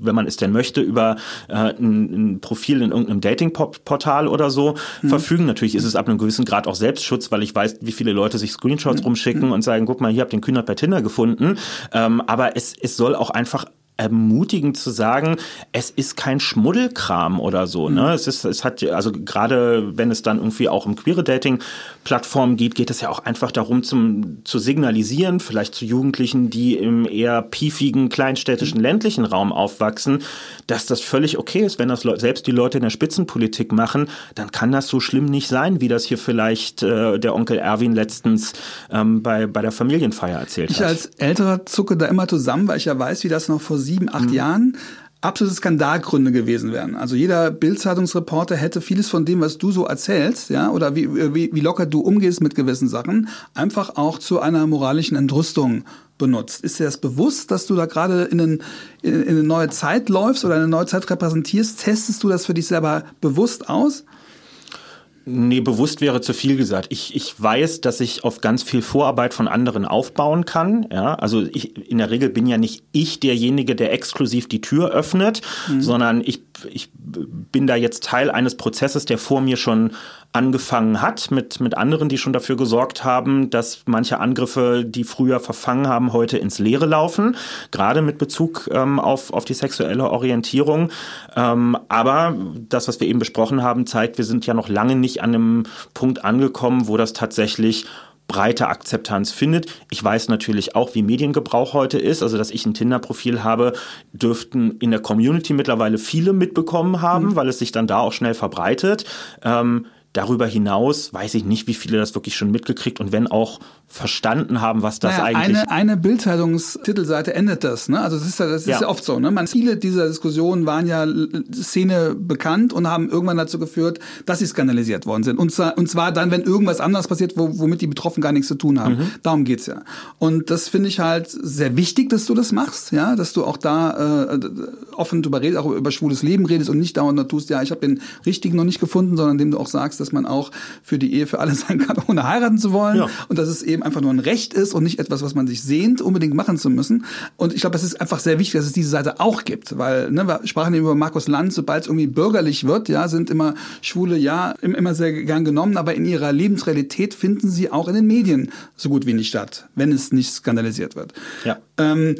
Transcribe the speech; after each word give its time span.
wenn 0.00 0.14
man 0.14 0.26
es 0.26 0.36
denn 0.36 0.52
möchte, 0.52 0.80
über 0.80 1.16
äh, 1.48 1.54
ein, 1.54 2.34
ein, 2.34 2.40
Profil 2.40 2.82
in 2.82 2.90
irgendeinem 2.90 3.20
Dating-Portal 3.20 4.28
oder 4.28 4.50
so 4.50 4.74
mhm. 5.02 5.08
verfügen. 5.08 5.46
Natürlich 5.46 5.74
ist 5.74 5.84
es 5.84 5.96
ab 5.96 6.08
einem 6.08 6.18
gewissen 6.18 6.44
Grad 6.44 6.66
auch 6.66 6.74
Selbstschutz, 6.74 7.32
weil 7.32 7.42
ich 7.42 7.54
weiß, 7.54 7.78
wie 7.80 7.92
viele 7.92 8.12
Leute 8.12 8.38
sich 8.38 8.52
Screenshots 8.52 9.00
mhm. 9.00 9.06
rumschicken 9.06 9.46
mhm. 9.46 9.52
und 9.52 9.62
sagen, 9.62 9.86
guck 9.86 10.00
mal, 10.00 10.12
hier 10.12 10.22
habt 10.22 10.32
den 10.32 10.40
Kühnert 10.40 10.66
bei 10.66 10.74
Tinder 10.74 11.02
gefunden. 11.02 11.58
Ähm, 11.92 12.17
aber 12.20 12.56
es, 12.56 12.74
es 12.80 12.96
soll 12.96 13.14
auch 13.14 13.30
einfach 13.30 13.64
ermutigend 13.98 14.76
zu 14.76 14.90
sagen, 14.90 15.36
es 15.72 15.90
ist 15.90 16.16
kein 16.16 16.38
Schmuddelkram 16.38 17.40
oder 17.40 17.66
so. 17.66 17.88
Ne? 17.88 18.02
Mhm. 18.02 18.08
Es 18.08 18.28
ist, 18.28 18.44
es 18.44 18.64
hat, 18.64 18.82
also 18.84 19.10
gerade 19.12 19.96
wenn 19.96 20.12
es 20.12 20.22
dann 20.22 20.38
irgendwie 20.38 20.68
auch 20.68 20.86
um 20.86 20.94
queere 20.94 21.24
Dating-Plattformen 21.24 22.56
geht, 22.56 22.76
geht 22.76 22.90
es 22.90 23.00
ja 23.00 23.08
auch 23.08 23.18
einfach 23.18 23.50
darum, 23.50 23.82
zum, 23.82 24.44
zu 24.44 24.60
signalisieren, 24.60 25.40
vielleicht 25.40 25.74
zu 25.74 25.84
Jugendlichen, 25.84 26.48
die 26.48 26.76
im 26.76 27.06
eher 27.06 27.42
piefigen, 27.42 28.08
kleinstädtischen, 28.08 28.80
ländlichen 28.80 29.24
Raum 29.24 29.52
aufwachsen, 29.52 30.22
dass 30.68 30.86
das 30.86 31.00
völlig 31.00 31.36
okay 31.36 31.64
ist, 31.64 31.80
wenn 31.80 31.88
das 31.88 32.02
selbst 32.02 32.46
die 32.46 32.52
Leute 32.52 32.78
in 32.78 32.84
der 32.84 32.90
Spitzenpolitik 32.90 33.72
machen, 33.72 34.08
dann 34.36 34.52
kann 34.52 34.70
das 34.70 34.86
so 34.86 35.00
schlimm 35.00 35.24
nicht 35.24 35.48
sein, 35.48 35.80
wie 35.80 35.88
das 35.88 36.04
hier 36.04 36.18
vielleicht 36.18 36.84
äh, 36.84 37.18
der 37.18 37.34
Onkel 37.34 37.58
Erwin 37.58 37.94
letztens 37.96 38.52
ähm, 38.92 39.24
bei, 39.24 39.48
bei 39.48 39.60
der 39.60 39.72
Familienfeier 39.72 40.38
erzählt 40.38 40.70
ich 40.70 40.76
hat. 40.76 40.84
Ich 40.84 40.88
als 40.88 41.06
Älterer 41.18 41.66
zucke 41.66 41.96
da 41.96 42.06
immer 42.06 42.28
zusammen, 42.28 42.68
weil 42.68 42.76
ich 42.76 42.84
ja 42.84 42.96
weiß, 42.96 43.24
wie 43.24 43.28
das 43.28 43.48
noch 43.48 43.60
vor 43.60 43.78
sieben, 43.88 44.08
acht 44.08 44.28
mhm. 44.28 44.34
Jahren 44.34 44.76
absolute 45.20 45.56
Skandalgründe 45.56 46.30
gewesen 46.30 46.72
wären. 46.72 46.94
Also 46.94 47.16
jeder 47.16 47.50
Bildzeitungsreporter 47.50 48.56
hätte 48.56 48.80
vieles 48.80 49.08
von 49.08 49.24
dem, 49.24 49.40
was 49.40 49.58
du 49.58 49.72
so 49.72 49.84
erzählst, 49.84 50.50
ja, 50.50 50.70
oder 50.70 50.94
wie, 50.94 51.34
wie, 51.34 51.50
wie 51.52 51.60
locker 51.60 51.86
du 51.86 52.00
umgehst 52.00 52.40
mit 52.40 52.54
gewissen 52.54 52.88
Sachen, 52.88 53.28
einfach 53.54 53.96
auch 53.96 54.18
zu 54.18 54.40
einer 54.40 54.66
moralischen 54.66 55.16
Entrüstung 55.16 55.84
benutzt. 56.18 56.62
Ist 56.62 56.78
dir 56.78 56.84
das 56.84 56.98
bewusst, 56.98 57.50
dass 57.50 57.66
du 57.66 57.74
da 57.74 57.86
gerade 57.86 58.24
in, 58.24 58.38
in, 58.38 58.60
in 59.02 59.28
eine 59.28 59.42
neue 59.42 59.70
Zeit 59.70 60.08
läufst 60.08 60.44
oder 60.44 60.54
eine 60.54 60.68
neue 60.68 60.86
Zeit 60.86 61.08
repräsentierst? 61.10 61.80
Testest 61.80 62.22
du 62.22 62.28
das 62.28 62.46
für 62.46 62.54
dich 62.54 62.66
selber 62.66 63.04
bewusst 63.20 63.68
aus? 63.68 64.04
Nee, 65.30 65.60
bewusst 65.60 66.00
wäre 66.00 66.20
zu 66.20 66.32
viel 66.32 66.56
gesagt. 66.56 66.86
Ich, 66.90 67.14
ich 67.14 67.40
weiß, 67.40 67.82
dass 67.82 68.00
ich 68.00 68.24
auf 68.24 68.40
ganz 68.40 68.62
viel 68.62 68.80
Vorarbeit 68.80 69.34
von 69.34 69.46
anderen 69.46 69.84
aufbauen 69.84 70.44
kann. 70.44 70.86
Ja, 70.90 71.14
also 71.14 71.42
ich, 71.42 71.90
in 71.90 71.98
der 71.98 72.10
Regel 72.10 72.30
bin 72.30 72.46
ja 72.46 72.56
nicht 72.56 72.82
ich 72.92 73.20
derjenige, 73.20 73.76
der 73.76 73.92
exklusiv 73.92 74.48
die 74.48 74.60
Tür 74.60 74.90
öffnet, 74.90 75.42
mhm. 75.68 75.82
sondern 75.82 76.20
ich, 76.22 76.40
ich 76.70 76.90
bin 76.94 77.66
da 77.66 77.76
jetzt 77.76 78.04
Teil 78.04 78.30
eines 78.30 78.56
Prozesses, 78.56 79.04
der 79.04 79.18
vor 79.18 79.40
mir 79.40 79.56
schon 79.56 79.92
angefangen 80.32 81.00
hat, 81.00 81.30
mit, 81.30 81.58
mit 81.60 81.76
anderen, 81.76 82.08
die 82.08 82.18
schon 82.18 82.32
dafür 82.32 82.56
gesorgt 82.56 83.02
haben, 83.02 83.48
dass 83.50 83.82
manche 83.86 84.20
Angriffe, 84.20 84.84
die 84.86 85.04
früher 85.04 85.40
verfangen 85.40 85.88
haben, 85.88 86.12
heute 86.12 86.36
ins 86.36 86.58
Leere 86.58 86.86
laufen, 86.86 87.36
gerade 87.70 88.02
mit 88.02 88.18
Bezug 88.18 88.68
ähm, 88.72 89.00
auf, 89.00 89.32
auf 89.32 89.46
die 89.46 89.54
sexuelle 89.54 90.10
Orientierung. 90.10 90.90
Ähm, 91.34 91.78
aber 91.88 92.36
das, 92.68 92.88
was 92.88 93.00
wir 93.00 93.08
eben 93.08 93.18
besprochen 93.18 93.62
haben, 93.62 93.86
zeigt, 93.86 94.18
wir 94.18 94.24
sind 94.24 94.44
ja 94.46 94.54
noch 94.54 94.68
lange 94.68 94.96
nicht 94.96 95.22
an 95.22 95.34
einem 95.34 95.62
Punkt 95.94 96.24
angekommen, 96.24 96.88
wo 96.88 96.96
das 96.96 97.14
tatsächlich 97.14 97.86
breite 98.28 98.68
Akzeptanz 98.68 99.32
findet. 99.32 99.72
Ich 99.90 100.04
weiß 100.04 100.28
natürlich 100.28 100.76
auch, 100.76 100.94
wie 100.94 101.02
Mediengebrauch 101.02 101.72
heute 101.72 101.98
ist. 101.98 102.22
Also, 102.22 102.36
dass 102.36 102.50
ich 102.50 102.66
ein 102.66 102.74
Tinder-Profil 102.74 103.42
habe, 103.42 103.72
dürften 104.12 104.72
in 104.80 104.90
der 104.90 105.00
Community 105.00 105.54
mittlerweile 105.54 105.96
viele 105.96 106.34
mitbekommen 106.34 107.00
haben, 107.00 107.28
mhm. 107.28 107.36
weil 107.36 107.48
es 107.48 107.58
sich 107.58 107.72
dann 107.72 107.86
da 107.86 107.98
auch 107.98 108.12
schnell 108.12 108.34
verbreitet. 108.34 109.06
Ähm, 109.42 109.86
Darüber 110.12 110.46
hinaus 110.46 111.12
weiß 111.12 111.34
ich 111.34 111.44
nicht, 111.44 111.66
wie 111.66 111.74
viele 111.74 111.98
das 111.98 112.14
wirklich 112.14 112.36
schon 112.36 112.50
mitgekriegt 112.50 113.00
und 113.00 113.12
wenn 113.12 113.26
auch 113.26 113.60
verstanden 113.90 114.60
haben, 114.60 114.82
was 114.82 114.98
das 114.98 115.16
naja, 115.16 115.24
eigentlich 115.24 115.56
eine, 115.56 115.70
eine 115.70 115.96
Bildzeitungstitelseite 115.96 117.32
endet 117.34 117.64
das. 117.64 117.88
Ne? 117.88 117.98
Also 117.98 118.18
das 118.18 118.28
ist 118.28 118.38
ja, 118.38 118.46
das 118.46 118.62
ist 118.62 118.68
ja. 118.68 118.82
ja 118.82 118.88
oft 118.88 119.02
so. 119.02 119.18
Ne? 119.18 119.30
Man, 119.30 119.46
viele 119.46 119.78
dieser 119.78 120.06
Diskussionen 120.06 120.66
waren 120.66 120.86
ja 120.86 121.06
Szene 121.54 122.14
bekannt 122.14 122.74
und 122.74 122.86
haben 122.86 123.08
irgendwann 123.08 123.38
dazu 123.38 123.58
geführt, 123.58 123.98
dass 124.26 124.40
sie 124.40 124.46
skandalisiert 124.46 125.06
worden 125.06 125.22
sind. 125.22 125.38
Und 125.38 125.52
zwar, 125.52 125.78
und 125.78 125.88
zwar 125.88 126.12
dann, 126.12 126.30
wenn 126.30 126.42
irgendwas 126.42 126.80
anderes 126.80 127.08
passiert, 127.08 127.32
wo, 127.36 127.58
womit 127.58 127.80
die 127.80 127.86
Betroffenen 127.86 128.22
gar 128.22 128.32
nichts 128.32 128.48
zu 128.48 128.56
tun 128.56 128.78
haben. 128.78 128.96
Mhm. 128.96 129.10
Darum 129.22 129.44
geht's 129.44 129.64
ja. 129.66 129.82
Und 130.18 130.50
das 130.50 130.68
finde 130.68 130.88
ich 130.88 131.00
halt 131.00 131.28
sehr 131.30 131.76
wichtig, 131.76 132.10
dass 132.10 132.26
du 132.26 132.34
das 132.34 132.52
machst, 132.52 132.92
ja, 132.92 133.16
dass 133.16 133.32
du 133.32 133.44
auch 133.44 133.56
da 133.56 134.28
äh, 134.34 134.40
offen 134.92 135.22
drüber 135.22 135.40
redest, 135.40 135.58
auch 135.58 135.70
über 135.70 135.90
schwules 135.92 136.22
Leben 136.22 136.44
redest 136.44 136.68
und 136.68 136.78
nicht 136.78 136.98
dauernd 136.98 137.18
tust, 137.30 137.50
ja, 137.50 137.62
ich 137.62 137.70
habe 137.70 137.80
den 137.80 138.00
richtigen 138.26 138.56
noch 138.56 138.64
nicht 138.64 138.80
gefunden, 138.80 139.16
sondern 139.16 139.36
indem 139.36 139.50
du 139.52 139.58
auch 139.58 139.66
sagst, 139.66 139.98
dass 139.98 140.12
man 140.12 140.26
auch 140.26 140.50
für 140.82 140.98
die 140.98 141.14
Ehe 141.14 141.26
für 141.26 141.40
alle 141.40 141.54
sein 141.54 141.78
kann, 141.78 141.96
ohne 142.06 142.24
heiraten 142.24 142.58
zu 142.58 142.72
wollen. 142.72 142.98
Ja. 142.98 143.08
Und 143.28 143.38
dass 143.38 143.48
es 143.48 143.62
eben 143.62 143.77
einfach 143.82 144.00
nur 144.00 144.12
ein 144.12 144.18
Recht 144.18 144.54
ist 144.54 144.74
und 144.74 144.82
nicht 144.82 144.98
etwas, 144.98 145.22
was 145.22 145.34
man 145.34 145.46
sich 145.46 145.62
sehnt, 145.62 146.00
unbedingt 146.00 146.34
machen 146.34 146.56
zu 146.56 146.70
müssen. 146.70 147.04
Und 147.36 147.54
ich 147.54 147.60
glaube, 147.60 147.76
es 147.76 147.82
ist 147.82 148.00
einfach 148.00 148.18
sehr 148.18 148.38
wichtig, 148.38 148.58
dass 148.58 148.66
es 148.66 148.72
diese 148.72 148.90
Seite 148.90 149.20
auch 149.20 149.44
gibt, 149.44 149.78
weil 149.78 150.10
ne, 150.10 150.26
wir 150.26 150.40
sprachen 150.44 150.74
eben 150.74 150.84
über 150.84 150.94
Markus 150.94 151.28
Land, 151.28 151.52
sobald 151.52 151.82
es 151.82 151.88
irgendwie 151.88 152.06
bürgerlich 152.06 152.64
wird, 152.64 152.88
ja, 152.88 153.08
sind 153.08 153.30
immer 153.30 153.54
Schwule 153.82 154.16
ja 154.16 154.52
immer 154.62 154.94
sehr 154.94 155.12
gern 155.12 155.44
genommen, 155.44 155.76
aber 155.76 155.94
in 155.94 156.04
ihrer 156.04 156.32
Lebensrealität 156.32 157.14
finden 157.14 157.50
sie 157.50 157.70
auch 157.70 157.88
in 157.88 157.94
den 157.94 158.06
Medien 158.06 158.50
so 158.76 158.88
gut 158.88 159.06
wie 159.06 159.14
nicht 159.14 159.28
statt, 159.28 159.68
wenn 159.74 159.92
es 159.92 160.12
nicht 160.12 160.32
skandalisiert 160.32 160.96
wird. 160.96 161.12
Ja. 161.44 161.58
Ähm, 161.78 162.16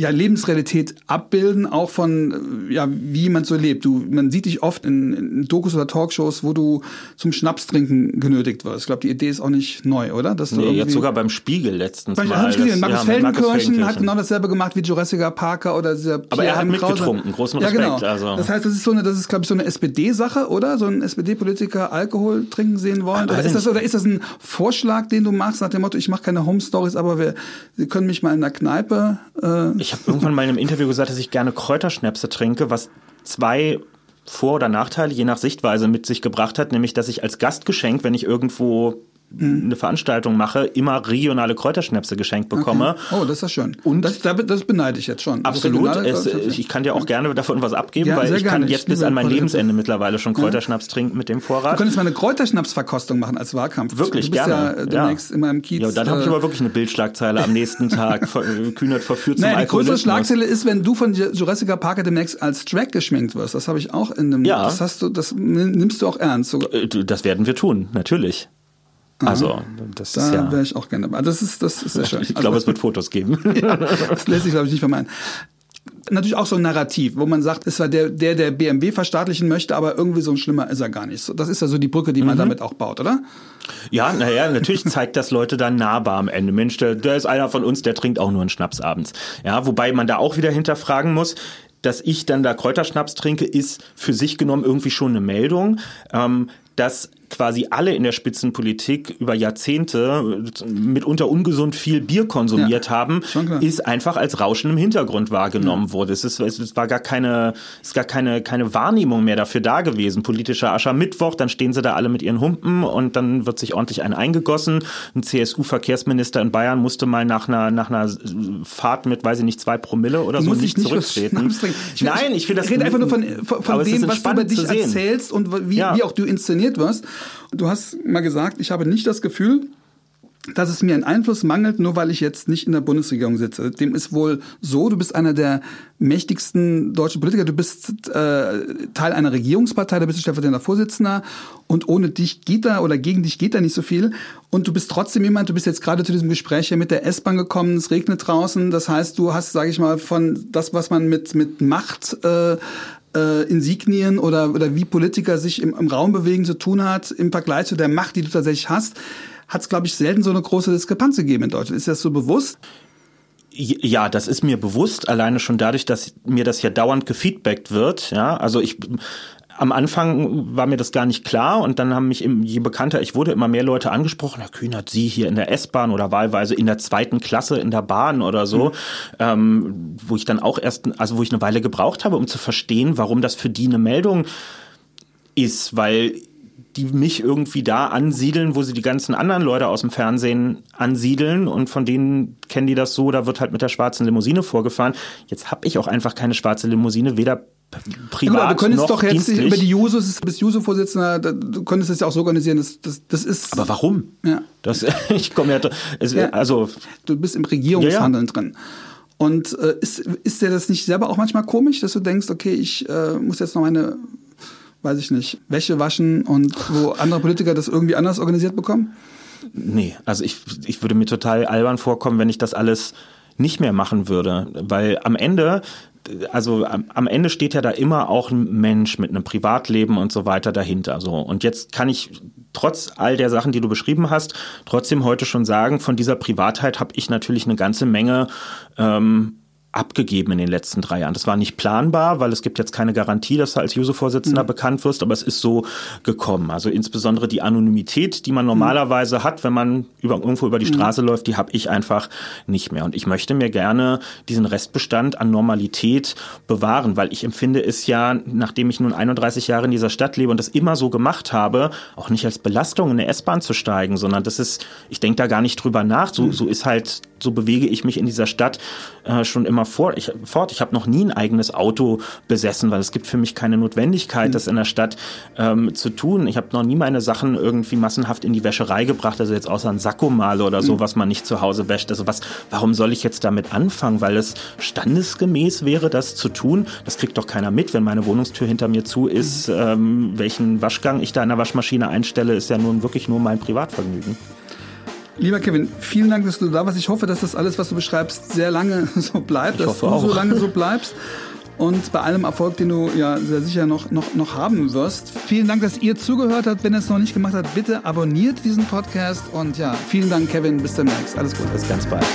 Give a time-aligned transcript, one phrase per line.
[0.00, 3.84] ja, Lebensrealität abbilden, auch von, ja, wie man so lebt.
[3.84, 6.80] Du, man sieht dich oft in, in Dokus oder Talkshows, wo du
[7.16, 8.80] zum Schnapstrinken genötigt wirst.
[8.80, 10.34] Ich glaube, die Idee ist auch nicht neu, oder?
[10.34, 12.50] Dass nee, jetzt sogar beim Spiegel letztens mal.
[12.50, 12.70] Spiegel.
[12.70, 16.56] Das, Markus, ja, Feldenkirchen hat genau dasselbe gemacht wie Jurassic Parker oder dieser Aber er
[16.56, 17.82] hat mitgetrunken, großen Respekt.
[17.82, 18.06] Ja, genau.
[18.06, 18.36] also.
[18.36, 20.78] Das heißt, das ist so eine, das ist, glaube ich, so eine SPD-Sache, oder?
[20.78, 23.24] So ein SPD-Politiker Alkohol trinken sehen wollen?
[23.24, 26.08] Oder ist, das, oder ist das ein Vorschlag, den du machst, nach dem Motto, ich
[26.08, 27.34] mache keine Home-Stories, aber wir,
[27.76, 30.86] wir können mich mal in der Kneipe äh, ich habe irgendwann mal in einem Interview
[30.86, 32.90] gesagt, dass ich gerne Kräuterschnäpse trinke, was
[33.24, 33.80] zwei
[34.24, 38.04] Vor- oder Nachteile je nach Sichtweise mit sich gebracht hat, nämlich dass ich als Gastgeschenk,
[38.04, 39.02] wenn ich irgendwo.
[39.38, 42.90] Eine Veranstaltung mache, immer regionale Kräuterschnäpse geschenkt bekomme.
[42.90, 43.20] Okay.
[43.20, 43.76] Oh, das ist ja schön.
[43.84, 45.44] Und das, das beneide ich jetzt schon.
[45.44, 45.96] Absolut.
[45.96, 49.02] Es, ich kann dir auch gerne davon was abgeben, ja, weil ich kann jetzt bis
[49.02, 50.92] an mein Lebensende mittlerweile schon Kräuterschnaps ja.
[50.92, 51.74] trinken mit dem Vorrat.
[51.74, 53.96] Du könntest mal eine Kräuterschnapsverkostung machen als Wahlkampf.
[53.96, 54.76] Wirklich, du bist gerne.
[54.78, 55.36] ja demnächst ja.
[55.36, 55.80] immer im Kiez.
[55.80, 58.28] Ja, dann habe ich äh, aber wirklich eine Bildschlagzeile am nächsten Tag.
[58.74, 62.64] Kühnert verführt zum naja, Die größere Schlagzeile ist, wenn du von Jurassic Park demnächst als
[62.64, 63.54] Drag geschminkt wirst.
[63.54, 64.44] Das habe ich auch in einem.
[64.44, 64.64] Ja.
[64.64, 66.54] Das hast du, das nimmst du auch ernst.
[66.54, 68.48] Äh, das werden wir tun, natürlich.
[69.28, 69.62] Also,
[69.94, 70.50] das da ist ja.
[70.50, 71.22] wäre ich auch gerne dabei.
[71.22, 72.20] Das ist, das ist sehr schön.
[72.30, 73.38] Ich glaube, also, es wird Fotos geben.
[73.60, 75.08] ja, das lässt sich, glaube ich, nicht vermeiden.
[76.10, 79.48] Natürlich auch so ein Narrativ, wo man sagt, es war der, der, der BMW verstaatlichen
[79.48, 81.30] möchte, aber irgendwie so ein schlimmer ist er gar nicht.
[81.38, 82.38] Das ist ja so die Brücke, die man mhm.
[82.38, 83.22] damit auch baut, oder?
[83.90, 86.52] Ja, naja, natürlich zeigt das Leute dann nahbar am Ende.
[86.52, 89.12] Mensch, der, der ist einer von uns, der trinkt auch nur einen Schnaps abends.
[89.44, 91.36] Ja, wobei man da auch wieder hinterfragen muss,
[91.82, 95.78] dass ich dann da Kräuterschnaps trinke, ist für sich genommen irgendwie schon eine Meldung.
[96.12, 102.90] Ähm, dass quasi alle in der Spitzenpolitik über Jahrzehnte mitunter ungesund viel Bier konsumiert ja,
[102.90, 103.22] haben,
[103.60, 105.92] ist einfach als Rauschen im Hintergrund wahrgenommen ja.
[105.92, 106.12] wurde.
[106.12, 109.80] Es, ist, es war gar keine, es ist gar keine, keine Wahrnehmung mehr dafür da
[109.80, 110.22] gewesen.
[110.22, 114.02] Politischer Aschermittwoch, dann stehen sie da alle mit ihren Humpen und dann wird sich ordentlich
[114.02, 114.84] ein eingegossen.
[115.14, 118.10] Ein CSU-Verkehrsminister in Bayern musste mal nach einer, nach einer
[118.64, 121.54] Fahrt mit, weiß ich nicht, zwei Promille oder so nicht, zurücktreten.
[121.94, 122.66] Ich, Nein, ich finde das.
[122.66, 125.76] Ich rede einfach nur von, von, von dem, was du über dich erzählst und wie,
[125.76, 125.96] ja.
[125.96, 127.04] wie auch du inszeniert wirst.
[127.52, 129.68] Du hast mal gesagt, ich habe nicht das Gefühl,
[130.54, 133.70] dass es mir an Einfluss mangelt, nur weil ich jetzt nicht in der Bundesregierung sitze.
[133.70, 135.60] Dem ist wohl so, du bist einer der
[135.98, 138.64] mächtigsten deutschen Politiker, du bist äh,
[138.94, 141.22] Teil einer Regierungspartei, da bist du stellvertretender Vorsitzender.
[141.66, 144.12] Und ohne dich geht da oder gegen dich geht da nicht so viel.
[144.48, 147.04] Und du bist trotzdem jemand, du bist jetzt gerade zu diesem Gespräch hier mit der
[147.04, 150.88] S-Bahn gekommen, es regnet draußen, das heißt, du hast, sage ich mal, von das, was
[150.88, 152.56] man mit, mit Macht äh,
[153.14, 157.32] äh, Insignien oder, oder wie Politiker sich im, im Raum bewegen zu tun hat, im
[157.32, 158.98] Vergleich zu der Macht, die du tatsächlich hast,
[159.48, 161.76] hat es, glaube ich, selten so eine große Diskrepanz gegeben in Deutschland.
[161.76, 162.58] Ist das so bewusst?
[163.52, 168.12] Ja, das ist mir bewusst, alleine schon dadurch, dass mir das ja dauernd gefeedbackt wird.
[168.12, 168.78] Ja, also ich
[169.60, 173.14] am Anfang war mir das gar nicht klar und dann haben mich, je bekannter ich
[173.14, 174.40] wurde, immer mehr Leute angesprochen.
[174.40, 177.82] Herr Kühnert, Sie hier in der S-Bahn oder wahlweise in der zweiten Klasse in der
[177.82, 178.72] Bahn oder so, mhm.
[179.18, 182.38] ähm, wo ich dann auch erst, also wo ich eine Weile gebraucht habe, um zu
[182.38, 184.24] verstehen, warum das für die eine Meldung
[185.34, 186.14] ist, weil
[186.76, 191.48] die mich irgendwie da ansiedeln, wo sie die ganzen anderen Leute aus dem Fernsehen ansiedeln
[191.48, 194.94] und von denen kennen die das so, da wird halt mit der schwarzen Limousine vorgefahren.
[195.26, 197.44] Jetzt habe ich auch einfach keine schwarze Limousine, weder
[198.10, 199.46] privat ja, du könntest noch doch jetzt dienstlich.
[199.46, 203.02] über die Jusos, du bist Juso-Vorsitzender, du könntest das ja auch so organisieren, das, das,
[203.06, 203.52] das ist...
[203.52, 204.08] Aber warum?
[204.24, 204.42] Ja.
[204.62, 206.68] Das, ich komme ja, es, ja, also...
[207.06, 208.32] Du bist im Regierungshandeln ja, ja.
[208.32, 208.56] drin.
[209.18, 212.54] Und äh, ist, ist dir das nicht selber auch manchmal komisch, dass du denkst, okay,
[212.54, 213.98] ich äh, muss jetzt noch meine
[214.82, 218.94] weiß ich nicht, Wäsche waschen und wo andere Politiker das irgendwie anders organisiert bekommen?
[219.52, 222.94] Nee, also ich, ich würde mir total albern vorkommen, wenn ich das alles
[223.36, 225.62] nicht mehr machen würde, weil am Ende
[226.32, 230.24] also am Ende steht ja da immer auch ein Mensch mit einem Privatleben und so
[230.24, 231.00] weiter dahinter.
[231.00, 232.22] So und jetzt kann ich
[232.52, 234.34] trotz all der Sachen, die du beschrieben hast,
[234.64, 238.28] trotzdem heute schon sagen, von dieser Privatheit habe ich natürlich eine ganze Menge
[238.78, 239.39] ähm,
[239.72, 241.14] abgegeben in den letzten drei Jahren.
[241.14, 244.48] Das war nicht planbar, weil es gibt jetzt keine Garantie, dass du als Juso-Vorsitzender mhm.
[244.48, 245.64] bekannt wirst, aber es ist so
[246.02, 246.50] gekommen.
[246.50, 249.24] Also insbesondere die Anonymität, die man normalerweise mhm.
[249.24, 250.74] hat, wenn man über, irgendwo über die mhm.
[250.74, 251.08] Straße mhm.
[251.08, 252.08] läuft, die habe ich einfach
[252.48, 252.84] nicht mehr.
[252.84, 256.16] Und ich möchte mir gerne diesen Restbestand an Normalität
[256.48, 260.32] bewahren, weil ich empfinde es ja, nachdem ich nun 31 Jahre in dieser Stadt lebe
[260.32, 263.96] und das immer so gemacht habe, auch nicht als Belastung in eine S-Bahn zu steigen,
[263.96, 266.12] sondern das ist, ich denke da gar nicht drüber nach.
[266.12, 266.32] So, mhm.
[266.32, 268.58] so ist halt, so bewege ich mich in dieser Stadt
[269.04, 270.52] äh, schon immer vor, ich, fort.
[270.52, 271.98] Ich habe noch nie ein eigenes Auto
[272.28, 274.32] besessen, weil es gibt für mich keine Notwendigkeit, mhm.
[274.32, 274.96] das in der Stadt
[275.36, 276.26] ähm, zu tun.
[276.26, 279.70] Ich habe noch nie meine Sachen irgendwie massenhaft in die Wäscherei gebracht, also jetzt außer
[279.70, 280.80] ein Sakkomale oder so, mhm.
[280.80, 281.90] was man nicht zu Hause wäscht.
[281.90, 284.00] Also was, warum soll ich jetzt damit anfangen?
[284.00, 286.66] Weil es standesgemäß wäre, das zu tun.
[286.84, 289.48] Das kriegt doch keiner mit, wenn meine Wohnungstür hinter mir zu ist.
[289.48, 289.54] Mhm.
[289.56, 293.38] Ähm, welchen Waschgang ich da in der Waschmaschine einstelle, ist ja nun wirklich nur mein
[293.38, 294.16] Privatvergnügen.
[295.20, 296.78] Lieber Kevin, vielen Dank, dass du da warst.
[296.78, 299.86] Ich hoffe, dass das alles, was du beschreibst, sehr lange so bleibt, ich dass du
[299.86, 300.00] auch.
[300.00, 300.94] so lange so bleibst.
[301.58, 305.10] Und bei allem Erfolg, den du ja sehr sicher noch, noch, noch haben wirst.
[305.26, 306.64] Vielen Dank, dass ihr zugehört habt.
[306.64, 309.24] Wenn ihr es noch nicht gemacht habt, bitte abonniert diesen Podcast.
[309.32, 310.56] Und ja, vielen Dank, Kevin.
[310.56, 311.18] Bis demnächst.
[311.18, 311.50] Alles Gute.
[311.50, 312.06] Bis ganz bald.